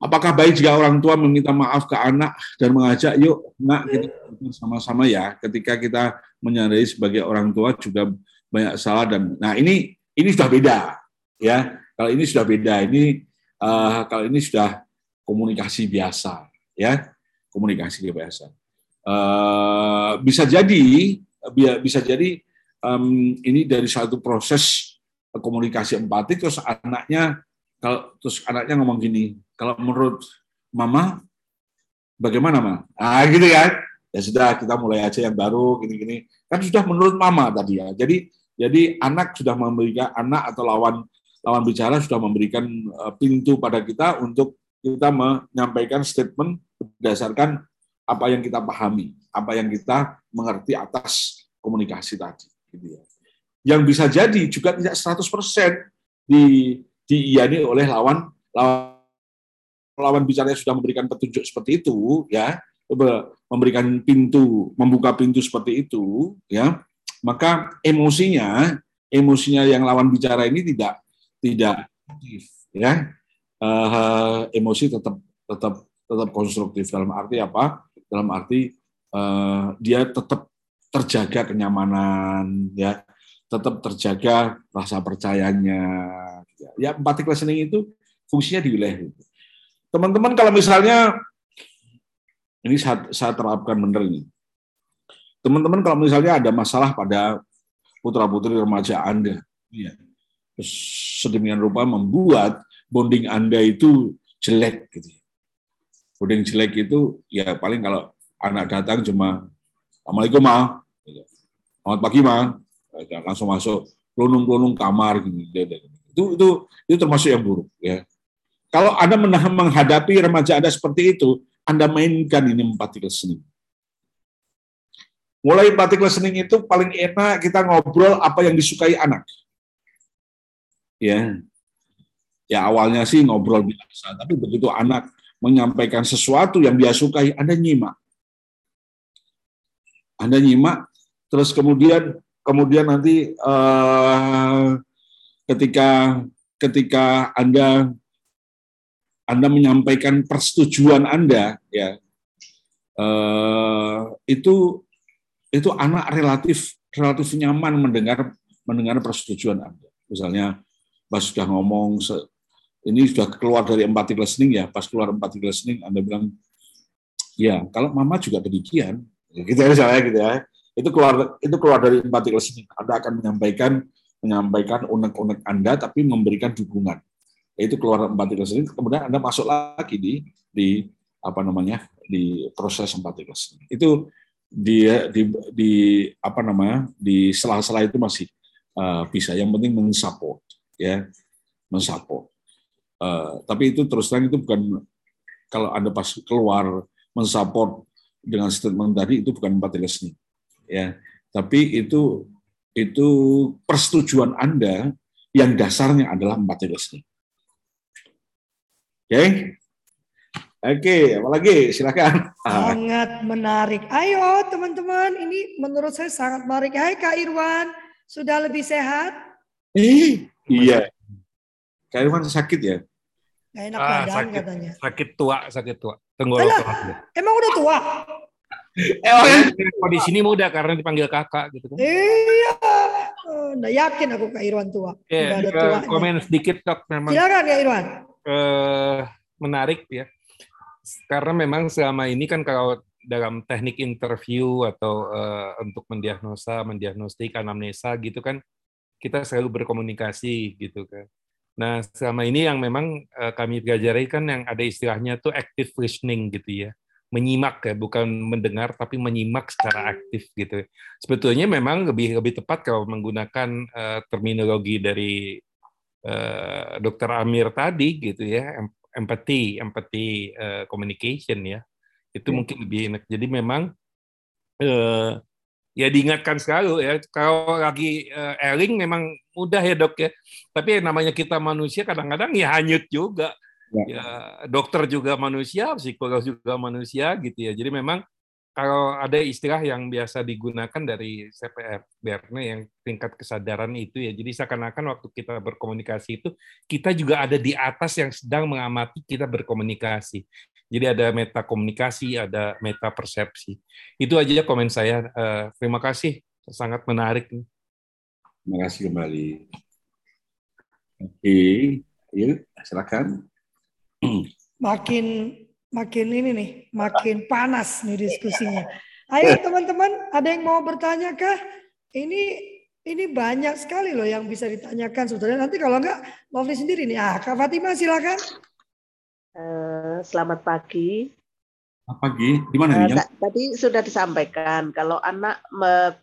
Apakah 0.03 0.31
baik 0.35 0.59
jika 0.59 0.75
orang 0.75 0.99
tua 1.03 1.15
meminta 1.15 1.55
maaf 1.55 1.87
ke 1.87 1.95
anak 1.95 2.35
dan 2.59 2.75
mengajak, 2.75 3.15
yuk, 3.23 3.55
nak, 3.55 3.87
kita 3.87 4.11
sama-sama 4.51 5.07
ya. 5.07 5.39
Ketika 5.39 5.79
kita 5.79 6.19
menyadari 6.43 6.83
sebagai 6.87 7.23
orang 7.23 7.55
tua 7.55 7.75
juga 7.79 8.11
banyak 8.51 8.75
salah 8.79 9.07
dan 9.07 9.39
nah 9.39 9.55
ini 9.59 9.95
ini 10.15 10.29
sudah 10.31 10.49
beda 10.51 10.79
ya. 11.43 11.79
Kalau 11.99 12.11
ini 12.11 12.23
sudah 12.27 12.45
beda 12.47 12.75
ini 12.87 13.23
uh, 13.63 14.03
kalau 14.11 14.27
ini 14.27 14.43
sudah 14.43 14.83
komunikasi 15.23 15.87
biasa 15.87 16.51
ya 16.75 17.12
komunikasi 17.53 18.09
biasa 18.09 18.49
uh, 19.07 20.19
bisa 20.25 20.49
jadi 20.49 20.83
bisa 21.85 22.01
jadi 22.01 22.41
um, 22.81 23.37
ini 23.45 23.69
dari 23.69 23.87
satu 23.87 24.19
proses 24.19 24.97
komunikasi 25.31 26.01
empati 26.01 26.41
terus 26.41 26.59
anaknya 26.65 27.45
kalau 27.83 28.15
terus 28.19 28.41
anaknya 28.49 28.75
ngomong 28.79 28.99
gini 28.99 29.37
kalau 29.55 29.79
menurut 29.79 30.25
mama 30.73 31.23
bagaimana 32.23 32.59
ma? 32.63 32.75
Ah 32.95 33.27
gitu 33.27 33.45
ya. 33.47 33.75
Ya 34.13 34.21
sudah 34.21 34.55
kita 34.55 34.77
mulai 34.77 35.03
aja 35.03 35.25
yang 35.25 35.35
baru 35.35 35.81
gini-gini. 35.83 36.29
Kan 36.47 36.63
sudah 36.63 36.85
menurut 36.87 37.17
mama 37.19 37.51
tadi 37.51 37.83
ya. 37.83 37.91
Jadi 37.97 38.29
jadi 38.55 39.01
anak 39.03 39.35
sudah 39.35 39.57
memberikan 39.59 40.15
anak 40.15 40.55
atau 40.55 40.63
lawan 40.63 40.95
lawan 41.43 41.63
bicara 41.67 41.99
sudah 41.99 42.21
memberikan 42.23 42.63
eh, 42.71 43.13
pintu 43.19 43.59
pada 43.59 43.83
kita 43.83 44.23
untuk 44.23 44.55
kita 44.83 45.11
menyampaikan 45.11 46.07
statement 46.07 46.59
berdasarkan 46.87 47.63
apa 48.03 48.27
yang 48.29 48.43
kita 48.43 48.59
pahami, 48.59 49.15
apa 49.31 49.57
yang 49.57 49.71
kita 49.71 50.19
mengerti 50.35 50.75
atas 50.75 51.45
komunikasi 51.63 52.19
tadi. 52.19 52.49
Gitu 52.73 52.99
ya. 52.99 53.03
Yang 53.63 53.81
bisa 53.87 54.05
jadi 54.11 54.43
juga 54.51 54.75
tidak 54.75 54.95
100% 54.99 55.23
di 56.27 56.45
diiyani 57.07 57.63
oleh 57.63 57.87
lawan 57.87 58.31
lawan 58.55 58.99
lawan 59.99 60.25
bicara 60.25 60.51
yang 60.51 60.61
sudah 60.61 60.75
memberikan 60.75 61.07
petunjuk 61.07 61.45
seperti 61.45 61.85
itu, 61.85 62.27
ya 62.33 62.59
memberikan 63.49 64.01
pintu, 64.05 64.73
membuka 64.77 65.15
pintu 65.17 65.41
seperti 65.41 65.87
itu, 65.87 66.35
ya 66.49 66.83
maka 67.23 67.79
emosinya 67.87 68.83
emosinya 69.07 69.63
yang 69.63 69.87
lawan 69.87 70.11
bicara 70.11 70.51
ini 70.51 70.75
tidak 70.75 70.99
tidak 71.39 71.87
ya 72.75 73.15
uh, 73.63 74.51
emosi 74.51 74.91
tetap 74.91 75.21
tetap 75.47 75.87
tetap 76.13 76.29
konstruktif. 76.37 76.93
Dalam 76.93 77.09
arti 77.17 77.41
apa? 77.41 77.81
Dalam 78.13 78.29
arti 78.29 78.77
uh, 79.17 79.73
dia 79.81 80.05
tetap 80.05 80.53
terjaga 80.93 81.49
kenyamanan 81.49 82.69
ya. 82.77 83.01
Tetap 83.49 83.81
terjaga 83.81 84.61
rasa 84.73 85.01
percayanya. 85.01 85.81
Ya 86.77 86.93
empathic 86.93 87.29
listening 87.29 87.69
itu 87.73 87.89
fungsinya 88.29 88.61
di 88.61 88.71
wilayah 88.77 89.09
itu. 89.09 89.23
Teman-teman 89.93 90.33
kalau 90.33 90.53
misalnya 90.53 91.17
ini 92.65 92.77
saya, 92.81 93.09
saya 93.13 93.33
terapkan 93.37 93.77
benar 93.77 94.05
ini. 94.07 94.25
Teman-teman 95.43 95.83
kalau 95.83 95.99
misalnya 96.01 96.39
ada 96.39 96.49
masalah 96.55 96.95
pada 96.95 97.43
putra-putri 97.99 98.55
remaja 98.55 99.03
Anda, 99.03 99.43
ya, 99.75 99.91
sedemikian 100.63 101.59
rupa 101.59 101.83
membuat 101.83 102.63
bonding 102.87 103.27
Anda 103.27 103.59
itu 103.59 104.15
jelek 104.39 104.91
gitu. 104.95 105.11
Bonding 106.23 106.47
jelek 106.47 106.87
itu 106.87 107.19
ya 107.27 107.59
paling 107.59 107.83
kalau 107.83 108.15
anak 108.39 108.71
datang 108.71 109.03
cuma 109.03 109.51
Assalamualaikum 109.91 110.39
ma, 110.39 110.79
gitu. 111.03 111.19
selamat 111.83 111.99
pagi 111.99 112.21
ma, 112.23 112.63
langsung 113.27 113.51
masuk 113.51 113.91
pelunung-pelunung 114.15 114.79
kamar 114.79 115.19
gitu. 115.19 115.43
Itu 116.15 116.23
itu 116.39 116.49
itu 116.87 116.97
termasuk 117.03 117.27
yang 117.27 117.43
buruk 117.43 117.67
ya. 117.83 118.07
Kalau 118.71 118.95
Anda 119.03 119.19
menghadapi 119.51 120.23
remaja 120.23 120.63
Anda 120.63 120.71
seperti 120.71 121.19
itu, 121.19 121.43
Anda 121.67 121.91
mainkan 121.91 122.47
ini 122.47 122.71
empati 122.71 123.03
listening. 123.03 123.43
Mulai 125.43 125.75
batik 125.75 125.99
listening 125.99 126.47
itu 126.47 126.63
paling 126.71 126.95
enak 126.95 127.43
kita 127.43 127.67
ngobrol 127.67 128.23
apa 128.23 128.47
yang 128.47 128.55
disukai 128.55 128.95
anak. 128.95 129.27
Ya. 131.03 131.35
Ya 132.47 132.63
awalnya 132.63 133.03
sih 133.03 133.27
ngobrol 133.27 133.67
biasa, 133.67 134.15
tapi 134.23 134.39
begitu 134.39 134.71
anak 134.71 135.11
menyampaikan 135.43 136.07
sesuatu 136.07 136.63
yang 136.63 136.79
dia 136.79 136.95
sukai, 136.95 137.35
Anda 137.35 137.59
nyimak. 137.59 137.99
Anda 140.23 140.39
nyimak, 140.39 140.87
terus 141.27 141.51
kemudian 141.51 142.23
kemudian 142.47 142.87
nanti 142.87 143.35
uh, 143.43 144.79
ketika 145.51 146.23
ketika 146.63 147.35
Anda 147.35 147.91
Anda 149.27 149.47
menyampaikan 149.51 150.23
persetujuan 150.23 151.11
Anda, 151.11 151.59
ya 151.75 151.99
uh, 153.03 154.15
itu 154.31 154.87
itu 155.51 155.69
anak 155.75 156.07
relatif 156.15 156.79
relatif 156.95 157.35
nyaman 157.35 157.83
mendengar 157.83 158.31
mendengar 158.63 159.03
persetujuan 159.03 159.59
Anda. 159.59 159.89
Misalnya 160.07 160.63
pas 161.11 161.27
sudah 161.27 161.51
ngomong 161.51 161.99
ini 162.83 163.07
sudah 163.07 163.31
keluar 163.39 163.63
dari 163.63 163.87
empathic 163.87 164.19
listening 164.19 164.59
ya, 164.59 164.65
pas 164.67 164.85
keluar 164.87 165.11
empathic 165.15 165.43
listening 165.43 165.83
Anda 165.87 166.03
bilang 166.03 166.35
ya, 167.39 167.63
kalau 167.71 167.95
mama 167.95 168.19
juga 168.19 168.43
demikian. 168.43 169.03
Gitu 169.33 169.57
ya 169.57 169.69
misalnya 169.71 170.01
gitu 170.05 170.19
ya. 170.19 170.33
Itu 170.73 170.89
keluar 170.93 171.37
itu 171.41 171.57
keluar 171.57 171.79
dari 171.81 172.03
empathic 172.03 172.33
listening. 172.35 172.67
Anda 172.75 172.99
akan 173.01 173.13
menyampaikan 173.23 173.73
menyampaikan 174.23 174.81
unek-unek 174.87 175.43
Anda 175.43 175.79
tapi 175.79 176.07
memberikan 176.07 176.55
dukungan. 176.55 176.99
Itu 177.59 177.77
keluar 177.77 178.09
empathic 178.09 178.39
listening, 178.43 178.67
kemudian 178.73 179.07
Anda 179.07 179.19
masuk 179.21 179.47
lagi 179.47 179.97
di 180.01 180.15
di 180.51 180.87
apa 181.23 181.41
namanya? 181.43 181.87
di 182.03 182.51
proses 182.53 182.93
empathic 182.93 183.31
listening. 183.31 183.65
Itu 183.71 184.11
dia 184.53 185.09
di, 185.09 185.33
di 185.55 185.73
apa 186.21 186.45
namanya 186.45 186.91
di 187.01 187.33
sela-sela 187.33 187.87
itu 187.87 187.97
masih 187.97 188.29
uh, 188.77 189.09
bisa. 189.09 189.33
Yang 189.33 189.57
penting 189.57 189.73
mensupport, 189.73 190.41
ya, 190.77 191.09
mensupport. 191.73 192.32
Uh, 193.03 193.43
tapi 193.51 193.75
itu 193.75 193.83
terus 193.91 194.07
terang 194.07 194.31
itu 194.31 194.39
bukan 194.39 194.79
kalau 195.51 195.75
anda 195.75 195.91
pas 195.91 196.07
keluar 196.23 196.87
mensupport 197.11 197.83
dengan 198.23 198.47
statement 198.47 198.95
tadi 198.95 199.27
itu 199.27 199.35
bukan 199.35 199.59
empathy 199.59 199.83
listening, 199.83 200.15
ya. 200.71 200.95
Tapi 201.35 201.83
itu 201.83 202.31
itu 202.79 203.09
persetujuan 203.67 204.39
anda 204.39 204.95
yang 205.35 205.59
dasarnya 205.59 206.15
adalah 206.15 206.39
listening. 206.39 207.03
Oke, 209.11 209.19
okay? 209.19 209.29
Oke, 210.63 211.19
apalagi 211.19 211.75
silakan. 211.75 212.31
Sangat 212.47 213.27
menarik. 213.27 213.83
Ayo 213.91 214.47
teman-teman, 214.47 215.19
ini 215.27 215.59
menurut 215.59 215.91
saya 215.91 216.07
sangat 216.07 216.47
menarik. 216.47 216.79
Hai 216.79 216.95
Kak 216.95 217.19
Irwan, 217.19 217.67
sudah 218.07 218.39
lebih 218.47 218.63
sehat? 218.63 219.11
Eh, 219.75 220.31
iya. 220.47 220.87
Kak 221.91 222.07
Irwan 222.07 222.23
sakit 222.25 222.61
ya? 222.63 222.79
Gak 223.53 223.65
enak 223.69 223.79
ah, 223.79 223.89
badan 223.89 224.09
sakit, 224.09 224.33
katanya. 224.33 224.71
Sakit 224.81 225.09
tua, 225.15 225.37
sakit 225.53 225.77
tua. 225.77 225.95
Tunggu. 226.17 226.41
emang 227.13 227.35
udah 227.37 227.51
tua? 227.53 227.77
Emang 229.05 229.53
oh, 229.85 229.91
di 229.93 230.01
sini 230.01 230.25
muda 230.25 230.49
karena 230.49 230.73
dipanggil 230.73 231.05
kakak 231.05 231.53
gitu 231.53 231.69
kan. 231.69 231.77
Iya. 231.77 232.57
Nah, 233.61 233.69
yakin 233.69 234.17
aku 234.17 234.33
Kak 234.33 234.41
Irwan 234.41 234.73
tua. 234.73 234.97
Iya, 235.13 235.45
yeah, 235.45 235.85
komen 235.85 236.25
sedikit 236.25 236.65
dok 236.65 236.89
memang. 236.89 237.13
Silakan 237.13 237.45
Kak 237.45 237.59
Irwan. 237.61 237.85
Uh, 238.25 239.05
menarik 239.37 239.85
ya 239.93 240.09
karena 241.07 241.33
memang 241.47 241.71
selama 241.71 242.11
ini 242.11 242.27
kan 242.27 242.43
kalau 242.43 242.83
dalam 243.03 243.43
teknik 243.47 243.83
interview 243.83 244.67
atau 244.67 245.11
uh, 245.11 245.59
untuk 245.63 245.87
mendiagnosa, 245.91 246.63
mendiagnostik 246.63 247.35
anamnesa 247.35 247.95
gitu 247.99 248.23
kan 248.23 248.39
kita 249.03 249.27
selalu 249.27 249.63
berkomunikasi 249.63 250.55
gitu 250.59 250.87
kan. 250.87 251.07
Nah 251.59 251.85
selama 251.85 252.25
ini 252.25 252.49
yang 252.49 252.59
memang 252.61 253.05
uh, 253.17 253.33
kami 253.37 253.61
pelajari 253.61 254.09
kan 254.09 254.25
yang 254.29 254.43
ada 254.49 254.63
istilahnya 254.65 255.21
tuh 255.21 255.33
active 255.33 255.73
listening 255.77 256.33
gitu 256.33 256.69
ya, 256.69 256.71
menyimak 257.13 257.61
ya 257.65 257.75
bukan 257.77 258.09
mendengar 258.09 258.73
tapi 258.73 258.97
menyimak 258.97 259.53
secara 259.53 259.93
aktif 259.97 260.33
gitu. 260.33 260.65
Sebetulnya 261.03 261.45
memang 261.45 261.85
lebih 261.89 262.17
lebih 262.21 262.41
tepat 262.41 262.65
kalau 262.65 262.89
menggunakan 262.89 263.69
uh, 263.73 264.01
terminologi 264.09 264.81
dari 264.81 265.37
uh, 266.09 266.81
Dokter 266.81 267.11
Amir 267.21 267.53
tadi 267.53 268.01
gitu 268.01 268.25
ya 268.25 268.57
empathy, 268.97 269.57
empathy 269.59 270.33
uh, 270.37 270.65
communication 270.69 271.41
ya. 271.45 271.61
Itu 272.13 272.31
ya. 272.31 272.37
mungkin 272.37 272.57
lebih 272.65 272.81
enak. 272.93 273.03
Jadi 273.09 273.27
memang 273.27 273.73
uh, 274.61 275.13
ya 275.73 275.89
diingatkan 275.89 276.37
selalu 276.37 276.85
ya 276.85 276.93
kalau 277.09 277.57
lagi 277.57 278.13
uh, 278.13 278.37
airing 278.41 278.77
memang 278.81 279.13
mudah 279.33 279.63
ya 279.65 279.77
dok 279.77 279.97
ya. 279.97 280.11
Tapi 280.53 280.81
yang 280.81 280.85
namanya 280.93 281.13
kita 281.13 281.41
manusia 281.41 281.83
kadang-kadang 281.83 282.33
ya 282.37 282.53
hanyut 282.57 282.85
juga. 282.93 283.33
Ya. 283.73 283.85
ya 283.89 284.05
dokter 284.53 284.85
juga 284.85 285.17
manusia, 285.17 285.73
psikolog 285.81 286.21
juga 286.21 286.61
manusia 286.61 287.17
gitu 287.17 287.49
ya. 287.49 287.57
Jadi 287.57 287.73
memang 287.73 288.05
kalau 288.53 288.93
ada 289.01 289.17
istilah 289.17 289.65
yang 289.65 289.89
biasa 289.89 290.21
digunakan 290.21 290.83
dari 290.85 291.33
CPR 291.33 291.89
Berne 291.97 292.43
yang 292.45 292.61
tingkat 292.85 293.17
kesadaran 293.17 293.73
itu 293.73 293.97
ya. 293.97 294.13
Jadi 294.13 294.29
seakan-akan 294.37 294.93
waktu 294.93 295.09
kita 295.09 295.41
berkomunikasi 295.41 296.21
itu 296.21 296.37
kita 296.69 296.93
juga 296.93 297.25
ada 297.25 297.41
di 297.41 297.57
atas 297.57 297.97
yang 297.97 298.13
sedang 298.13 298.45
mengamati 298.45 299.01
kita 299.09 299.25
berkomunikasi. 299.25 300.29
Jadi 300.73 300.85
ada 300.89 301.13
meta 301.13 301.45
komunikasi, 301.45 302.17
ada 302.17 302.57
meta 302.65 302.89
persepsi. 302.89 303.61
Itu 304.01 304.17
aja 304.17 304.41
komen 304.41 304.73
saya. 304.73 305.13
Uh, 305.13 305.53
terima 305.61 305.77
kasih, 305.77 306.25
sangat 306.49 306.81
menarik. 306.89 307.29
Terima 307.29 308.59
kasih 308.65 308.89
kembali. 308.89 309.53
Oke, 311.05 311.39
yuk 312.17 312.41
silakan. 312.65 313.29
Makin 314.57 315.37
makin 315.69 316.07
ini 316.09 316.31
nih, 316.33 316.51
makin 316.73 317.29
panas 317.29 317.85
nih 317.85 318.09
diskusinya. 318.09 318.65
Ayo 319.13 319.37
teman-teman, 319.45 320.09
ada 320.09 320.25
yang 320.25 320.41
mau 320.41 320.65
bertanya 320.65 321.13
kah? 321.13 321.37
Ini 321.93 322.23
ini 322.83 323.05
banyak 323.13 323.61
sekali 323.61 323.93
loh 323.93 324.09
yang 324.09 324.25
bisa 324.25 324.49
ditanyakan 324.49 325.05
sebetulnya. 325.05 325.45
Nanti 325.45 325.61
kalau 325.61 325.79
enggak, 325.79 326.01
Lovely 326.33 326.57
sendiri 326.57 326.89
nih. 326.89 326.97
Ah, 326.97 327.21
Kak 327.21 327.37
Fatima 327.37 327.77
silakan. 327.77 328.17
Uh, 329.33 330.05
selamat 330.05 330.45
pagi. 330.45 331.09
Selamat 331.89 331.99
pagi. 332.05 332.31
Di 332.53 332.57
mana 332.61 332.85
uh, 332.85 333.09
Tadi 333.17 333.57
sudah 333.57 333.81
disampaikan 333.81 334.69
kalau 334.77 335.01
anak 335.01 335.41
me 335.49 335.97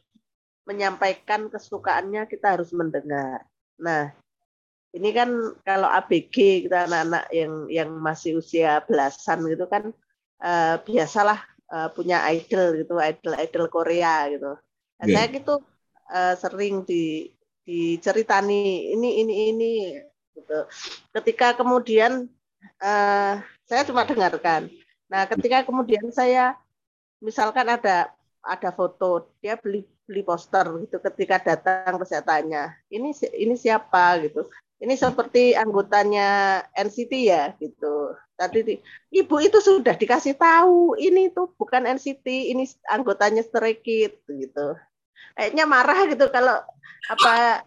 menyampaikan 0.66 1.50
kesukaannya 1.50 2.26
kita 2.26 2.58
harus 2.58 2.74
mendengar. 2.74 3.46
Nah, 3.82 4.14
ini 4.94 5.10
kan 5.14 5.30
kalau 5.62 5.86
ABG 5.90 6.66
kita 6.66 6.90
anak-anak 6.90 7.26
yang 7.30 7.54
yang 7.70 7.90
masih 7.94 8.42
usia 8.42 8.82
belasan 8.86 9.46
gitu 9.46 9.70
kan 9.70 9.94
uh, 10.42 10.82
biasalah 10.82 11.46
uh, 11.70 11.90
punya 11.94 12.26
idol 12.34 12.82
gitu 12.82 12.98
idol 12.98 13.34
idol 13.38 13.66
Korea 13.70 14.30
gitu 14.34 14.58
yeah. 15.06 15.22
saya 15.22 15.28
gitu 15.30 15.62
uh, 16.10 16.34
sering 16.34 16.86
di 16.90 17.30
diceritani 17.70 18.94
ini 18.98 19.10
ini 19.22 19.34
ini 19.54 19.74
gitu 20.34 20.66
ketika 21.14 21.54
kemudian 21.54 22.26
uh, 22.82 23.42
saya 23.66 23.82
cuma 23.88 24.06
dengarkan 24.06 24.72
nah 25.10 25.26
ketika 25.26 25.66
kemudian 25.66 26.10
saya 26.14 26.54
misalkan 27.20 27.66
ada 27.66 28.14
ada 28.40 28.70
foto 28.72 29.34
dia 29.44 29.60
beli 29.60 29.84
beli 30.06 30.22
poster 30.24 30.66
gitu 30.86 30.98
ketika 31.02 31.54
datang 31.54 31.98
kesehatannya 32.00 32.78
ini 32.94 33.12
ini 33.36 33.56
siapa 33.58 34.22
gitu 34.24 34.48
ini 34.80 34.96
seperti 34.96 35.60
anggotanya 35.60 36.64
NCT 36.72 37.14
ya 37.28 37.52
gitu. 37.60 38.16
Tadi 38.40 38.60
di, 38.64 38.76
ibu 39.12 39.36
itu 39.44 39.60
sudah 39.60 39.92
dikasih 40.00 40.40
tahu 40.40 40.96
ini 40.96 41.28
tuh 41.36 41.52
bukan 41.60 41.84
NCT, 41.84 42.56
ini 42.56 42.64
anggotanya 42.88 43.44
Stray 43.44 43.76
Kids 43.76 44.24
gitu. 44.24 44.80
Kayaknya 45.36 45.64
marah 45.68 46.00
gitu 46.08 46.32
kalau 46.32 46.64
apa 47.12 47.64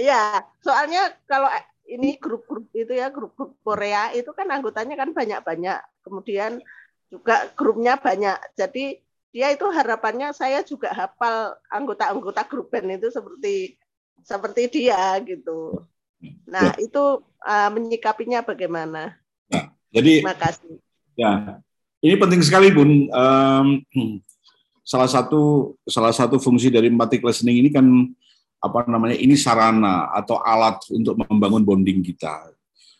ya 0.00 0.40
soalnya 0.60 1.12
kalau 1.24 1.48
ini 1.86 2.18
grup-grup 2.18 2.66
itu 2.74 2.92
ya 2.92 3.08
grup-grup 3.10 3.54
Korea 3.62 4.10
itu 4.12 4.30
kan 4.34 4.50
anggotanya 4.50 4.98
kan 4.98 5.10
banyak-banyak 5.14 5.80
kemudian 6.02 6.58
juga 7.06 7.46
grupnya 7.54 7.94
banyak 7.96 8.38
jadi 8.58 8.98
dia 9.30 9.48
itu 9.52 9.66
harapannya 9.68 10.34
saya 10.34 10.64
juga 10.66 10.90
hafal 10.90 11.54
anggota-anggota 11.70 12.42
grup 12.50 12.72
band 12.72 12.98
itu 12.98 13.12
seperti 13.12 13.78
seperti 14.26 14.62
dia 14.72 15.14
gitu 15.22 15.86
Nah, 16.46 16.72
ya. 16.72 16.88
itu 16.88 17.02
uh, 17.44 17.70
menyikapinya 17.72 18.40
bagaimana? 18.40 19.18
Nah, 19.50 19.64
jadi 19.92 20.24
Terima 20.24 20.36
kasih. 20.36 20.74
Ya, 21.16 21.60
ini 22.00 22.14
penting 22.16 22.40
sekali, 22.44 22.72
Bun. 22.72 23.08
Um, 23.12 23.66
salah 24.86 25.10
satu 25.10 25.74
salah 25.82 26.14
satu 26.14 26.38
fungsi 26.38 26.70
dari 26.70 26.86
empathic 26.86 27.24
listening 27.26 27.58
ini 27.58 27.70
kan 27.74 27.86
apa 28.62 28.88
namanya? 28.88 29.16
Ini 29.16 29.34
sarana 29.36 30.10
atau 30.12 30.40
alat 30.40 30.80
untuk 30.92 31.16
membangun 31.16 31.62
bonding 31.62 32.00
kita. 32.02 32.52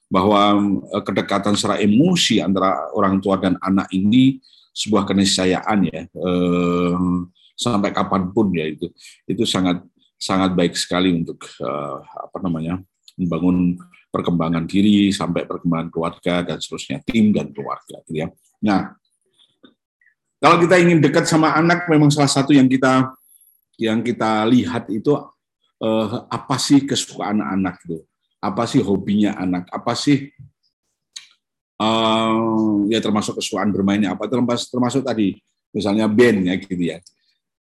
Bahwa 0.06 0.54
uh, 0.86 1.02
kedekatan 1.02 1.58
secara 1.58 1.82
emosi 1.82 2.38
antara 2.38 2.90
orang 2.94 3.18
tua 3.18 3.36
dan 3.40 3.58
anak 3.58 3.90
ini 3.90 4.38
sebuah 4.70 5.08
keniscayaan 5.08 5.78
ya. 5.90 6.06
Uh, 6.14 7.26
sampai 7.56 7.90
kapan 7.90 8.28
pun 8.30 8.52
ya 8.52 8.68
itu 8.68 8.92
itu 9.24 9.48
sangat 9.48 9.80
sangat 10.20 10.52
baik 10.52 10.76
sekali 10.76 11.08
untuk 11.16 11.40
uh, 11.64 12.04
apa 12.04 12.36
namanya 12.44 12.76
membangun 13.16 13.80
perkembangan 14.12 14.68
diri 14.68 15.08
sampai 15.08 15.48
perkembangan 15.48 15.88
keluarga 15.88 16.44
dan 16.44 16.60
seterusnya 16.60 17.00
tim 17.04 17.32
dan 17.32 17.52
keluarga 17.52 18.00
gitu 18.04 18.24
ya. 18.24 18.28
Nah, 18.60 18.96
kalau 20.40 20.56
kita 20.60 20.76
ingin 20.80 21.00
dekat 21.00 21.24
sama 21.24 21.56
anak 21.56 21.88
memang 21.88 22.12
salah 22.12 22.28
satu 22.28 22.52
yang 22.52 22.68
kita 22.68 23.12
yang 23.76 24.00
kita 24.00 24.44
lihat 24.48 24.88
itu 24.88 25.16
eh, 25.82 26.08
apa 26.30 26.56
sih 26.56 26.84
kesukaan 26.84 27.40
anak 27.40 27.82
itu? 27.88 28.04
Apa 28.40 28.68
sih 28.68 28.80
hobinya 28.84 29.36
anak? 29.36 29.68
Apa 29.72 29.92
sih 29.96 30.30
eh, 31.80 32.34
ya 32.92 32.98
termasuk 33.02 33.40
kesukaan 33.40 33.72
bermainnya 33.74 34.12
apa 34.16 34.28
termasuk 34.30 34.68
termasuk 34.72 35.02
tadi 35.04 35.36
misalnya 35.74 36.08
band 36.08 36.48
ya 36.48 36.54
gitu 36.56 36.84
ya. 36.96 36.98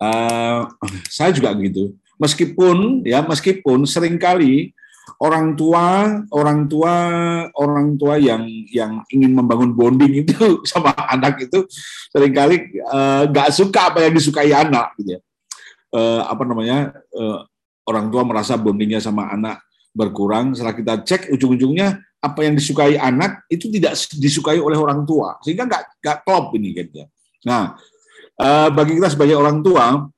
Uh, 0.02 0.66
saya 1.06 1.30
juga 1.30 1.54
gitu. 1.62 1.94
Meskipun 2.18 3.06
ya 3.06 3.22
meskipun 3.22 3.86
sering 3.86 4.18
kali 4.18 4.74
orang 5.18 5.54
tua 5.58 6.18
orang 6.30 6.66
tua 6.70 6.94
orang 7.54 7.94
tua 7.98 8.18
yang 8.18 8.46
yang 8.70 9.02
ingin 9.10 9.34
membangun 9.34 9.74
bonding 9.74 10.22
itu 10.26 10.38
sama 10.70 10.94
anak 11.10 11.46
itu 11.46 11.66
sering 12.10 12.34
kali 12.34 12.56
eh, 12.78 13.22
nggak 13.30 13.48
uh, 13.50 13.54
suka 13.54 13.90
apa 13.92 14.06
yang 14.06 14.14
disukai 14.14 14.50
anak 14.54 14.94
gitu 14.98 15.18
ya 15.18 15.20
uh, 15.94 16.22
apa 16.30 16.42
namanya 16.46 16.94
uh, 17.14 17.46
orang 17.92 18.08
tua 18.08 18.24
merasa 18.24 18.56
bondingnya 18.56 19.04
sama 19.04 19.28
anak 19.28 19.60
berkurang 19.92 20.56
setelah 20.56 20.72
kita 20.72 20.94
cek 21.04 21.28
ujung-ujungnya 21.36 22.00
apa 22.22 22.40
yang 22.48 22.56
disukai 22.56 22.96
anak 22.96 23.44
itu 23.52 23.68
tidak 23.68 23.92
disukai 24.16 24.56
oleh 24.56 24.80
orang 24.80 25.04
tua 25.04 25.36
sehingga 25.44 25.68
nggak 25.68 26.00
nggak 26.00 26.18
klop 26.24 26.56
ini 26.56 26.72
gitu 26.72 27.04
nah 27.44 27.76
uh, 28.40 28.72
bagi 28.72 28.96
kita 28.96 29.12
sebagai 29.12 29.36
orang 29.36 29.60
tua 29.60 30.08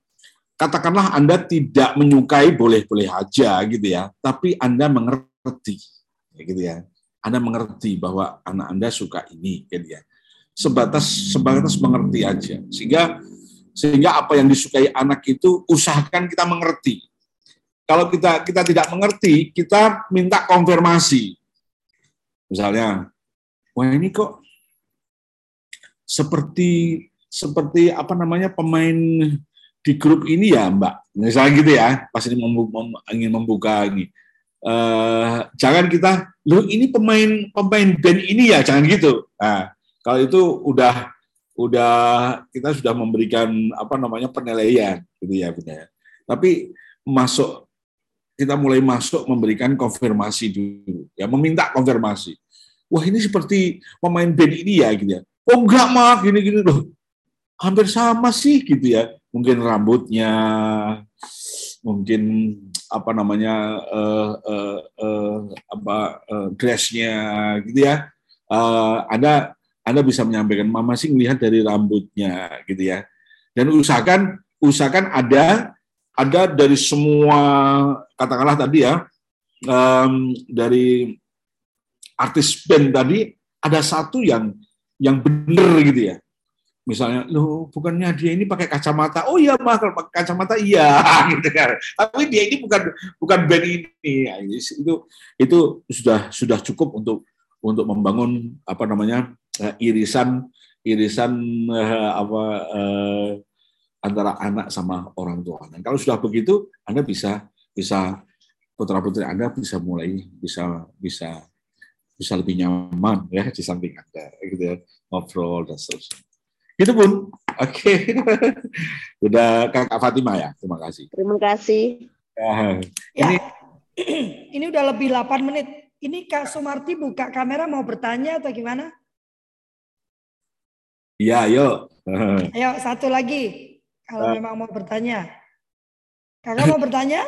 katakanlah 0.54 1.14
Anda 1.14 1.36
tidak 1.42 1.98
menyukai 1.98 2.54
boleh-boleh 2.54 3.10
aja 3.10 3.58
gitu 3.66 3.86
ya, 3.86 4.10
tapi 4.22 4.54
Anda 4.58 4.86
mengerti, 4.86 5.76
ya 6.34 6.40
gitu 6.46 6.62
ya. 6.62 6.76
Anda 7.24 7.40
mengerti 7.40 7.96
bahwa 7.96 8.44
anak 8.44 8.66
Anda 8.70 8.88
suka 8.92 9.24
ini, 9.32 9.66
gitu 9.66 9.98
ya. 9.98 10.00
Sebatas 10.54 11.34
sebatas 11.34 11.74
mengerti 11.82 12.20
aja, 12.22 12.56
sehingga 12.70 13.18
sehingga 13.74 14.22
apa 14.22 14.38
yang 14.38 14.46
disukai 14.46 14.94
anak 14.94 15.26
itu 15.26 15.66
usahakan 15.66 16.30
kita 16.30 16.46
mengerti. 16.46 17.02
Kalau 17.84 18.08
kita 18.08 18.40
kita 18.44 18.64
tidak 18.64 18.86
mengerti, 18.88 19.52
kita 19.52 20.08
minta 20.08 20.48
konfirmasi. 20.48 21.36
Misalnya, 22.48 23.12
wah 23.76 23.88
ini 23.92 24.08
kok 24.08 24.40
seperti 26.04 27.04
seperti 27.28 27.90
apa 27.90 28.14
namanya 28.14 28.48
pemain 28.52 28.94
di 29.84 29.92
grup 30.00 30.24
ini 30.24 30.56
ya 30.56 30.72
Mbak, 30.72 31.12
misalnya 31.18 31.52
gitu 31.60 31.70
ya, 31.76 31.88
pas 32.08 32.24
ini 32.24 32.40
membuka, 32.40 32.80
ingin 33.12 33.30
membuka 33.32 33.74
ini. 33.84 34.08
Uh, 34.64 35.44
jangan 35.60 35.92
kita, 35.92 36.32
lu 36.48 36.64
ini 36.72 36.88
pemain 36.88 37.52
pemain 37.52 37.92
band 38.00 38.20
ini 38.24 38.48
ya, 38.48 38.64
jangan 38.64 38.88
gitu. 38.88 39.28
Nah, 39.36 39.76
kalau 40.00 40.24
itu 40.24 40.40
udah 40.64 41.12
udah 41.52 41.94
kita 42.48 42.72
sudah 42.80 42.96
memberikan 42.96 43.52
apa 43.76 44.00
namanya 44.00 44.32
penilaian 44.32 45.04
gitu 45.20 45.34
ya, 45.36 45.52
benar. 45.52 45.92
Tapi 46.24 46.72
masuk 47.04 47.63
kita 48.34 48.54
mulai 48.58 48.82
masuk 48.82 49.26
memberikan 49.30 49.72
konfirmasi 49.78 50.50
dulu, 50.50 51.06
ya 51.14 51.26
meminta 51.30 51.70
konfirmasi. 51.70 52.34
Wah 52.90 53.02
ini 53.06 53.18
seperti 53.22 53.82
pemain 53.98 54.28
band 54.28 54.52
ini 54.54 54.82
ya, 54.82 54.90
gitu 54.94 55.18
ya. 55.18 55.20
Oh 55.50 55.62
enggak 55.62 55.86
mah, 55.90 56.22
gini-gini 56.22 56.62
loh. 56.62 56.90
Hampir 57.58 57.86
sama 57.86 58.34
sih 58.34 58.62
gitu 58.66 58.82
ya 58.82 59.14
mungkin 59.34 59.58
rambutnya, 59.62 60.30
mungkin 61.82 62.22
apa 62.90 63.10
namanya 63.10 63.82
uh, 63.90 64.32
uh, 64.38 64.78
uh, 64.98 65.38
apa 65.70 65.98
uh, 66.30 66.48
dressnya 66.54 67.14
gitu 67.66 67.82
ya. 67.82 68.10
Uh, 68.46 69.02
anda 69.10 69.54
Anda 69.84 70.00
bisa 70.00 70.24
menyampaikan 70.24 70.64
mama 70.64 70.96
sih 70.96 71.12
melihat 71.12 71.36
dari 71.36 71.60
rambutnya 71.60 72.56
gitu 72.64 72.88
ya. 72.88 73.04
Dan 73.52 73.68
usahakan 73.68 74.40
usahakan 74.56 75.12
ada 75.12 75.76
ada 76.14 76.46
dari 76.46 76.78
semua 76.78 77.38
katakanlah 78.14 78.54
tadi 78.54 78.86
ya 78.86 79.02
um, 79.66 80.30
dari 80.46 81.18
artis 82.14 82.62
band 82.64 82.94
tadi 82.94 83.34
ada 83.58 83.80
satu 83.82 84.22
yang 84.22 84.54
yang 85.00 85.18
benar 85.18 85.80
gitu 85.82 86.14
ya. 86.14 86.16
Misalnya 86.84 87.24
lo 87.32 87.72
bukannya 87.72 88.12
dia 88.12 88.36
ini 88.36 88.44
pakai 88.44 88.68
kacamata? 88.68 89.24
Oh 89.24 89.40
iya 89.40 89.56
mah 89.56 89.80
kalau 89.80 89.96
pakai 89.96 90.20
kacamata 90.20 90.54
iya. 90.60 91.00
Gitu 91.32 91.48
kan. 91.48 91.80
Tapi 91.96 92.28
dia 92.28 92.44
ini 92.44 92.60
bukan 92.60 92.92
bukan 93.16 93.38
band 93.48 93.64
ini. 93.64 94.28
Ya, 94.28 94.36
itu 94.44 94.94
itu 95.40 95.58
sudah 95.88 96.28
sudah 96.28 96.58
cukup 96.60 97.00
untuk 97.00 97.24
untuk 97.64 97.88
membangun 97.88 98.60
apa 98.68 98.84
namanya 98.84 99.32
eh, 99.56 99.72
irisan 99.80 100.44
irisan 100.84 101.32
uh, 101.72 102.20
apa 102.20 102.42
uh, 102.68 103.30
antara 104.04 104.36
anak 104.36 104.68
sama 104.68 105.08
orang 105.16 105.40
tua 105.40 105.64
dan 105.72 105.80
kalau 105.80 105.96
sudah 105.96 106.20
begitu 106.20 106.68
anda 106.84 107.00
bisa 107.00 107.48
bisa 107.72 108.20
putra 108.76 109.00
putri 109.00 109.24
anda 109.24 109.48
bisa 109.48 109.80
mulai 109.80 110.28
bisa 110.28 110.84
bisa 111.00 111.40
bisa 112.14 112.32
lebih 112.36 112.60
nyaman 112.60 113.24
ya 113.32 113.48
di 113.48 113.64
samping 113.64 113.96
anda 113.96 114.28
gitu 114.44 114.62
ya 114.62 114.76
ngobrol 115.08 115.64
dan 115.64 115.80
seterusnya 115.80 116.20
itu 116.74 116.90
pun. 116.90 117.30
Oke. 117.62 118.18
Udah 119.26 119.70
Kakak 119.70 120.00
Fatima 120.02 120.34
ya. 120.34 120.50
Terima 120.58 120.78
kasih. 120.82 121.06
Terima 121.06 121.36
kasih. 121.38 122.10
Ya. 122.34 122.82
Ini 123.14 123.36
ya. 123.38 123.42
ini 124.58 124.64
udah 124.74 124.90
lebih 124.90 125.14
8 125.14 125.38
menit. 125.46 125.94
Ini 126.02 126.26
Kak 126.26 126.50
Sumarti 126.50 126.98
buka 126.98 127.30
kamera 127.30 127.70
mau 127.70 127.86
bertanya 127.86 128.42
atau 128.42 128.50
gimana? 128.50 128.90
Iya, 131.14 131.46
yuk. 131.46 131.94
Ayo 132.50 132.74
satu 132.82 133.06
lagi. 133.06 133.73
Kalau 134.04 134.26
uh. 134.30 134.34
memang 134.36 134.54
mau 134.60 134.68
bertanya. 134.68 135.28
Kakak 136.44 136.68
mau 136.68 136.80
bertanya? 136.80 137.24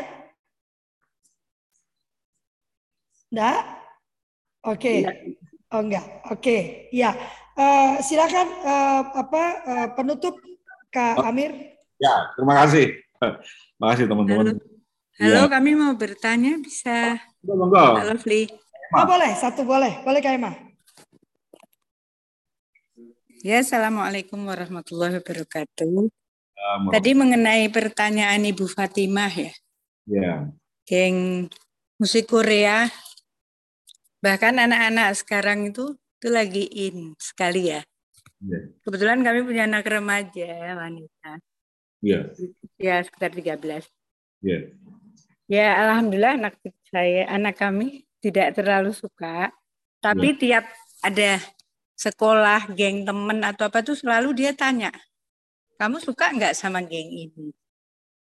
Enggak? 3.32 3.60
Oke. 4.66 4.80
Okay. 4.80 4.98
Iya. 5.02 5.12
Oh 5.72 5.80
enggak. 5.82 6.06
Oke. 6.28 6.40
Okay. 6.40 6.60
Ya. 6.92 7.10
Uh, 7.56 7.96
silakan 8.04 8.46
uh, 8.68 9.02
apa 9.16 9.42
uh, 9.64 9.88
penutup 9.96 10.36
Kak 10.92 11.20
oh. 11.20 11.28
Amir. 11.28 11.52
Ya, 11.96 12.32
terima 12.36 12.54
kasih. 12.64 13.00
Terima 13.16 13.86
kasih 13.96 14.04
teman-teman. 14.04 14.46
Halo, 14.46 14.60
Halo 15.16 15.42
ya. 15.48 15.52
kami 15.52 15.70
mau 15.72 15.92
bertanya 15.96 16.60
bisa. 16.60 17.16
Oh, 17.48 17.56
monggo. 17.56 17.96
Lovely. 18.04 18.52
Oh, 18.92 19.04
boleh, 19.08 19.32
satu 19.32 19.64
boleh. 19.64 20.04
Boleh 20.04 20.20
Kak 20.20 20.36
Emma. 20.36 20.52
Ya, 23.40 23.64
Assalamualaikum 23.64 24.44
warahmatullahi 24.44 25.22
wabarakatuh. 25.22 26.12
Tadi 26.92 27.10
mengenai 27.12 27.68
pertanyaan 27.68 28.42
Ibu 28.42 28.66
Fatimah 28.66 29.32
ya. 29.32 29.52
Ya. 30.08 30.32
Geng 30.88 31.48
musik 32.00 32.26
Korea. 32.30 32.88
Bahkan 34.24 34.58
anak-anak 34.58 35.14
sekarang 35.14 35.70
itu 35.70 35.94
itu 36.16 36.28
lagi 36.32 36.64
in 36.66 37.14
sekali 37.20 37.70
ya. 37.70 37.84
Yeah. 38.42 38.72
Kebetulan 38.82 39.22
kami 39.22 39.44
punya 39.44 39.68
anak 39.68 39.86
remaja 39.86 40.74
wanita. 40.74 41.38
Yeah. 42.00 42.32
Ya 42.80 43.04
sekitar 43.04 43.30
13. 43.36 43.62
Iya. 43.62 43.80
Yeah. 44.42 44.62
Ya 45.46 45.66
alhamdulillah 45.78 46.42
anak 46.42 46.58
saya 46.90 47.30
anak 47.30 47.54
kami 47.54 48.02
tidak 48.18 48.58
terlalu 48.58 48.90
suka, 48.90 49.54
tapi 50.02 50.34
yeah. 50.34 50.38
tiap 50.42 50.64
ada 51.06 51.38
sekolah, 51.94 52.66
geng 52.74 53.06
temen 53.06 53.46
atau 53.46 53.70
apa 53.70 53.86
tuh 53.86 53.94
selalu 53.94 54.34
dia 54.34 54.50
tanya, 54.50 54.90
kamu 55.76 55.96
suka 56.00 56.32
nggak 56.32 56.56
sama 56.56 56.80
geng 56.82 57.08
ini? 57.08 57.52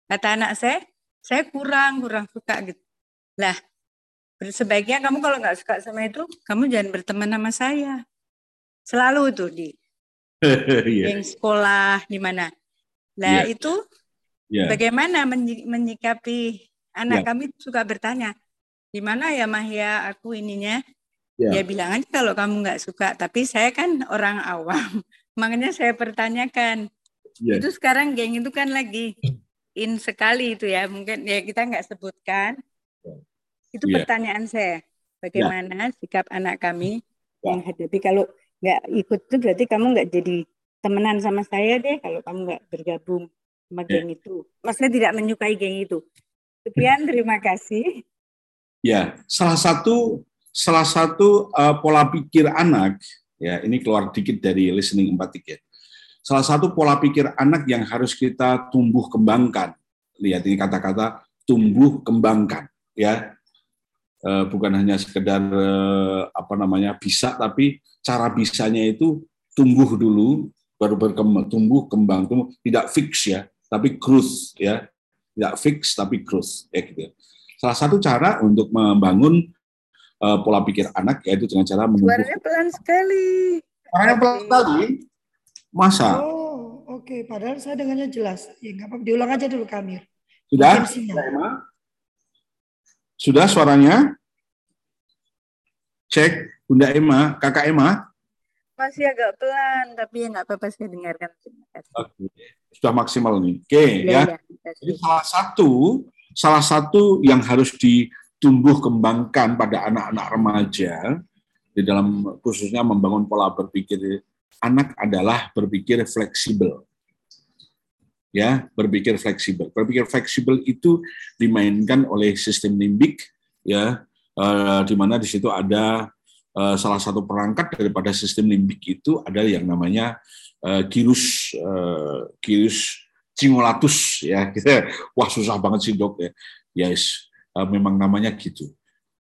Kata 0.09 0.37
anak 0.37 0.53
saya, 0.57 0.81
saya 1.21 1.45
kurang 1.49 2.01
kurang 2.01 2.25
suka 2.33 2.61
gitu. 2.65 2.81
Lah 3.37 3.57
sebaiknya 4.39 5.03
kamu 5.03 5.19
kalau 5.19 5.37
nggak 5.43 5.59
suka 5.59 5.75
sama 5.83 6.07
itu, 6.07 6.23
kamu 6.47 6.71
jangan 6.71 6.89
berteman 6.95 7.31
sama 7.35 7.51
saya. 7.51 7.95
Selalu 8.87 9.23
itu 9.35 9.47
di 9.53 9.69
yeah. 10.47 11.13
yang 11.13 11.23
sekolah 11.27 12.07
di 12.07 12.19
mana. 12.23 12.49
Nah 13.19 13.45
yeah. 13.45 13.53
itu 13.53 13.73
yeah. 14.49 14.71
bagaimana 14.71 15.27
menyikapi 15.67 16.71
anak 16.95 17.23
yeah. 17.23 17.27
kami 17.27 17.45
suka 17.59 17.83
bertanya, 17.83 18.33
di 18.89 19.03
mana 19.03 19.35
ya 19.35 19.45
Mahya 19.45 20.09
aku 20.09 20.39
ininya? 20.39 20.81
Yeah. 21.39 21.55
Dia 21.55 21.63
bilang 21.63 21.95
aja 21.95 22.07
kalau 22.11 22.33
kamu 22.35 22.67
nggak 22.67 22.81
suka, 22.83 23.15
tapi 23.15 23.47
saya 23.47 23.71
kan 23.71 24.03
orang 24.11 24.43
awam, 24.43 25.03
makanya 25.41 25.75
saya 25.75 25.95
pertanyakan. 25.95 26.91
Yeah. 27.39 27.59
Itu 27.63 27.71
sekarang 27.75 28.19
geng 28.19 28.39
itu 28.39 28.51
kan 28.51 28.71
lagi 28.71 29.15
in 29.79 29.99
sekali 30.03 30.59
itu 30.59 30.67
ya, 30.67 30.91
mungkin 30.91 31.23
ya 31.23 31.43
kita 31.43 31.67
nggak 31.67 31.87
sebutkan. 31.87 32.59
Itu 33.71 33.87
yeah. 33.87 33.95
pertanyaan 34.03 34.45
saya. 34.51 34.83
Bagaimana 35.19 35.91
yeah. 35.91 35.97
sikap 35.99 36.27
anak 36.31 36.59
kami 36.63 37.03
yeah. 37.43 37.55
menghadapi 37.55 37.99
kalau 37.99 38.27
nggak 38.59 38.81
ikut 38.91 39.21
itu 39.31 39.37
berarti 39.39 39.65
kamu 39.71 39.87
nggak 39.95 40.09
jadi 40.11 40.37
temenan 40.79 41.19
sama 41.23 41.43
saya 41.47 41.79
deh 41.79 41.99
kalau 42.03 42.23
kamu 42.23 42.39
nggak 42.51 42.63
bergabung 42.71 43.25
sama 43.71 43.83
yeah. 43.87 44.03
geng 44.03 44.09
itu. 44.15 44.35
Maksudnya 44.63 44.91
tidak 44.91 45.13
menyukai 45.15 45.55
geng 45.55 45.79
itu. 45.79 45.99
Sekian, 46.67 47.07
terima 47.07 47.39
kasih. 47.39 48.03
Ya, 48.83 49.19
salah 49.27 49.59
satu 49.59 50.27
salah 50.55 50.87
satu 50.87 51.51
uh, 51.55 51.79
pola 51.79 52.11
pikir 52.11 52.51
anak 52.51 52.99
ya 53.39 53.63
ini 53.63 53.79
keluar 53.79 54.11
dikit 54.11 54.43
dari 54.43 54.75
listening 54.75 55.15
empatik 55.15 55.45
ya. 55.47 55.59
Salah 56.23 56.45
satu 56.45 56.77
pola 56.77 57.01
pikir 57.01 57.33
anak 57.39 57.65
yang 57.65 57.87
harus 57.89 58.13
kita 58.13 58.69
tumbuh 58.69 59.09
kembangkan. 59.09 59.73
Lihat 60.21 60.45
ini 60.45 60.57
kata-kata 60.59 61.25
tumbuh 61.49 62.05
kembangkan 62.05 62.69
ya. 62.93 63.39
Eh, 64.19 64.45
bukan 64.51 64.75
hanya 64.75 64.99
sekedar 64.99 65.39
eh, 65.39 66.23
apa 66.35 66.59
namanya 66.59 66.99
bisa 66.99 67.39
tapi 67.39 67.79
cara 68.03 68.27
bisanya 68.27 68.83
itu 68.83 69.23
tumbuh 69.55 69.95
dulu 69.95 70.51
baru 70.75 70.99
berkembang 70.99 71.47
tumbuh 71.47 71.87
kembang 71.87 72.27
tumbuh 72.27 72.51
tidak 72.67 72.91
fix 72.91 73.31
ya 73.31 73.47
tapi 73.71 73.95
growth 73.95 74.59
ya 74.59 74.91
tidak 75.39 75.55
fix 75.63 75.95
tapi 75.95 76.27
growth 76.27 76.67
ya 76.75 76.81
gitu 76.83 77.01
ya. 77.07 77.11
salah 77.63 77.79
satu 77.79 78.03
cara 78.03 78.43
untuk 78.43 78.75
membangun 78.75 79.55
uh, 80.19 80.43
pola 80.43 80.67
pikir 80.67 80.91
anak 80.99 81.23
yaitu 81.23 81.47
dengan 81.47 81.71
cara 81.71 81.87
menumbuh 81.87 82.11
suaranya 82.11 82.39
pelan 82.43 82.69
sekali 82.75 83.27
suaranya 83.87 84.17
pelan 84.19 84.39
sekali 84.43 84.87
masa 85.71 86.21
oh 86.23 86.85
oke 86.89 87.05
okay. 87.05 87.21
padahal 87.29 87.61
saya 87.61 87.77
dengannya 87.77 88.09
jelas 88.09 88.49
ya 88.61 88.73
nggak 88.75 88.89
apa 88.89 88.97
diulang 89.05 89.31
aja 89.31 89.47
dulu 89.47 89.65
kami 89.69 90.01
sudah 90.49 90.89
sudah 93.19 93.51
suaranya? 93.51 94.15
Cek, 96.07 96.65
Bunda 96.71 96.95
Emma, 96.95 97.35
Kakak 97.43 97.67
Emma. 97.67 98.15
Masih 98.79 99.11
agak 99.11 99.35
pelan, 99.43 99.99
tapi 99.99 100.31
nggak 100.31 100.47
apa-apa 100.47 100.71
saya 100.71 100.87
dengarkan. 100.87 101.27
Oke, 101.99 102.31
sudah 102.71 102.95
maksimal 102.95 103.43
nih. 103.43 103.59
Oke, 103.59 104.07
ya. 104.07 104.23
ya. 104.23 104.39
ya. 104.39 104.71
Jadi 104.79 104.93
salah 105.03 105.27
satu, 105.27 105.71
salah 106.31 106.63
satu 106.63 107.19
yang 107.27 107.43
harus 107.43 107.75
ditumbuh 107.75 108.79
kembangkan 108.79 109.59
pada 109.59 109.91
anak-anak 109.91 110.27
remaja 110.31 110.95
di 111.75 111.83
dalam 111.83 112.39
khususnya 112.39 112.87
membangun 112.87 113.27
pola 113.27 113.51
berpikir 113.51 114.23
anak 114.59 114.97
adalah 114.99 115.53
berpikir 115.53 116.03
fleksibel. 116.09 116.85
Ya 118.33 118.69
berpikir 118.77 119.17
fleksibel. 119.17 119.73
Berpikir 119.73 120.05
fleksibel 120.05 120.61
itu 120.69 121.01
dimainkan 121.41 122.05
oleh 122.05 122.37
sistem 122.37 122.77
limbik 122.77 123.25
ya 123.65 124.05
uh, 124.37 124.81
di 124.85 124.95
mana 124.95 125.17
di 125.17 125.25
situ 125.25 125.49
ada 125.49 126.13
uh, 126.53 126.77
salah 126.77 127.01
satu 127.01 127.25
perangkat 127.25 127.77
daripada 127.77 128.13
sistem 128.13 128.53
limbik 128.53 128.85
itu 128.85 129.25
adalah 129.25 129.49
yang 129.49 129.65
namanya 129.65 130.21
uh, 130.61 130.85
gyrus 130.85 131.57
uh, 131.57 132.29
gyrus 132.45 133.01
cingulatus 133.33 134.23
ya. 134.23 134.53
Wah 135.17 135.29
susah 135.33 135.57
banget 135.57 135.89
sih 135.89 135.95
dok 135.97 136.21
ya. 136.21 136.31
Yes 136.77 137.29
uh, 137.59 137.67
memang 137.67 137.99
namanya 137.99 138.31
gitu 138.39 138.71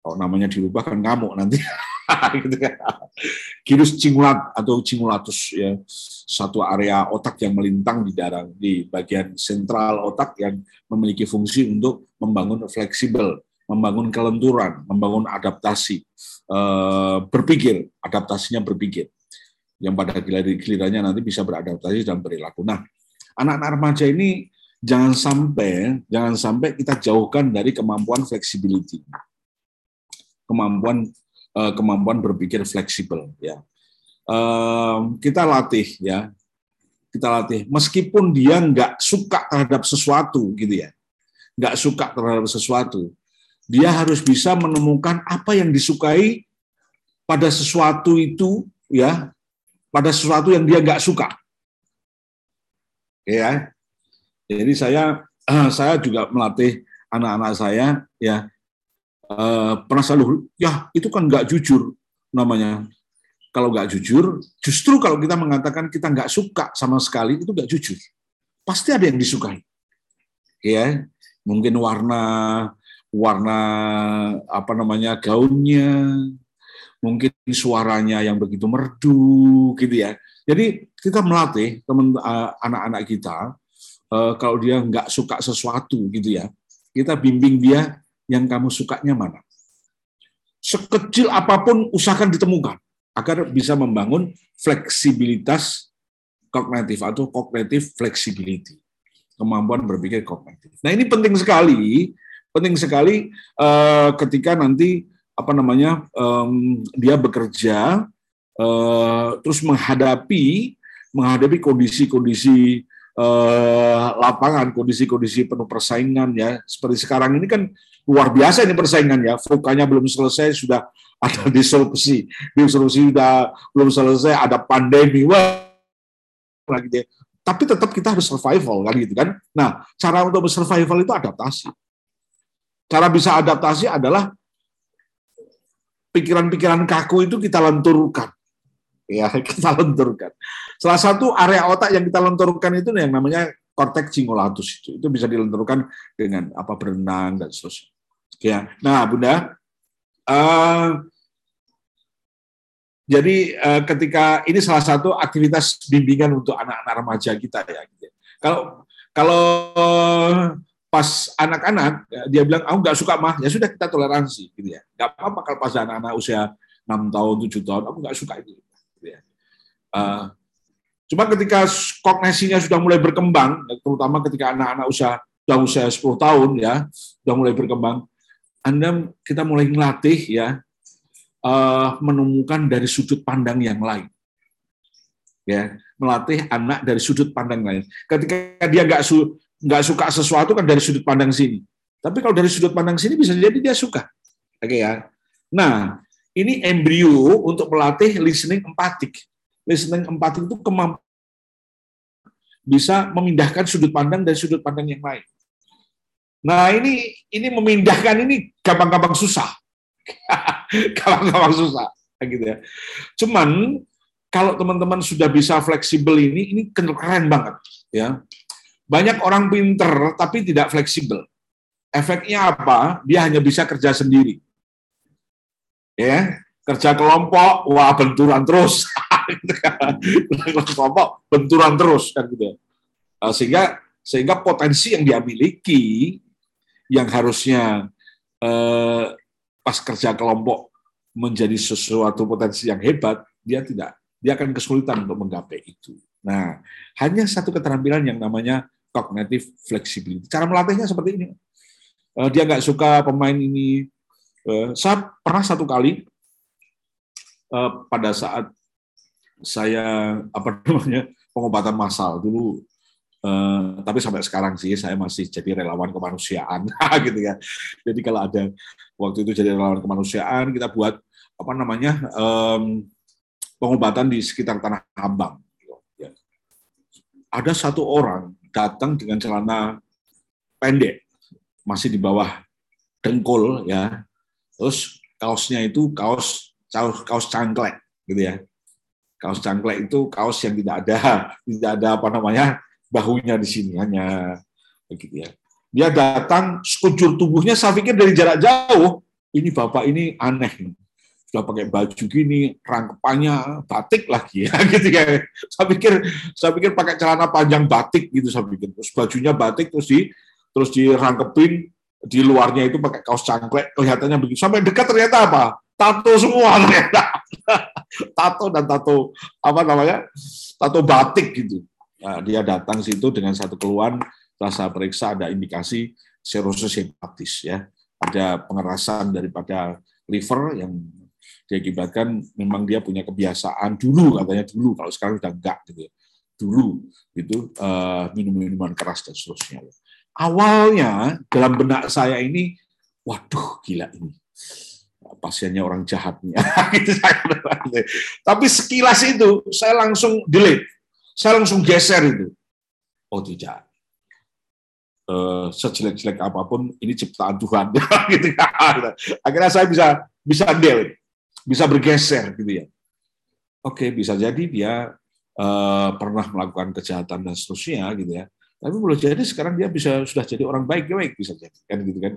kalau 0.00 0.16
namanya 0.16 0.48
dirubah 0.48 0.82
kan 0.92 0.98
ngamuk 0.98 1.36
nanti 1.36 1.60
gitu 2.42 2.56
ya. 2.56 2.72
Cingulat 4.00 4.56
atau 4.56 4.80
cingulatus 4.80 5.54
ya 5.54 5.76
satu 6.26 6.64
area 6.64 7.06
otak 7.12 7.36
yang 7.44 7.54
melintang 7.54 8.02
di 8.02 8.12
darah 8.16 8.48
di 8.48 8.88
bagian 8.88 9.36
sentral 9.36 10.02
otak 10.08 10.34
yang 10.40 10.58
memiliki 10.88 11.28
fungsi 11.28 11.68
untuk 11.68 12.08
membangun 12.16 12.66
fleksibel, 12.66 13.38
membangun 13.68 14.08
kelenturan, 14.08 14.82
membangun 14.88 15.28
adaptasi, 15.28 16.02
eh, 16.50 17.18
berpikir, 17.28 17.92
adaptasinya 18.02 18.64
berpikir 18.64 19.12
yang 19.80 19.96
pada 19.96 20.20
gilirannya 20.20 21.00
nanti 21.00 21.20
bisa 21.24 21.40
beradaptasi 21.40 22.04
dan 22.04 22.20
perilaku. 22.20 22.60
Nah, 22.60 22.84
anak-anak 23.40 23.70
remaja 23.80 24.04
ini 24.04 24.52
jangan 24.80 25.16
sampai 25.16 26.04
jangan 26.08 26.34
sampai 26.36 26.76
kita 26.76 27.00
jauhkan 27.00 27.48
dari 27.52 27.72
kemampuan 27.72 28.24
flexibility 28.24 29.04
kemampuan 30.50 31.06
uh, 31.54 31.72
kemampuan 31.78 32.18
berpikir 32.18 32.66
fleksibel 32.66 33.30
ya. 33.38 33.62
Uh, 34.26 35.14
kita 35.22 35.46
latih 35.46 35.86
ya, 36.02 36.34
kita 37.14 37.26
latih. 37.30 37.66
Meskipun 37.70 38.34
dia 38.34 38.58
nggak 38.58 38.98
suka 38.98 39.46
terhadap 39.46 39.82
sesuatu 39.86 40.50
gitu 40.58 40.74
ya, 40.86 40.90
nggak 41.54 41.74
suka 41.78 42.10
terhadap 42.10 42.46
sesuatu, 42.50 43.10
dia 43.70 43.90
harus 43.90 44.18
bisa 44.18 44.54
menemukan 44.58 45.22
apa 45.26 45.54
yang 45.54 45.70
disukai 45.70 46.46
pada 47.26 47.46
sesuatu 47.50 48.18
itu 48.18 48.66
ya, 48.90 49.30
pada 49.90 50.10
sesuatu 50.10 50.50
yang 50.50 50.66
dia 50.66 50.82
nggak 50.82 51.02
suka. 51.02 51.30
Ya, 53.26 53.70
jadi 54.50 54.72
saya 54.74 55.02
saya 55.76 55.98
juga 55.98 56.30
melatih 56.30 56.82
anak-anak 57.10 57.52
saya 57.58 57.86
ya 58.22 58.46
Eh, 59.30 59.74
pernah 59.86 60.02
selalu 60.02 60.50
ya 60.58 60.90
itu 60.90 61.06
kan 61.06 61.30
nggak 61.30 61.46
jujur 61.46 61.94
namanya. 62.34 62.82
Kalau 63.54 63.70
nggak 63.70 63.94
jujur 63.94 64.42
justru 64.58 64.98
kalau 64.98 65.22
kita 65.22 65.38
mengatakan 65.38 65.86
kita 65.86 66.10
nggak 66.10 66.26
suka 66.26 66.74
sama 66.74 66.98
sekali 66.98 67.38
itu 67.38 67.46
nggak 67.46 67.70
jujur. 67.70 67.94
Pasti 68.66 68.90
ada 68.90 69.06
yang 69.06 69.14
disukai. 69.14 69.62
Ya 70.66 71.06
mungkin 71.46 71.78
warna 71.78 72.22
warna 73.14 73.58
apa 74.50 74.72
namanya 74.74 75.14
gaunnya 75.22 76.10
mungkin 76.98 77.30
suaranya 77.54 78.26
yang 78.26 78.34
begitu 78.34 78.66
merdu 78.66 79.78
gitu 79.78 79.94
ya. 79.94 80.18
Jadi 80.42 80.90
kita 80.98 81.22
melatih 81.22 81.86
teman 81.86 82.18
eh, 82.18 82.50
anak-anak 82.66 83.02
kita 83.06 83.54
eh, 84.10 84.32
kalau 84.42 84.58
dia 84.58 84.82
nggak 84.82 85.06
suka 85.06 85.38
sesuatu 85.38 86.10
gitu 86.10 86.34
ya 86.34 86.50
kita 86.90 87.14
bimbing 87.14 87.62
dia 87.62 88.02
yang 88.30 88.46
kamu 88.46 88.70
sukanya 88.70 89.18
mana. 89.18 89.42
Sekecil 90.62 91.26
apa 91.26 91.66
pun 91.66 91.90
usahakan 91.90 92.30
ditemukan 92.30 92.78
agar 93.18 93.42
bisa 93.50 93.74
membangun 93.74 94.30
fleksibilitas 94.54 95.90
kognitif 96.54 97.02
atau 97.02 97.26
kognitif 97.26 97.90
flexibility, 97.98 98.78
kemampuan 99.34 99.82
berpikir 99.82 100.22
kognitif. 100.22 100.70
Nah 100.86 100.94
ini 100.94 101.06
penting 101.10 101.34
sekali, 101.34 102.14
penting 102.54 102.74
sekali 102.78 103.34
uh, 103.58 104.14
ketika 104.14 104.54
nanti 104.54 105.10
apa 105.34 105.56
namanya 105.56 106.04
um, 106.12 106.84
dia 106.92 107.16
bekerja 107.16 108.04
uh, 108.60 109.30
terus 109.40 109.64
menghadapi 109.64 110.76
menghadapi 111.10 111.58
kondisi-kondisi 111.58 112.86
uh, 113.18 114.14
lapangan, 114.20 114.70
kondisi-kondisi 114.70 115.48
penuh 115.48 115.66
persaingan 115.66 116.36
ya 116.36 116.60
seperti 116.68 117.02
sekarang 117.02 117.40
ini 117.40 117.46
kan 117.48 117.62
luar 118.10 118.34
biasa 118.34 118.66
ini 118.66 118.74
persaingan 118.74 119.22
ya. 119.22 119.34
Vokanya 119.38 119.86
belum 119.86 120.10
selesai 120.10 120.58
sudah 120.58 120.90
ada 121.22 121.46
disolusi, 121.56 122.26
disolusi 122.58 123.14
sudah 123.14 123.54
belum 123.70 123.88
selesai 123.94 124.34
ada 124.34 124.58
pandemi 124.58 125.22
wah 125.22 125.70
lagi 126.66 126.90
deh. 126.90 127.06
Tapi 127.40 127.62
tetap 127.64 127.90
kita 127.94 128.12
harus 128.12 128.26
survival 128.26 128.84
kan 128.84 128.94
gitu 128.98 129.14
kan. 129.14 129.38
Nah, 129.54 129.86
cara 129.96 130.26
untuk 130.26 130.44
survival 130.50 131.06
itu 131.06 131.12
adaptasi. 131.14 131.70
Cara 132.90 133.06
bisa 133.06 133.38
adaptasi 133.38 133.86
adalah 133.86 134.34
pikiran-pikiran 136.10 136.84
kaku 136.84 137.30
itu 137.30 137.38
kita 137.38 137.62
lenturkan. 137.62 138.34
Ya, 139.06 139.30
kita 139.48 139.74
lenturkan. 139.78 140.30
Salah 140.78 141.00
satu 141.00 141.34
area 141.34 141.66
otak 141.70 141.94
yang 141.94 142.06
kita 142.06 142.18
lenturkan 142.22 142.72
itu 142.78 142.90
yang 142.94 143.10
namanya 143.10 143.50
korteks 143.74 144.14
cingulatus 144.14 144.82
itu. 144.82 145.00
Itu 145.00 145.06
bisa 145.08 145.26
dilenturkan 145.26 145.86
dengan 146.14 146.52
apa 146.54 146.76
berenang 146.76 147.40
dan 147.40 147.48
seterusnya. 147.50 147.99
Ya, 148.40 148.72
nah 148.80 149.04
Bunda, 149.04 149.52
uh, 150.24 151.04
jadi 153.04 153.36
uh, 153.60 153.82
ketika 153.84 154.40
ini 154.48 154.64
salah 154.64 154.80
satu 154.80 155.12
aktivitas 155.12 155.76
bimbingan 155.92 156.32
untuk 156.32 156.56
anak-anak 156.56 156.94
remaja 157.04 157.36
kita 157.36 157.60
ya. 157.68 157.84
Gitu. 157.84 158.08
Kalau 158.40 158.86
kalau 159.12 159.44
pas 160.88 161.28
anak-anak 161.36 162.08
dia 162.32 162.42
bilang 162.48 162.64
aku 162.64 162.78
nggak 162.80 162.96
suka 162.96 163.20
mah, 163.20 163.36
ya 163.44 163.52
sudah 163.52 163.68
kita 163.68 163.92
toleransi 163.92 164.54
gitu 164.56 164.68
ya. 164.72 164.80
Nggak 164.96 165.20
apa-apa 165.20 165.40
kalau 165.44 165.58
pas 165.60 165.74
anak-anak 165.76 166.12
usia 166.16 166.40
6 166.88 167.12
tahun, 167.12 167.34
7 167.44 167.60
tahun, 167.66 167.82
aku 167.92 167.98
nggak 168.00 168.16
suka 168.16 168.34
itu. 168.40 168.56
Gitu 168.96 169.06
ya. 169.10 169.20
Uh, 169.92 170.32
Cuma 171.10 171.26
ketika 171.26 171.66
kognisinya 172.06 172.62
sudah 172.62 172.78
mulai 172.78 173.02
berkembang, 173.02 173.66
terutama 173.82 174.22
ketika 174.22 174.54
anak-anak 174.54 174.86
usia 174.86 175.18
sudah 175.42 175.58
usia 175.66 175.84
10 175.90 176.14
tahun 176.14 176.50
ya, 176.62 176.74
sudah 176.94 177.34
mulai 177.34 177.50
berkembang, 177.50 178.06
Anda 178.60 179.08
kita 179.24 179.42
mulai 179.44 179.68
melatih 179.68 180.16
ya 180.28 180.60
uh, 181.44 181.96
menemukan 182.04 182.68
dari 182.68 182.88
sudut 182.88 183.24
pandang 183.24 183.60
yang 183.60 183.80
lain. 183.80 184.08
Ya, 185.48 185.80
melatih 185.98 186.46
anak 186.46 186.84
dari 186.84 187.00
sudut 187.00 187.32
pandang 187.32 187.64
lain. 187.64 187.82
Ketika 188.06 188.68
dia 188.68 188.82
nggak 188.86 189.02
su 189.02 189.40
nggak 189.60 189.82
suka 189.82 190.06
sesuatu 190.12 190.52
kan 190.52 190.64
dari 190.64 190.78
sudut 190.78 191.02
pandang 191.02 191.32
sini. 191.32 191.64
Tapi 192.00 192.20
kalau 192.20 192.32
dari 192.36 192.48
sudut 192.48 192.72
pandang 192.72 192.96
sini 193.00 193.16
bisa 193.16 193.32
jadi 193.32 193.58
dia 193.60 193.74
suka. 193.76 194.08
Oke 194.60 194.80
ya. 194.84 195.08
Nah, 195.50 195.98
ini 196.36 196.62
embrio 196.62 197.42
untuk 197.42 197.72
melatih 197.72 198.20
listening 198.22 198.62
empatik 198.62 199.16
listening 199.68 200.06
empati 200.08 200.42
itu 200.42 200.56
kemampuan 200.62 200.98
bisa 202.60 203.08
memindahkan 203.10 203.66
sudut 203.66 203.90
pandang 203.90 204.22
dari 204.22 204.36
sudut 204.36 204.60
pandang 204.62 204.86
yang 204.86 205.02
lain. 205.02 205.24
Nah 206.40 206.72
ini 206.72 207.12
ini 207.28 207.48
memindahkan 207.52 208.24
ini 208.24 208.56
gampang-gampang 208.64 209.12
susah, 209.12 209.48
gampang-gampang 210.98 211.52
susah, 211.52 211.86
gitu 212.24 212.44
ya. 212.44 212.56
Cuman 213.20 213.80
kalau 214.32 214.56
teman-teman 214.56 215.04
sudah 215.04 215.28
bisa 215.28 215.60
fleksibel 215.60 216.16
ini, 216.16 216.54
ini 216.56 216.62
keren 216.72 217.28
banget, 217.28 217.60
ya. 217.92 218.24
Banyak 218.90 219.22
orang 219.22 219.52
pinter 219.52 220.16
tapi 220.18 220.42
tidak 220.42 220.72
fleksibel. 220.72 221.22
Efeknya 221.90 222.54
apa? 222.54 223.02
Dia 223.06 223.26
hanya 223.26 223.38
bisa 223.42 223.66
kerja 223.66 223.94
sendiri. 223.94 224.38
Ya, 225.98 226.40
kerja 226.64 226.96
kelompok, 226.96 227.68
wah 227.70 227.92
benturan 227.92 228.42
terus. 228.46 228.88
kelompok 230.74 231.26
benturan 231.30 231.74
terus 231.78 232.10
kan 232.14 232.26
gitu. 232.30 232.56
Uh, 233.20 233.32
sehingga 233.36 233.78
sehingga 234.00 234.40
potensi 234.40 234.96
yang 234.96 235.04
dia 235.04 235.18
miliki 235.20 236.16
yang 236.90 237.06
harusnya 237.06 237.86
uh, 238.42 239.14
pas 239.62 239.78
kerja 239.78 240.10
kelompok 240.18 240.74
menjadi 241.14 241.54
sesuatu 241.54 242.26
potensi 242.26 242.66
yang 242.66 242.82
hebat, 242.82 243.22
dia 243.46 243.62
tidak, 243.62 243.94
dia 244.18 244.34
akan 244.34 244.50
kesulitan 244.50 245.06
untuk 245.06 245.22
menggapai 245.22 245.62
itu. 245.62 245.94
Nah, 246.26 246.58
hanya 246.98 247.24
satu 247.30 247.54
keterampilan 247.54 248.02
yang 248.02 248.18
namanya 248.18 248.66
cognitive 248.90 249.54
flexibility. 249.62 250.26
Cara 250.26 250.50
melatihnya 250.50 250.90
seperti 250.90 251.14
ini. 251.14 251.26
Uh, 252.18 252.26
dia 252.26 252.42
nggak 252.42 252.66
suka 252.66 253.06
pemain 253.06 253.34
ini. 253.38 253.86
Uh, 254.42 254.74
saya 254.74 255.06
pernah 255.22 255.46
satu 255.46 255.62
kali 255.62 256.02
uh, 257.54 257.86
pada 257.86 258.10
saat 258.10 258.50
saya 259.40 260.18
apa 260.34 260.58
namanya 260.66 261.06
pengobatan 261.30 261.76
massal 261.76 262.18
dulu 262.18 262.60
eh, 263.24 263.62
tapi 263.84 263.98
sampai 264.00 264.22
sekarang 264.24 264.54
sih 264.56 264.72
saya 264.76 264.96
masih 264.96 265.28
jadi 265.28 265.64
relawan 265.64 265.92
kemanusiaan 265.92 266.68
gitu 267.06 267.20
ya 267.20 267.34
jadi 267.84 268.00
kalau 268.00 268.20
ada 268.24 268.42
waktu 268.96 269.18
itu 269.24 269.32
jadi 269.44 269.56
relawan 269.56 269.80
kemanusiaan 269.80 270.52
kita 270.52 270.72
buat 270.72 271.00
apa 271.40 271.52
namanya 271.56 272.04
um, 272.16 272.84
pengobatan 273.56 274.12
di 274.12 274.20
sekitar 274.20 274.60
tanah 274.60 274.84
abang 274.96 275.40
ya. 275.96 276.12
ada 277.32 277.52
satu 277.56 277.84
orang 277.84 278.36
datang 278.52 278.96
dengan 279.00 279.16
celana 279.16 279.80
pendek 280.60 281.04
masih 281.64 281.88
di 281.88 281.96
bawah 281.96 282.44
dengkul 283.00 283.64
ya 283.64 284.04
terus 284.56 285.00
kaosnya 285.20 285.64
itu 285.64 285.92
kaos 285.92 286.56
kaos 286.72 287.04
kaos 287.04 287.26
cangklek 287.28 287.76
gitu 288.08 288.20
ya. 288.24 288.34
Kaos 289.20 289.44
cangklek 289.44 289.84
itu 289.84 290.08
kaos 290.08 290.40
yang 290.40 290.56
tidak 290.56 290.74
ada 290.84 290.98
tidak 291.48 291.70
ada 291.76 291.88
apa 292.00 292.08
namanya 292.08 292.44
bahunya 292.90 293.38
di 293.38 293.48
sini 293.48 293.72
hanya 293.78 294.36
begitu 294.90 295.22
ya. 295.24 295.30
Dia 295.70 295.88
datang 295.88 296.58
sekujur 296.66 297.14
tubuhnya 297.14 297.54
saya 297.54 297.70
pikir 297.72 297.94
dari 297.94 298.10
jarak 298.10 298.42
jauh 298.42 299.06
ini 299.30 299.54
bapak 299.54 299.86
ini 299.86 300.18
aneh 300.18 300.74
sudah 301.30 301.46
pakai 301.46 301.70
baju 301.70 302.04
gini, 302.10 302.58
rangkepannya 302.58 303.62
batik 303.70 304.10
lagi 304.10 304.50
ya 304.50 304.54
gitu 304.74 304.88
ya. 304.90 305.22
Saya 305.46 305.70
pikir 305.70 306.02
saya 306.34 306.50
pikir 306.50 306.74
pakai 306.74 306.98
celana 306.98 307.30
panjang 307.30 307.70
batik 307.70 308.10
gitu 308.10 308.34
saya 308.34 308.42
pikir. 308.50 308.74
Terus 308.74 308.90
bajunya 308.90 309.30
batik 309.30 309.70
terus 309.70 309.86
di 309.86 310.10
terus 310.50 310.74
dirangkepin 310.74 311.70
di 312.02 312.20
luarnya 312.26 312.66
itu 312.66 312.82
pakai 312.82 313.06
kaos 313.06 313.22
cangklek 313.22 313.70
kelihatannya 313.78 314.18
begitu. 314.18 314.42
Sampai 314.42 314.58
dekat 314.58 314.90
ternyata 314.90 315.30
apa? 315.30 315.44
Tato 315.78 316.12
semua 316.18 316.58
ternyata. 316.66 317.22
tato 318.18 318.50
dan 318.50 318.66
tato 318.66 319.14
apa 319.38 319.60
namanya? 319.62 320.10
Tato 320.58 320.82
batik 320.82 321.30
gitu. 321.30 321.62
Nah, 322.00 322.24
dia 322.24 322.40
datang 322.40 322.80
situ 322.80 323.12
dengan 323.12 323.36
satu 323.36 323.60
keluhan 323.60 324.00
rasa 324.40 324.72
periksa 324.72 325.12
ada 325.12 325.28
indikasi 325.28 325.92
serosis 326.24 326.80
hepatis 326.80 327.44
ya. 327.44 327.68
Ada 328.00 328.40
pengerasan 328.48 329.12
daripada 329.12 329.76
liver 330.08 330.56
yang 330.56 330.72
diakibatkan 331.44 332.24
memang 332.40 332.64
dia 332.64 332.80
punya 332.80 333.04
kebiasaan 333.04 333.76
dulu 333.76 334.16
katanya 334.16 334.48
dulu 334.48 334.72
kalau 334.72 334.88
sekarang 334.88 335.20
udah 335.20 335.32
enggak 335.34 335.58
gitu 335.68 335.80
ya. 335.84 335.92
dulu 336.40 336.80
itu 337.12 337.52
uh, 337.60 338.08
minum 338.16 338.32
minuman 338.32 338.72
keras 338.72 339.04
dan 339.04 339.12
seterusnya. 339.12 339.60
Awalnya 340.16 341.20
dalam 341.28 341.52
benak 341.60 341.92
saya 341.92 342.16
ini 342.16 342.56
waduh 343.04 343.60
gila 343.60 343.92
ini. 343.92 344.16
Pasiennya 345.20 345.60
orang 345.60 345.84
jahatnya 345.84 346.40
gitu 346.80 346.96
tapi 348.24 348.46
sekilas 348.48 349.04
itu 349.04 349.44
saya 349.52 349.84
langsung 349.84 350.24
delete 350.24 350.79
saya 351.20 351.36
langsung 351.36 351.60
geser 351.60 352.00
itu 352.08 352.26
oh 353.12 353.20
tidak 353.20 353.68
uh, 355.12 355.52
sejelek-jelek 355.52 356.16
apa 356.16 356.40
pun 356.48 356.72
ini 356.80 356.96
ciptaan 356.96 357.36
Tuhan 357.36 357.76
gitu 358.16 358.32
akhirnya 359.20 359.50
saya 359.52 359.68
bisa 359.68 360.08
bisa 360.24 360.48
delete 360.56 361.00
bisa 361.44 361.64
bergeser 361.64 362.36
gitu 362.36 362.62
ya. 362.62 362.64
Oke, 363.60 363.92
bisa 363.92 364.16
jadi 364.16 364.42
dia 364.48 364.94
uh, 365.36 365.90
pernah 366.00 366.24
melakukan 366.32 366.72
kejahatan 366.80 367.26
dan 367.28 367.34
seterusnya 367.36 367.90
gitu 367.96 368.12
ya. 368.16 368.24
Tapi 368.60 368.76
boleh 368.76 368.96
jadi 368.96 369.20
sekarang 369.24 369.56
dia 369.56 369.68
bisa 369.72 370.04
sudah 370.04 370.24
jadi 370.24 370.44
orang 370.44 370.68
baik-baik 370.68 371.16
bisa 371.16 371.32
jadi 371.36 371.58
kan 371.68 371.78
gitu 371.84 371.98
kan. 372.00 372.14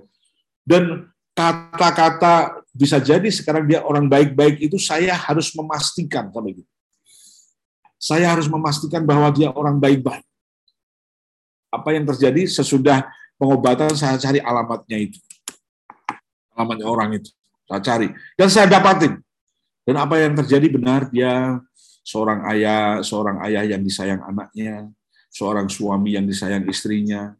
Dan 0.64 0.82
kata-kata 1.34 2.64
bisa 2.72 3.00
jadi 3.00 3.26
sekarang 3.28 3.66
dia 3.66 3.82
orang 3.84 4.08
baik-baik 4.08 4.60
itu 4.60 4.76
saya 4.80 5.16
harus 5.16 5.52
memastikan 5.56 6.30
sampai 6.32 6.62
gitu. 6.62 6.70
Saya 7.96 8.32
harus 8.36 8.50
memastikan 8.50 9.02
bahwa 9.04 9.30
dia 9.32 9.48
orang 9.54 9.80
baik-baik. 9.80 10.24
Apa 11.72 11.96
yang 11.96 12.04
terjadi 12.06 12.46
sesudah 12.46 13.08
pengobatan 13.40 13.90
saya 13.96 14.20
cari 14.20 14.38
alamatnya 14.38 14.98
itu. 15.10 15.18
Alamatnya 16.54 16.86
orang 16.86 17.18
itu. 17.18 17.30
Saya 17.64 17.80
cari 17.80 18.08
dan 18.36 18.48
saya 18.52 18.66
dapatin. 18.68 19.18
Dan 19.84 20.00
apa 20.00 20.16
yang 20.16 20.32
terjadi 20.32 20.66
benar 20.72 21.12
dia 21.12 21.60
seorang 22.04 22.44
ayah, 22.52 23.00
seorang 23.04 23.40
ayah 23.44 23.64
yang 23.64 23.84
disayang 23.84 24.20
anaknya, 24.24 24.88
seorang 25.28 25.68
suami 25.68 26.16
yang 26.16 26.24
disayang 26.24 26.64
istrinya, 26.68 27.36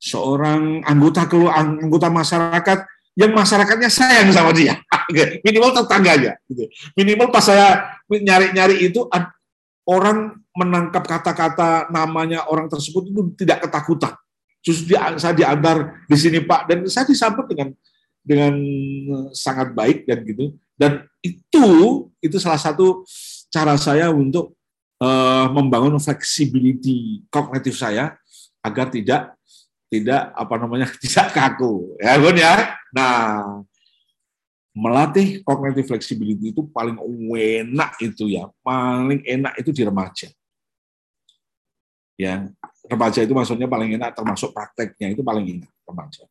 seorang 0.00 0.84
anggota 0.84 1.24
anggota 1.52 2.08
masyarakat 2.12 2.78
yang 3.16 3.32
masyarakatnya 3.32 3.88
sayang 3.88 4.28
sama 4.28 4.52
dia, 4.52 4.76
minimal 5.44 5.72
tetangganya. 5.72 6.36
Gitu. 6.44 6.68
Minimal 7.00 7.32
pas 7.32 7.48
saya 7.48 7.96
nyari-nyari 8.08 8.92
itu 8.92 9.08
orang 9.86 10.42
menangkap 10.52 11.06
kata-kata 11.06 11.88
namanya 11.94 12.50
orang 12.50 12.66
tersebut 12.66 13.08
itu 13.08 13.20
tidak 13.38 13.66
ketakutan. 13.66 14.14
Justru 14.60 14.98
dia, 14.98 15.14
saya 15.14 15.30
diantar 15.30 16.02
di 16.10 16.16
sini 16.18 16.42
Pak 16.42 16.60
dan 16.66 16.78
saya 16.90 17.06
disambut 17.06 17.46
dengan 17.46 17.70
dengan 18.26 18.54
sangat 19.30 19.70
baik 19.70 20.02
dan 20.10 20.26
gitu. 20.26 20.58
Dan 20.74 21.06
itu 21.22 21.66
itu 22.18 22.36
salah 22.42 22.58
satu 22.58 23.06
cara 23.48 23.78
saya 23.78 24.10
untuk 24.10 24.58
uh, 24.98 25.46
membangun 25.54 25.96
flexibility 26.02 27.22
kognitif 27.30 27.78
saya 27.78 28.18
agar 28.60 28.90
tidak 28.90 29.38
tidak 29.86 30.34
apa 30.34 30.54
namanya 30.58 30.90
tidak 31.02 31.30
kaku 31.30 31.94
ya 32.02 32.18
Bun 32.18 32.34
ya. 32.34 32.74
Nah, 32.90 33.62
melatih 34.76 35.40
kognitif 35.40 35.88
flexibility 35.88 36.52
itu 36.52 36.68
paling 36.68 37.00
enak 37.32 37.96
itu 38.04 38.28
ya, 38.28 38.52
paling 38.60 39.24
enak 39.24 39.56
itu 39.56 39.72
di 39.72 39.80
remaja. 39.80 40.28
Ya, 42.20 42.48
remaja 42.84 43.24
itu 43.24 43.32
maksudnya 43.32 43.64
paling 43.64 43.96
enak 43.96 44.12
termasuk 44.12 44.52
prakteknya 44.52 45.16
itu 45.16 45.24
paling 45.24 45.48
enak 45.48 45.72
remaja. 45.88 46.28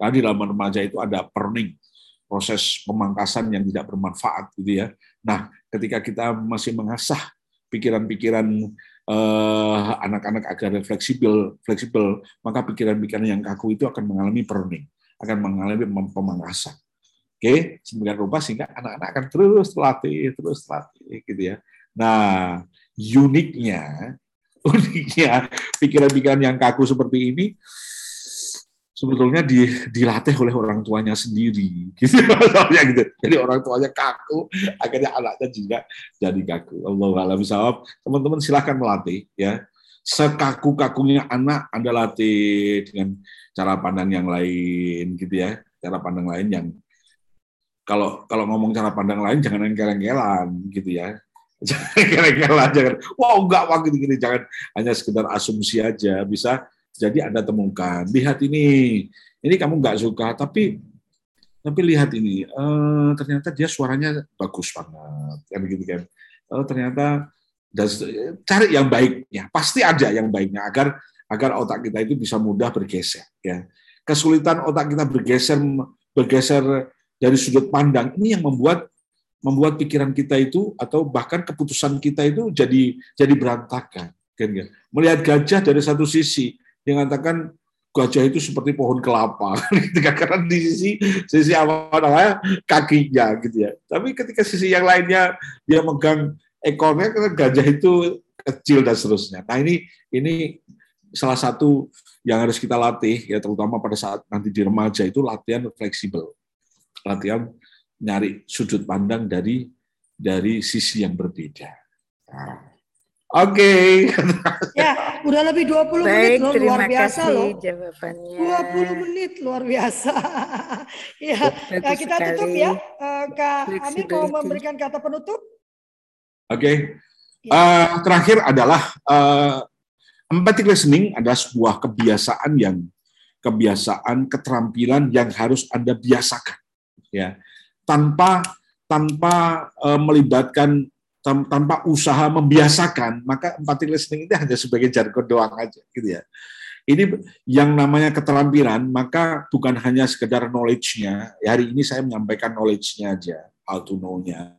Karena 0.00 0.10
di 0.12 0.20
dalam 0.24 0.40
remaja 0.40 0.80
itu 0.80 0.96
ada 1.04 1.28
perning, 1.28 1.76
proses 2.24 2.80
pemangkasan 2.88 3.52
yang 3.52 3.64
tidak 3.68 3.84
bermanfaat 3.92 4.56
gitu 4.56 4.72
ya. 4.80 4.86
Nah, 5.20 5.52
ketika 5.68 6.00
kita 6.00 6.32
masih 6.32 6.72
mengasah 6.72 7.20
pikiran-pikiran 7.68 8.72
eh, 9.04 9.90
anak-anak 10.00 10.48
agar 10.48 10.80
fleksibel, 10.80 11.60
fleksibel, 11.60 12.24
maka 12.40 12.64
pikiran-pikiran 12.72 13.36
yang 13.36 13.40
kaku 13.44 13.76
itu 13.76 13.84
akan 13.84 14.04
mengalami 14.08 14.48
perning, 14.48 14.84
akan 15.20 15.36
mengalami 15.44 15.84
pemangkasan. 16.08 16.72
Oke, 17.42 17.82
sehingga 17.82 18.14
rupa 18.14 18.38
sehingga 18.38 18.70
anak-anak 18.70 19.08
akan 19.10 19.24
terus 19.26 19.74
latih, 19.74 20.30
terus 20.30 20.62
latih 20.70 21.26
gitu 21.26 21.42
ya. 21.42 21.58
Nah, 21.90 22.62
uniknya, 22.94 24.14
uniknya 24.70 25.50
pikiran-pikiran 25.82 26.38
yang 26.38 26.54
kaku 26.54 26.86
seperti 26.86 27.34
ini 27.34 27.46
sebetulnya 29.02 29.42
di, 29.42 29.66
dilatih 29.90 30.38
oleh 30.38 30.54
orang 30.54 30.86
tuanya 30.86 31.18
sendiri 31.18 31.90
gitu 31.98 32.14
gitu. 32.14 33.02
Jadi 33.18 33.34
orang 33.34 33.58
tuanya 33.58 33.90
kaku 33.90 34.46
akhirnya 34.78 35.10
anaknya 35.18 35.48
juga 35.50 35.78
jadi 36.22 36.40
kaku. 36.46 36.86
Allah 36.86 37.26
alam 37.26 37.42
teman-teman 38.06 38.38
silahkan 38.38 38.78
melatih 38.78 39.26
ya. 39.34 39.66
Sekaku 40.06 40.78
kakunya 40.78 41.26
anak 41.26 41.66
anda 41.74 41.90
latih 41.90 42.86
dengan 42.86 43.18
cara 43.50 43.74
pandang 43.82 44.14
yang 44.14 44.30
lain 44.30 45.18
gitu 45.18 45.34
ya. 45.34 45.58
Cara 45.82 45.98
pandang 45.98 46.30
lain 46.30 46.46
yang 46.46 46.66
kalau 47.82 48.24
kalau 48.30 48.44
ngomong 48.46 48.70
cara 48.70 48.94
pandang 48.94 49.20
lain 49.20 49.42
jangan 49.42 49.66
engkel 49.66 49.90
gitu 50.70 50.90
ya 50.90 51.18
jangan 51.68 52.24
engkel 52.30 52.54
jangan 52.72 52.94
wow 53.18 53.42
enggak 53.42 53.62
wah 53.66 53.78
gitu 53.82 53.96
gini 53.98 54.16
jangan 54.18 54.42
hanya 54.78 54.92
sekedar 54.94 55.26
asumsi 55.30 55.82
aja 55.82 56.22
bisa 56.22 56.66
jadi 56.96 57.28
Anda 57.28 57.40
temukan, 57.40 58.04
lihat 58.12 58.44
ini, 58.44 58.64
ini 59.40 59.54
kamu 59.56 59.80
nggak 59.80 60.04
suka, 60.04 60.36
tapi 60.36 60.80
tapi 61.62 61.80
lihat 61.86 62.10
ini, 62.12 62.42
eh, 62.42 63.10
ternyata 63.14 63.54
dia 63.54 63.70
suaranya 63.70 64.26
bagus 64.34 64.74
banget, 64.74 65.38
kan 65.46 65.60
gitu 65.62 65.84
kan. 65.86 66.00
Eh, 66.52 66.64
ternyata 66.68 67.06
dan 67.72 67.88
cari 68.44 68.66
yang 68.76 68.86
baiknya, 68.92 69.48
pasti 69.48 69.80
ada 69.80 70.12
yang 70.12 70.28
baiknya 70.28 70.68
agar 70.68 71.00
agar 71.32 71.56
otak 71.56 71.88
kita 71.88 72.04
itu 72.04 72.18
bisa 72.18 72.36
mudah 72.36 72.68
bergeser. 72.68 73.24
Ya, 73.40 73.64
kesulitan 74.04 74.60
otak 74.68 74.92
kita 74.92 75.08
bergeser 75.08 75.58
bergeser 76.12 76.92
dari 77.22 77.38
sudut 77.38 77.70
pandang. 77.70 78.10
Ini 78.18 78.34
yang 78.34 78.42
membuat 78.42 78.90
membuat 79.42 79.78
pikiran 79.78 80.10
kita 80.10 80.38
itu 80.38 80.74
atau 80.74 81.06
bahkan 81.06 81.46
keputusan 81.46 82.02
kita 82.02 82.26
itu 82.26 82.50
jadi 82.50 82.98
jadi 83.14 83.34
berantakan. 83.38 84.10
Kan, 84.34 84.50
ya. 84.50 84.66
Melihat 84.90 85.22
gajah 85.22 85.60
dari 85.62 85.78
satu 85.78 86.02
sisi, 86.02 86.58
yang 86.82 86.98
mengatakan 86.98 87.54
gajah 87.94 88.26
itu 88.26 88.42
seperti 88.42 88.74
pohon 88.74 88.98
kelapa. 88.98 89.54
Ketika 89.70 90.10
karena 90.18 90.42
di 90.50 90.58
sisi 90.66 90.90
sisi 91.30 91.52
apa 91.54 91.94
namanya 92.02 92.42
kakinya 92.66 93.38
gitu 93.38 93.70
ya. 93.70 93.70
Tapi 93.86 94.18
ketika 94.18 94.42
sisi 94.42 94.74
yang 94.74 94.82
lainnya 94.82 95.38
dia 95.62 95.78
megang 95.78 96.34
ekornya 96.58 97.14
karena 97.14 97.30
gajah 97.30 97.66
itu 97.70 97.92
kecil 98.42 98.82
dan 98.82 98.98
seterusnya. 98.98 99.46
Nah 99.46 99.58
ini 99.62 99.86
ini 100.10 100.58
salah 101.12 101.36
satu 101.36 101.86
yang 102.24 102.40
harus 102.40 102.56
kita 102.56 102.74
latih 102.78 103.26
ya 103.28 103.38
terutama 103.42 103.76
pada 103.78 103.94
saat 103.98 104.24
nanti 104.32 104.48
di 104.48 104.64
remaja 104.64 105.04
itu 105.04 105.20
latihan 105.20 105.68
fleksibel 105.76 106.32
latihan 107.06 107.50
nyari 108.02 108.42
sudut 108.46 108.82
pandang 108.86 109.30
dari 109.30 109.66
dari 110.14 110.62
sisi 110.62 111.02
yang 111.02 111.14
berbeda 111.18 111.70
nah, 112.30 112.72
Oke. 113.32 114.12
Okay. 114.12 114.12
ya, 114.84 114.92
udah 115.24 115.40
lebih 115.48 115.64
20 115.64 116.04
Baik, 116.04 116.04
menit 116.04 116.40
loh, 116.44 116.52
luar 116.52 116.80
biasa 116.84 117.22
loh. 117.32 117.48
jawabannya. 117.56 118.36
20 118.36 119.02
menit 119.08 119.32
luar 119.40 119.62
biasa. 119.64 120.12
ya, 121.32 121.40
ya 121.72 121.92
kita 121.96 122.16
sekali. 122.20 122.28
tutup 122.36 122.50
ya. 122.52 122.76
Uh, 123.00 123.24
Kak 123.32 123.88
Amir 123.88 124.04
mau 124.04 124.28
memberikan 124.36 124.76
kata 124.76 125.00
penutup? 125.00 125.40
Oke. 126.52 126.60
Okay. 126.60 126.76
Ya. 127.48 127.52
Uh, 127.56 127.86
terakhir 128.04 128.36
adalah 128.44 128.92
uh, 129.08 129.64
empathic 130.28 130.68
listening 130.68 131.16
adalah 131.16 131.40
sebuah 131.40 131.80
kebiasaan 131.80 132.52
yang 132.60 132.84
kebiasaan 133.40 134.28
keterampilan 134.28 135.08
yang 135.08 135.32
harus 135.32 135.64
Anda 135.72 135.96
biasakan 135.96 136.61
ya. 137.12 137.38
Tanpa 137.84 138.42
tanpa 138.88 139.68
uh, 139.78 140.00
melibatkan 140.00 140.90
tanpa 141.22 141.86
usaha 141.86 142.26
membiasakan, 142.26 143.22
maka 143.22 143.54
empathic 143.54 143.94
listening 143.94 144.26
itu 144.26 144.34
hanya 144.34 144.58
sebagai 144.58 144.90
jargon 144.90 145.22
doang 145.22 145.54
aja, 145.54 145.78
gitu 145.94 146.18
ya. 146.18 146.26
Ini 146.82 147.14
yang 147.46 147.78
namanya 147.78 148.10
keterampilan, 148.10 148.90
maka 148.90 149.46
bukan 149.54 149.78
hanya 149.86 150.02
sekedar 150.10 150.50
knowledge-nya. 150.50 151.30
Ya, 151.38 151.54
hari 151.54 151.70
ini 151.70 151.86
saya 151.86 152.02
menyampaikan 152.02 152.50
knowledge-nya 152.50 153.14
aja, 153.14 153.38
how 153.62 153.78
to 153.78 153.94
know-nya. 153.94 154.58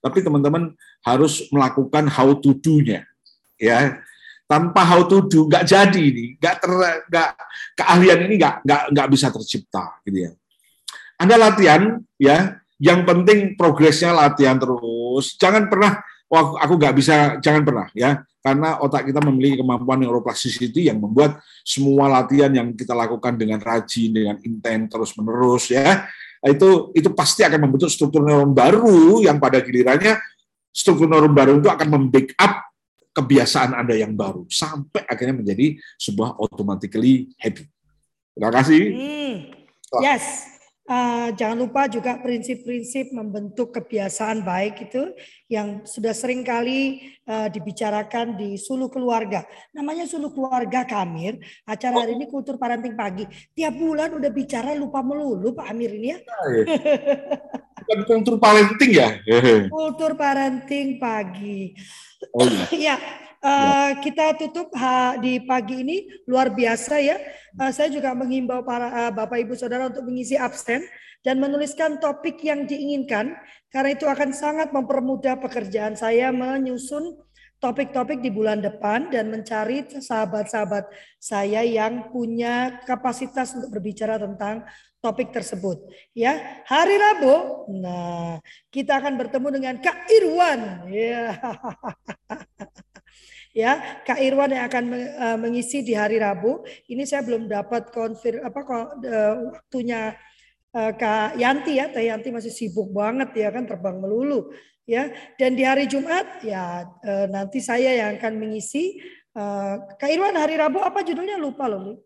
Tapi 0.00 0.24
teman-teman 0.24 0.72
harus 1.04 1.44
melakukan 1.52 2.08
how 2.08 2.32
to 2.40 2.56
do-nya. 2.56 3.04
Ya, 3.60 4.00
tanpa 4.48 4.80
how 4.88 5.04
to 5.04 5.28
do 5.28 5.44
nggak 5.44 5.68
jadi 5.68 6.00
ini, 6.00 6.40
nggak 6.40 6.56
nggak 7.12 7.30
keahlian 7.76 8.18
ini 8.24 8.34
nggak 8.40 8.64
nggak 8.64 8.82
nggak 8.96 9.08
bisa 9.12 9.28
tercipta, 9.28 10.00
gitu 10.08 10.24
ya. 10.24 10.32
Anda 11.18 11.34
latihan, 11.34 11.98
ya, 12.14 12.62
yang 12.78 13.02
penting 13.02 13.58
progresnya 13.58 14.14
latihan 14.14 14.54
terus. 14.54 15.34
Jangan 15.34 15.66
pernah, 15.66 15.98
wah 16.30 16.56
aku 16.62 16.78
nggak 16.78 16.94
bisa, 16.94 17.36
jangan 17.42 17.62
pernah 17.66 17.86
ya. 17.92 18.22
Karena 18.38 18.78
otak 18.78 19.10
kita 19.10 19.18
memiliki 19.18 19.60
kemampuan 19.60 19.98
neuroplasticity 19.98 20.88
yang 20.88 21.02
membuat 21.02 21.42
semua 21.66 22.06
latihan 22.06 22.48
yang 22.48 22.70
kita 22.72 22.94
lakukan 22.94 23.34
dengan 23.34 23.58
rajin, 23.58 24.14
dengan 24.14 24.38
intent 24.46 24.88
terus 24.88 25.12
menerus 25.18 25.68
ya, 25.74 26.06
itu 26.46 26.94
itu 26.94 27.10
pasti 27.10 27.42
akan 27.42 27.66
membentuk 27.66 27.90
struktur 27.90 28.22
neuron 28.22 28.54
baru 28.54 29.18
yang 29.18 29.42
pada 29.42 29.58
gilirannya 29.58 30.22
struktur 30.70 31.10
neuron 31.10 31.34
baru 31.34 31.58
itu 31.58 31.66
akan 31.66 31.88
membackup 31.90 32.52
kebiasaan 33.10 33.74
Anda 33.74 33.98
yang 33.98 34.14
baru 34.14 34.46
sampai 34.46 35.02
akhirnya 35.10 35.42
menjadi 35.42 35.74
sebuah 35.98 36.38
automatically 36.38 37.34
habit. 37.42 37.66
Terima 38.38 38.50
kasih. 38.54 38.82
Hmm. 38.94 39.36
Yes. 39.98 40.57
Uh, 40.88 41.28
jangan 41.36 41.68
lupa 41.68 41.84
juga 41.84 42.16
prinsip-prinsip 42.16 43.12
membentuk 43.12 43.76
kebiasaan 43.76 44.40
baik 44.40 44.88
itu 44.88 45.12
yang 45.52 45.84
sudah 45.84 46.16
sering 46.16 46.40
kali 46.40 47.04
uh, 47.28 47.52
dibicarakan 47.52 48.40
di 48.40 48.56
Sulu 48.56 48.88
Keluarga. 48.88 49.44
Namanya 49.76 50.08
Sulu 50.08 50.32
Keluarga 50.32 50.88
Kamir. 50.88 51.36
Acara 51.68 52.08
hari 52.08 52.16
ini 52.16 52.24
kultur 52.24 52.56
parenting 52.56 52.96
pagi. 52.96 53.28
Tiap 53.52 53.76
bulan 53.76 54.16
udah 54.16 54.32
bicara 54.32 54.72
lupa 54.72 55.04
melulu 55.04 55.52
Pak 55.52 55.68
Amir 55.68 55.92
ini 55.92 56.16
ya. 56.16 56.18
Iya. 56.24 56.64
Bukan 57.84 58.00
kultur 58.08 58.36
parenting 58.40 58.92
ya? 58.96 59.08
kultur 59.68 60.16
parenting 60.16 60.96
pagi. 60.96 61.76
Oh 62.32 62.48
iya. 62.48 62.64
ya, 62.92 62.96
Uh, 63.38 63.94
kita 64.02 64.34
tutup 64.34 64.74
di 65.22 65.38
pagi 65.46 65.86
ini 65.86 66.10
luar 66.26 66.50
biasa 66.50 66.98
ya. 66.98 67.16
Uh, 67.54 67.70
saya 67.70 67.86
juga 67.86 68.10
menghimbau 68.10 68.66
para 68.66 68.90
uh, 68.90 69.12
Bapak 69.14 69.38
Ibu 69.46 69.54
Saudara 69.54 69.86
untuk 69.86 70.10
mengisi 70.10 70.34
absen 70.34 70.82
dan 71.22 71.38
menuliskan 71.38 72.02
topik 72.02 72.42
yang 72.42 72.66
diinginkan 72.66 73.38
karena 73.70 73.94
itu 73.94 74.10
akan 74.10 74.34
sangat 74.34 74.74
mempermudah 74.74 75.38
pekerjaan 75.38 75.94
saya 75.94 76.34
menyusun 76.34 77.14
topik-topik 77.62 78.22
di 78.22 78.30
bulan 78.30 78.62
depan 78.62 79.10
dan 79.10 79.30
mencari 79.30 79.86
sahabat-sahabat 79.86 80.90
saya 81.18 81.66
yang 81.66 82.10
punya 82.14 82.82
kapasitas 82.86 83.54
untuk 83.54 83.78
berbicara 83.78 84.18
tentang 84.18 84.62
topik 84.98 85.30
tersebut. 85.30 85.78
Ya, 86.14 86.62
hari 86.66 86.98
Rabu, 86.98 87.66
nah 87.82 88.38
kita 88.70 88.98
akan 88.98 89.14
bertemu 89.18 89.48
dengan 89.54 89.74
Kak 89.82 90.10
Irwan. 90.10 90.90
Ya. 90.90 91.38
ya 93.58 93.72
Kak 94.06 94.22
Irwan 94.22 94.54
yang 94.54 94.70
akan 94.70 94.84
uh, 94.94 95.38
mengisi 95.42 95.82
di 95.82 95.98
hari 95.98 96.22
Rabu. 96.22 96.62
Ini 96.86 97.02
saya 97.02 97.26
belum 97.26 97.50
dapat 97.50 97.90
konfir 97.90 98.38
apa 98.46 98.62
uh, 98.62 99.34
waktunya 99.50 100.14
uh, 100.78 100.92
Kak 100.94 101.34
Yanti 101.34 101.82
ya. 101.82 101.90
Teh 101.90 102.06
Yanti 102.06 102.30
masih 102.30 102.54
sibuk 102.54 102.94
banget 102.94 103.34
ya 103.34 103.50
kan 103.50 103.66
terbang 103.66 103.98
melulu 103.98 104.54
ya. 104.86 105.10
Dan 105.34 105.58
di 105.58 105.66
hari 105.66 105.90
Jumat 105.90 106.46
ya 106.46 106.86
nanti 107.26 107.58
saya 107.58 107.90
yang 107.98 108.22
akan 108.22 108.38
mengisi 108.38 109.02
Kak 109.98 110.06
Irwan 110.06 110.38
hari 110.38 110.54
Rabu 110.54 110.78
apa 110.78 111.02
judulnya 111.02 111.34
lupa 111.34 111.66
loh. 111.66 111.98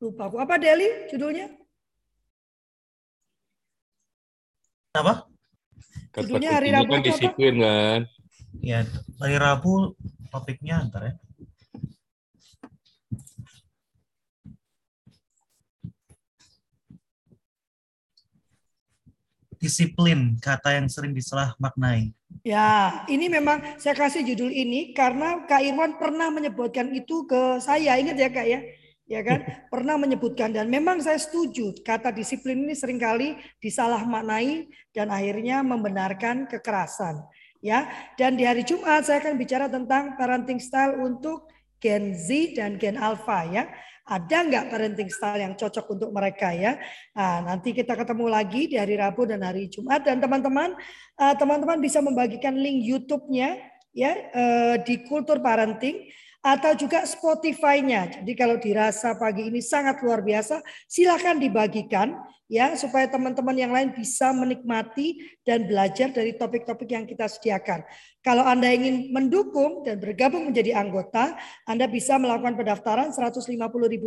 Lupa 0.00 0.28
aku. 0.28 0.36
Apa 0.40 0.60
Deli 0.60 1.08
judulnya? 1.12 1.48
Apa? 4.96 5.29
Judulnya 6.10 6.50
hari 6.58 6.68
Rabu 6.74 6.90
kan 6.98 7.02
disiplin 7.06 7.54
kan? 7.62 8.00
Ya, 8.58 8.82
hari 9.22 9.36
Rabu 9.38 9.94
topiknya 10.34 10.82
antar 10.82 11.02
ya. 11.06 11.14
Disiplin, 19.60 20.40
kata 20.40 20.80
yang 20.80 20.88
sering 20.88 21.12
disalah 21.12 21.52
maknai. 21.60 22.16
Ya, 22.40 23.04
ini 23.12 23.28
memang 23.28 23.60
saya 23.76 23.92
kasih 23.92 24.24
judul 24.24 24.48
ini 24.48 24.96
karena 24.96 25.44
Kak 25.44 25.60
Irwan 25.60 26.00
pernah 26.00 26.32
menyebutkan 26.32 26.88
itu 26.96 27.28
ke 27.28 27.60
saya. 27.60 28.00
Ingat 28.00 28.16
ya 28.16 28.32
Kak 28.32 28.46
ya? 28.48 28.60
Ya 29.10 29.26
kan? 29.26 29.42
Pernah 29.66 29.98
menyebutkan 29.98 30.54
dan 30.54 30.70
memang 30.70 31.02
saya 31.02 31.18
setuju 31.18 31.74
kata 31.82 32.14
disiplin 32.14 32.62
ini 32.62 32.78
sering 32.78 33.02
kali 33.02 33.34
disalah 33.58 34.06
maknai 34.06 34.70
dan 34.94 35.10
akhirnya 35.10 35.66
membenarkan 35.66 36.46
kekerasan 36.46 37.26
ya. 37.58 37.90
Dan 38.14 38.38
di 38.38 38.46
hari 38.46 38.62
Jumat 38.62 39.10
saya 39.10 39.18
akan 39.18 39.34
bicara 39.34 39.66
tentang 39.66 40.14
parenting 40.14 40.62
style 40.62 41.02
untuk 41.02 41.50
Gen 41.82 42.14
Z 42.14 42.54
dan 42.54 42.78
Gen 42.78 42.94
Alpha 42.94 43.42
ya. 43.50 43.66
Ada 44.10 44.42
nggak 44.46 44.64
parenting 44.74 45.10
style 45.10 45.42
yang 45.42 45.54
cocok 45.54 45.86
untuk 45.94 46.10
mereka 46.10 46.50
ya? 46.50 46.78
Nah, 47.14 47.46
nanti 47.46 47.70
kita 47.70 47.94
ketemu 47.94 48.26
lagi 48.26 48.66
di 48.66 48.74
hari 48.74 48.98
Rabu 48.98 49.22
dan 49.22 49.42
hari 49.42 49.70
Jumat. 49.70 50.02
Dan 50.02 50.18
teman-teman 50.18 50.74
uh, 51.14 51.34
teman-teman 51.38 51.78
bisa 51.78 52.02
membagikan 52.02 52.58
link 52.58 52.82
YouTube-nya 52.82 53.58
ya 53.90 54.12
uh, 54.34 54.74
di 54.82 55.02
kultur 55.06 55.42
parenting 55.42 56.10
atau 56.40 56.72
juga 56.72 57.04
Spotify-nya. 57.04 58.20
Jadi 58.20 58.32
kalau 58.32 58.56
dirasa 58.56 59.16
pagi 59.16 59.52
ini 59.52 59.60
sangat 59.60 60.00
luar 60.00 60.24
biasa, 60.24 60.64
silakan 60.88 61.36
dibagikan 61.36 62.16
ya 62.50 62.74
supaya 62.74 63.06
teman-teman 63.06 63.54
yang 63.54 63.70
lain 63.70 63.94
bisa 63.94 64.34
menikmati 64.34 65.38
dan 65.46 65.70
belajar 65.70 66.10
dari 66.10 66.34
topik-topik 66.34 66.90
yang 66.90 67.06
kita 67.06 67.30
sediakan. 67.30 67.86
Kalau 68.20 68.44
Anda 68.44 68.68
ingin 68.74 69.14
mendukung 69.14 69.86
dan 69.86 69.96
bergabung 69.96 70.50
menjadi 70.50 70.76
anggota, 70.76 71.38
Anda 71.64 71.88
bisa 71.88 72.18
melakukan 72.20 72.58
pendaftaran 72.58 73.08
150.000 73.14 73.56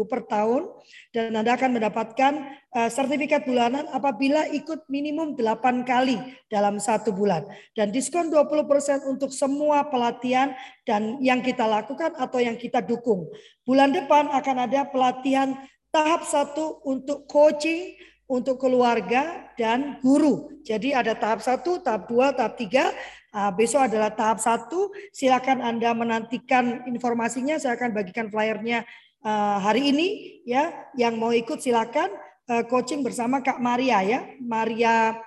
per 0.05 0.21
tahun 0.27 0.69
dan 1.15 1.33
Anda 1.33 1.55
akan 1.57 1.81
mendapatkan 1.81 2.33
uh, 2.77 2.89
sertifikat 2.91 3.47
bulanan 3.47 3.89
apabila 3.89 4.45
ikut 4.53 4.85
minimum 4.91 5.33
8 5.33 5.87
kali 5.87 6.19
dalam 6.51 6.77
satu 6.77 7.15
bulan. 7.15 7.47
Dan 7.73 7.89
diskon 7.89 8.29
20% 8.29 9.07
untuk 9.09 9.31
semua 9.33 9.87
pelatihan 9.87 10.53
dan 10.85 11.17
yang 11.23 11.39
kita 11.41 11.63
lakukan 11.63 12.13
atau 12.19 12.37
yang 12.43 12.59
kita 12.59 12.83
dukung. 12.83 13.31
Bulan 13.63 13.95
depan 13.95 14.29
akan 14.29 14.67
ada 14.67 14.85
pelatihan 14.93 15.57
tahap 15.93 16.25
satu 16.25 16.81
untuk 16.85 17.29
coaching, 17.29 17.93
untuk 18.27 18.59
keluarga 18.59 19.51
dan 19.59 19.99
guru. 19.99 20.49
Jadi 20.63 20.95
ada 20.95 21.13
tahap 21.13 21.43
satu, 21.43 21.83
tahap 21.83 22.07
dua, 22.07 22.31
tahap 22.31 22.55
tiga. 22.55 22.89
Uh, 23.33 23.49
besok 23.53 23.89
adalah 23.89 24.13
tahap 24.13 24.39
satu. 24.39 24.93
Silakan 25.11 25.59
Anda 25.59 25.91
menantikan 25.91 26.87
informasinya. 26.87 27.59
Saya 27.59 27.75
akan 27.75 27.91
bagikan 27.91 28.29
flyernya 28.29 28.85
uh, 29.25 29.57
hari 29.59 29.91
ini. 29.91 30.07
Ya, 30.47 30.71
yang 30.95 31.19
mau 31.19 31.35
ikut 31.35 31.59
silakan 31.59 32.09
uh, 32.49 32.63
coaching 32.65 33.03
bersama 33.03 33.43
Kak 33.43 33.59
Maria 33.59 33.99
ya. 34.01 34.19
Maria 34.39 35.19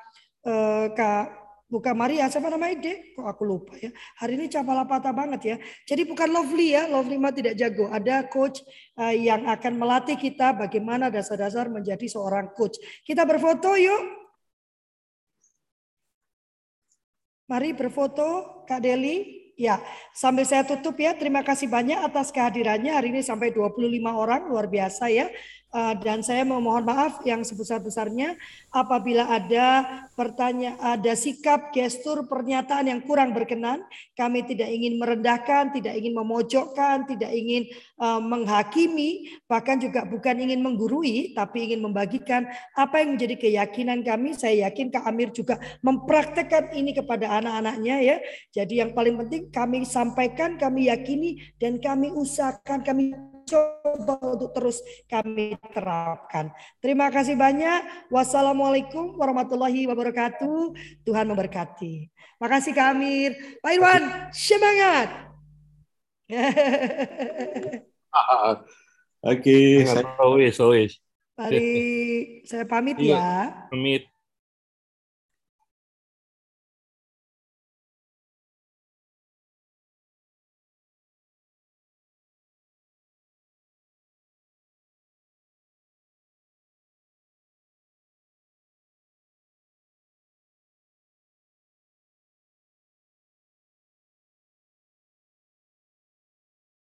uh, 0.47 0.87
Kak 0.95 1.46
bukan 1.67 1.95
Maria, 1.99 2.31
siapa 2.31 2.47
namanya 2.47 2.79
Dek? 2.79 3.19
Kok 3.19 3.27
aku 3.27 3.43
lupa 3.43 3.75
ya. 3.79 3.91
Hari 4.23 4.39
ini 4.39 4.47
capalapata 4.47 5.11
banget 5.11 5.41
ya. 5.43 5.57
Jadi 5.87 6.07
bukan 6.07 6.29
Lovely 6.31 6.75
ya, 6.75 6.87
Lovely 6.87 7.19
mah 7.19 7.35
tidak 7.35 7.59
jago. 7.59 7.91
Ada 7.91 8.27
coach 8.31 8.63
uh, 8.99 9.15
yang 9.15 9.47
akan 9.51 9.73
melatih 9.79 10.15
kita 10.15 10.55
bagaimana 10.55 11.11
dasar-dasar 11.11 11.67
menjadi 11.67 12.07
seorang 12.07 12.55
coach. 12.55 12.79
Kita 13.03 13.27
berfoto 13.27 13.75
yuk. 13.75 14.03
Mari 17.47 17.75
berfoto, 17.79 18.63
Kak 18.67 18.83
Deli. 18.83 19.47
Ya, 19.57 19.81
sambil 20.13 20.45
saya 20.45 20.69
tutup 20.69 21.01
ya, 21.01 21.17
terima 21.17 21.41
kasih 21.41 21.65
banyak 21.65 21.97
atas 21.97 22.29
kehadirannya. 22.29 22.93
Hari 22.93 23.09
ini 23.09 23.25
sampai 23.25 23.57
25 23.57 23.81
orang, 24.13 24.53
luar 24.53 24.69
biasa 24.69 25.09
ya. 25.09 25.33
Eh, 25.77 25.95
dan 26.01 26.25
saya 26.25 26.41
memohon 26.41 26.89
maaf 26.89 27.21
yang 27.29 27.45
sebesar-besarnya 27.45 28.41
apabila 28.73 29.29
ada 29.29 29.85
pertanyaan, 30.17 30.81
ada 30.81 31.13
sikap, 31.13 31.69
gestur, 31.69 32.25
pernyataan 32.25 32.89
yang 32.89 33.01
kurang 33.05 33.37
berkenan. 33.37 33.85
Kami 34.17 34.41
tidak 34.49 34.73
ingin 34.73 34.97
merendahkan, 34.97 35.77
tidak 35.77 35.93
ingin 36.01 36.17
memojokkan, 36.17 37.05
tidak 37.05 37.29
ingin 37.29 37.69
uh, 38.01 38.17
menghakimi, 38.17 39.37
bahkan 39.45 39.77
juga 39.77 40.09
bukan 40.09 40.49
ingin 40.49 40.65
menggurui, 40.65 41.37
tapi 41.37 41.69
ingin 41.69 41.85
membagikan 41.85 42.49
apa 42.73 43.05
yang 43.05 43.21
menjadi 43.21 43.37
keyakinan 43.37 44.01
kami. 44.01 44.33
Saya 44.33 44.73
yakin 44.73 44.89
Kak 44.89 45.05
Amir 45.05 45.29
juga 45.37 45.61
mempraktekkan 45.85 46.73
ini 46.73 46.97
kepada 46.97 47.37
anak-anaknya 47.37 47.97
ya. 48.01 48.17
Jadi 48.49 48.81
yang 48.81 48.97
paling 48.97 49.21
penting 49.21 49.53
kami 49.53 49.85
sampaikan, 49.85 50.57
kami 50.57 50.89
yakini, 50.89 51.53
dan 51.61 51.77
kami 51.77 52.09
usahakan, 52.17 52.81
kami 52.81 53.13
coba 53.47 54.19
untuk 54.27 54.51
terus 54.51 54.83
kami 55.07 55.55
terapkan. 55.71 56.51
Terima 56.83 57.07
kasih 57.15 57.39
banyak. 57.39 58.11
Wassalamualaikum 58.11 59.15
warahmatullahi 59.15 59.87
wabarakatuh. 59.87 60.75
Tuhan 61.07 61.31
memberkati. 61.31 62.11
Makasih 62.43 62.75
Kak 62.75 62.99
Amir. 62.99 63.39
Pak 63.63 63.71
Irwan, 63.71 64.03
semangat. 64.35 65.09
Oke, 69.27 69.83
okay, 69.83 69.87
always, 70.19 70.59
always. 70.59 70.93
Mari 71.39 72.43
saya 72.49 72.67
pamit 72.67 72.99
ya. 72.99 73.55
Pamit. 73.71 74.16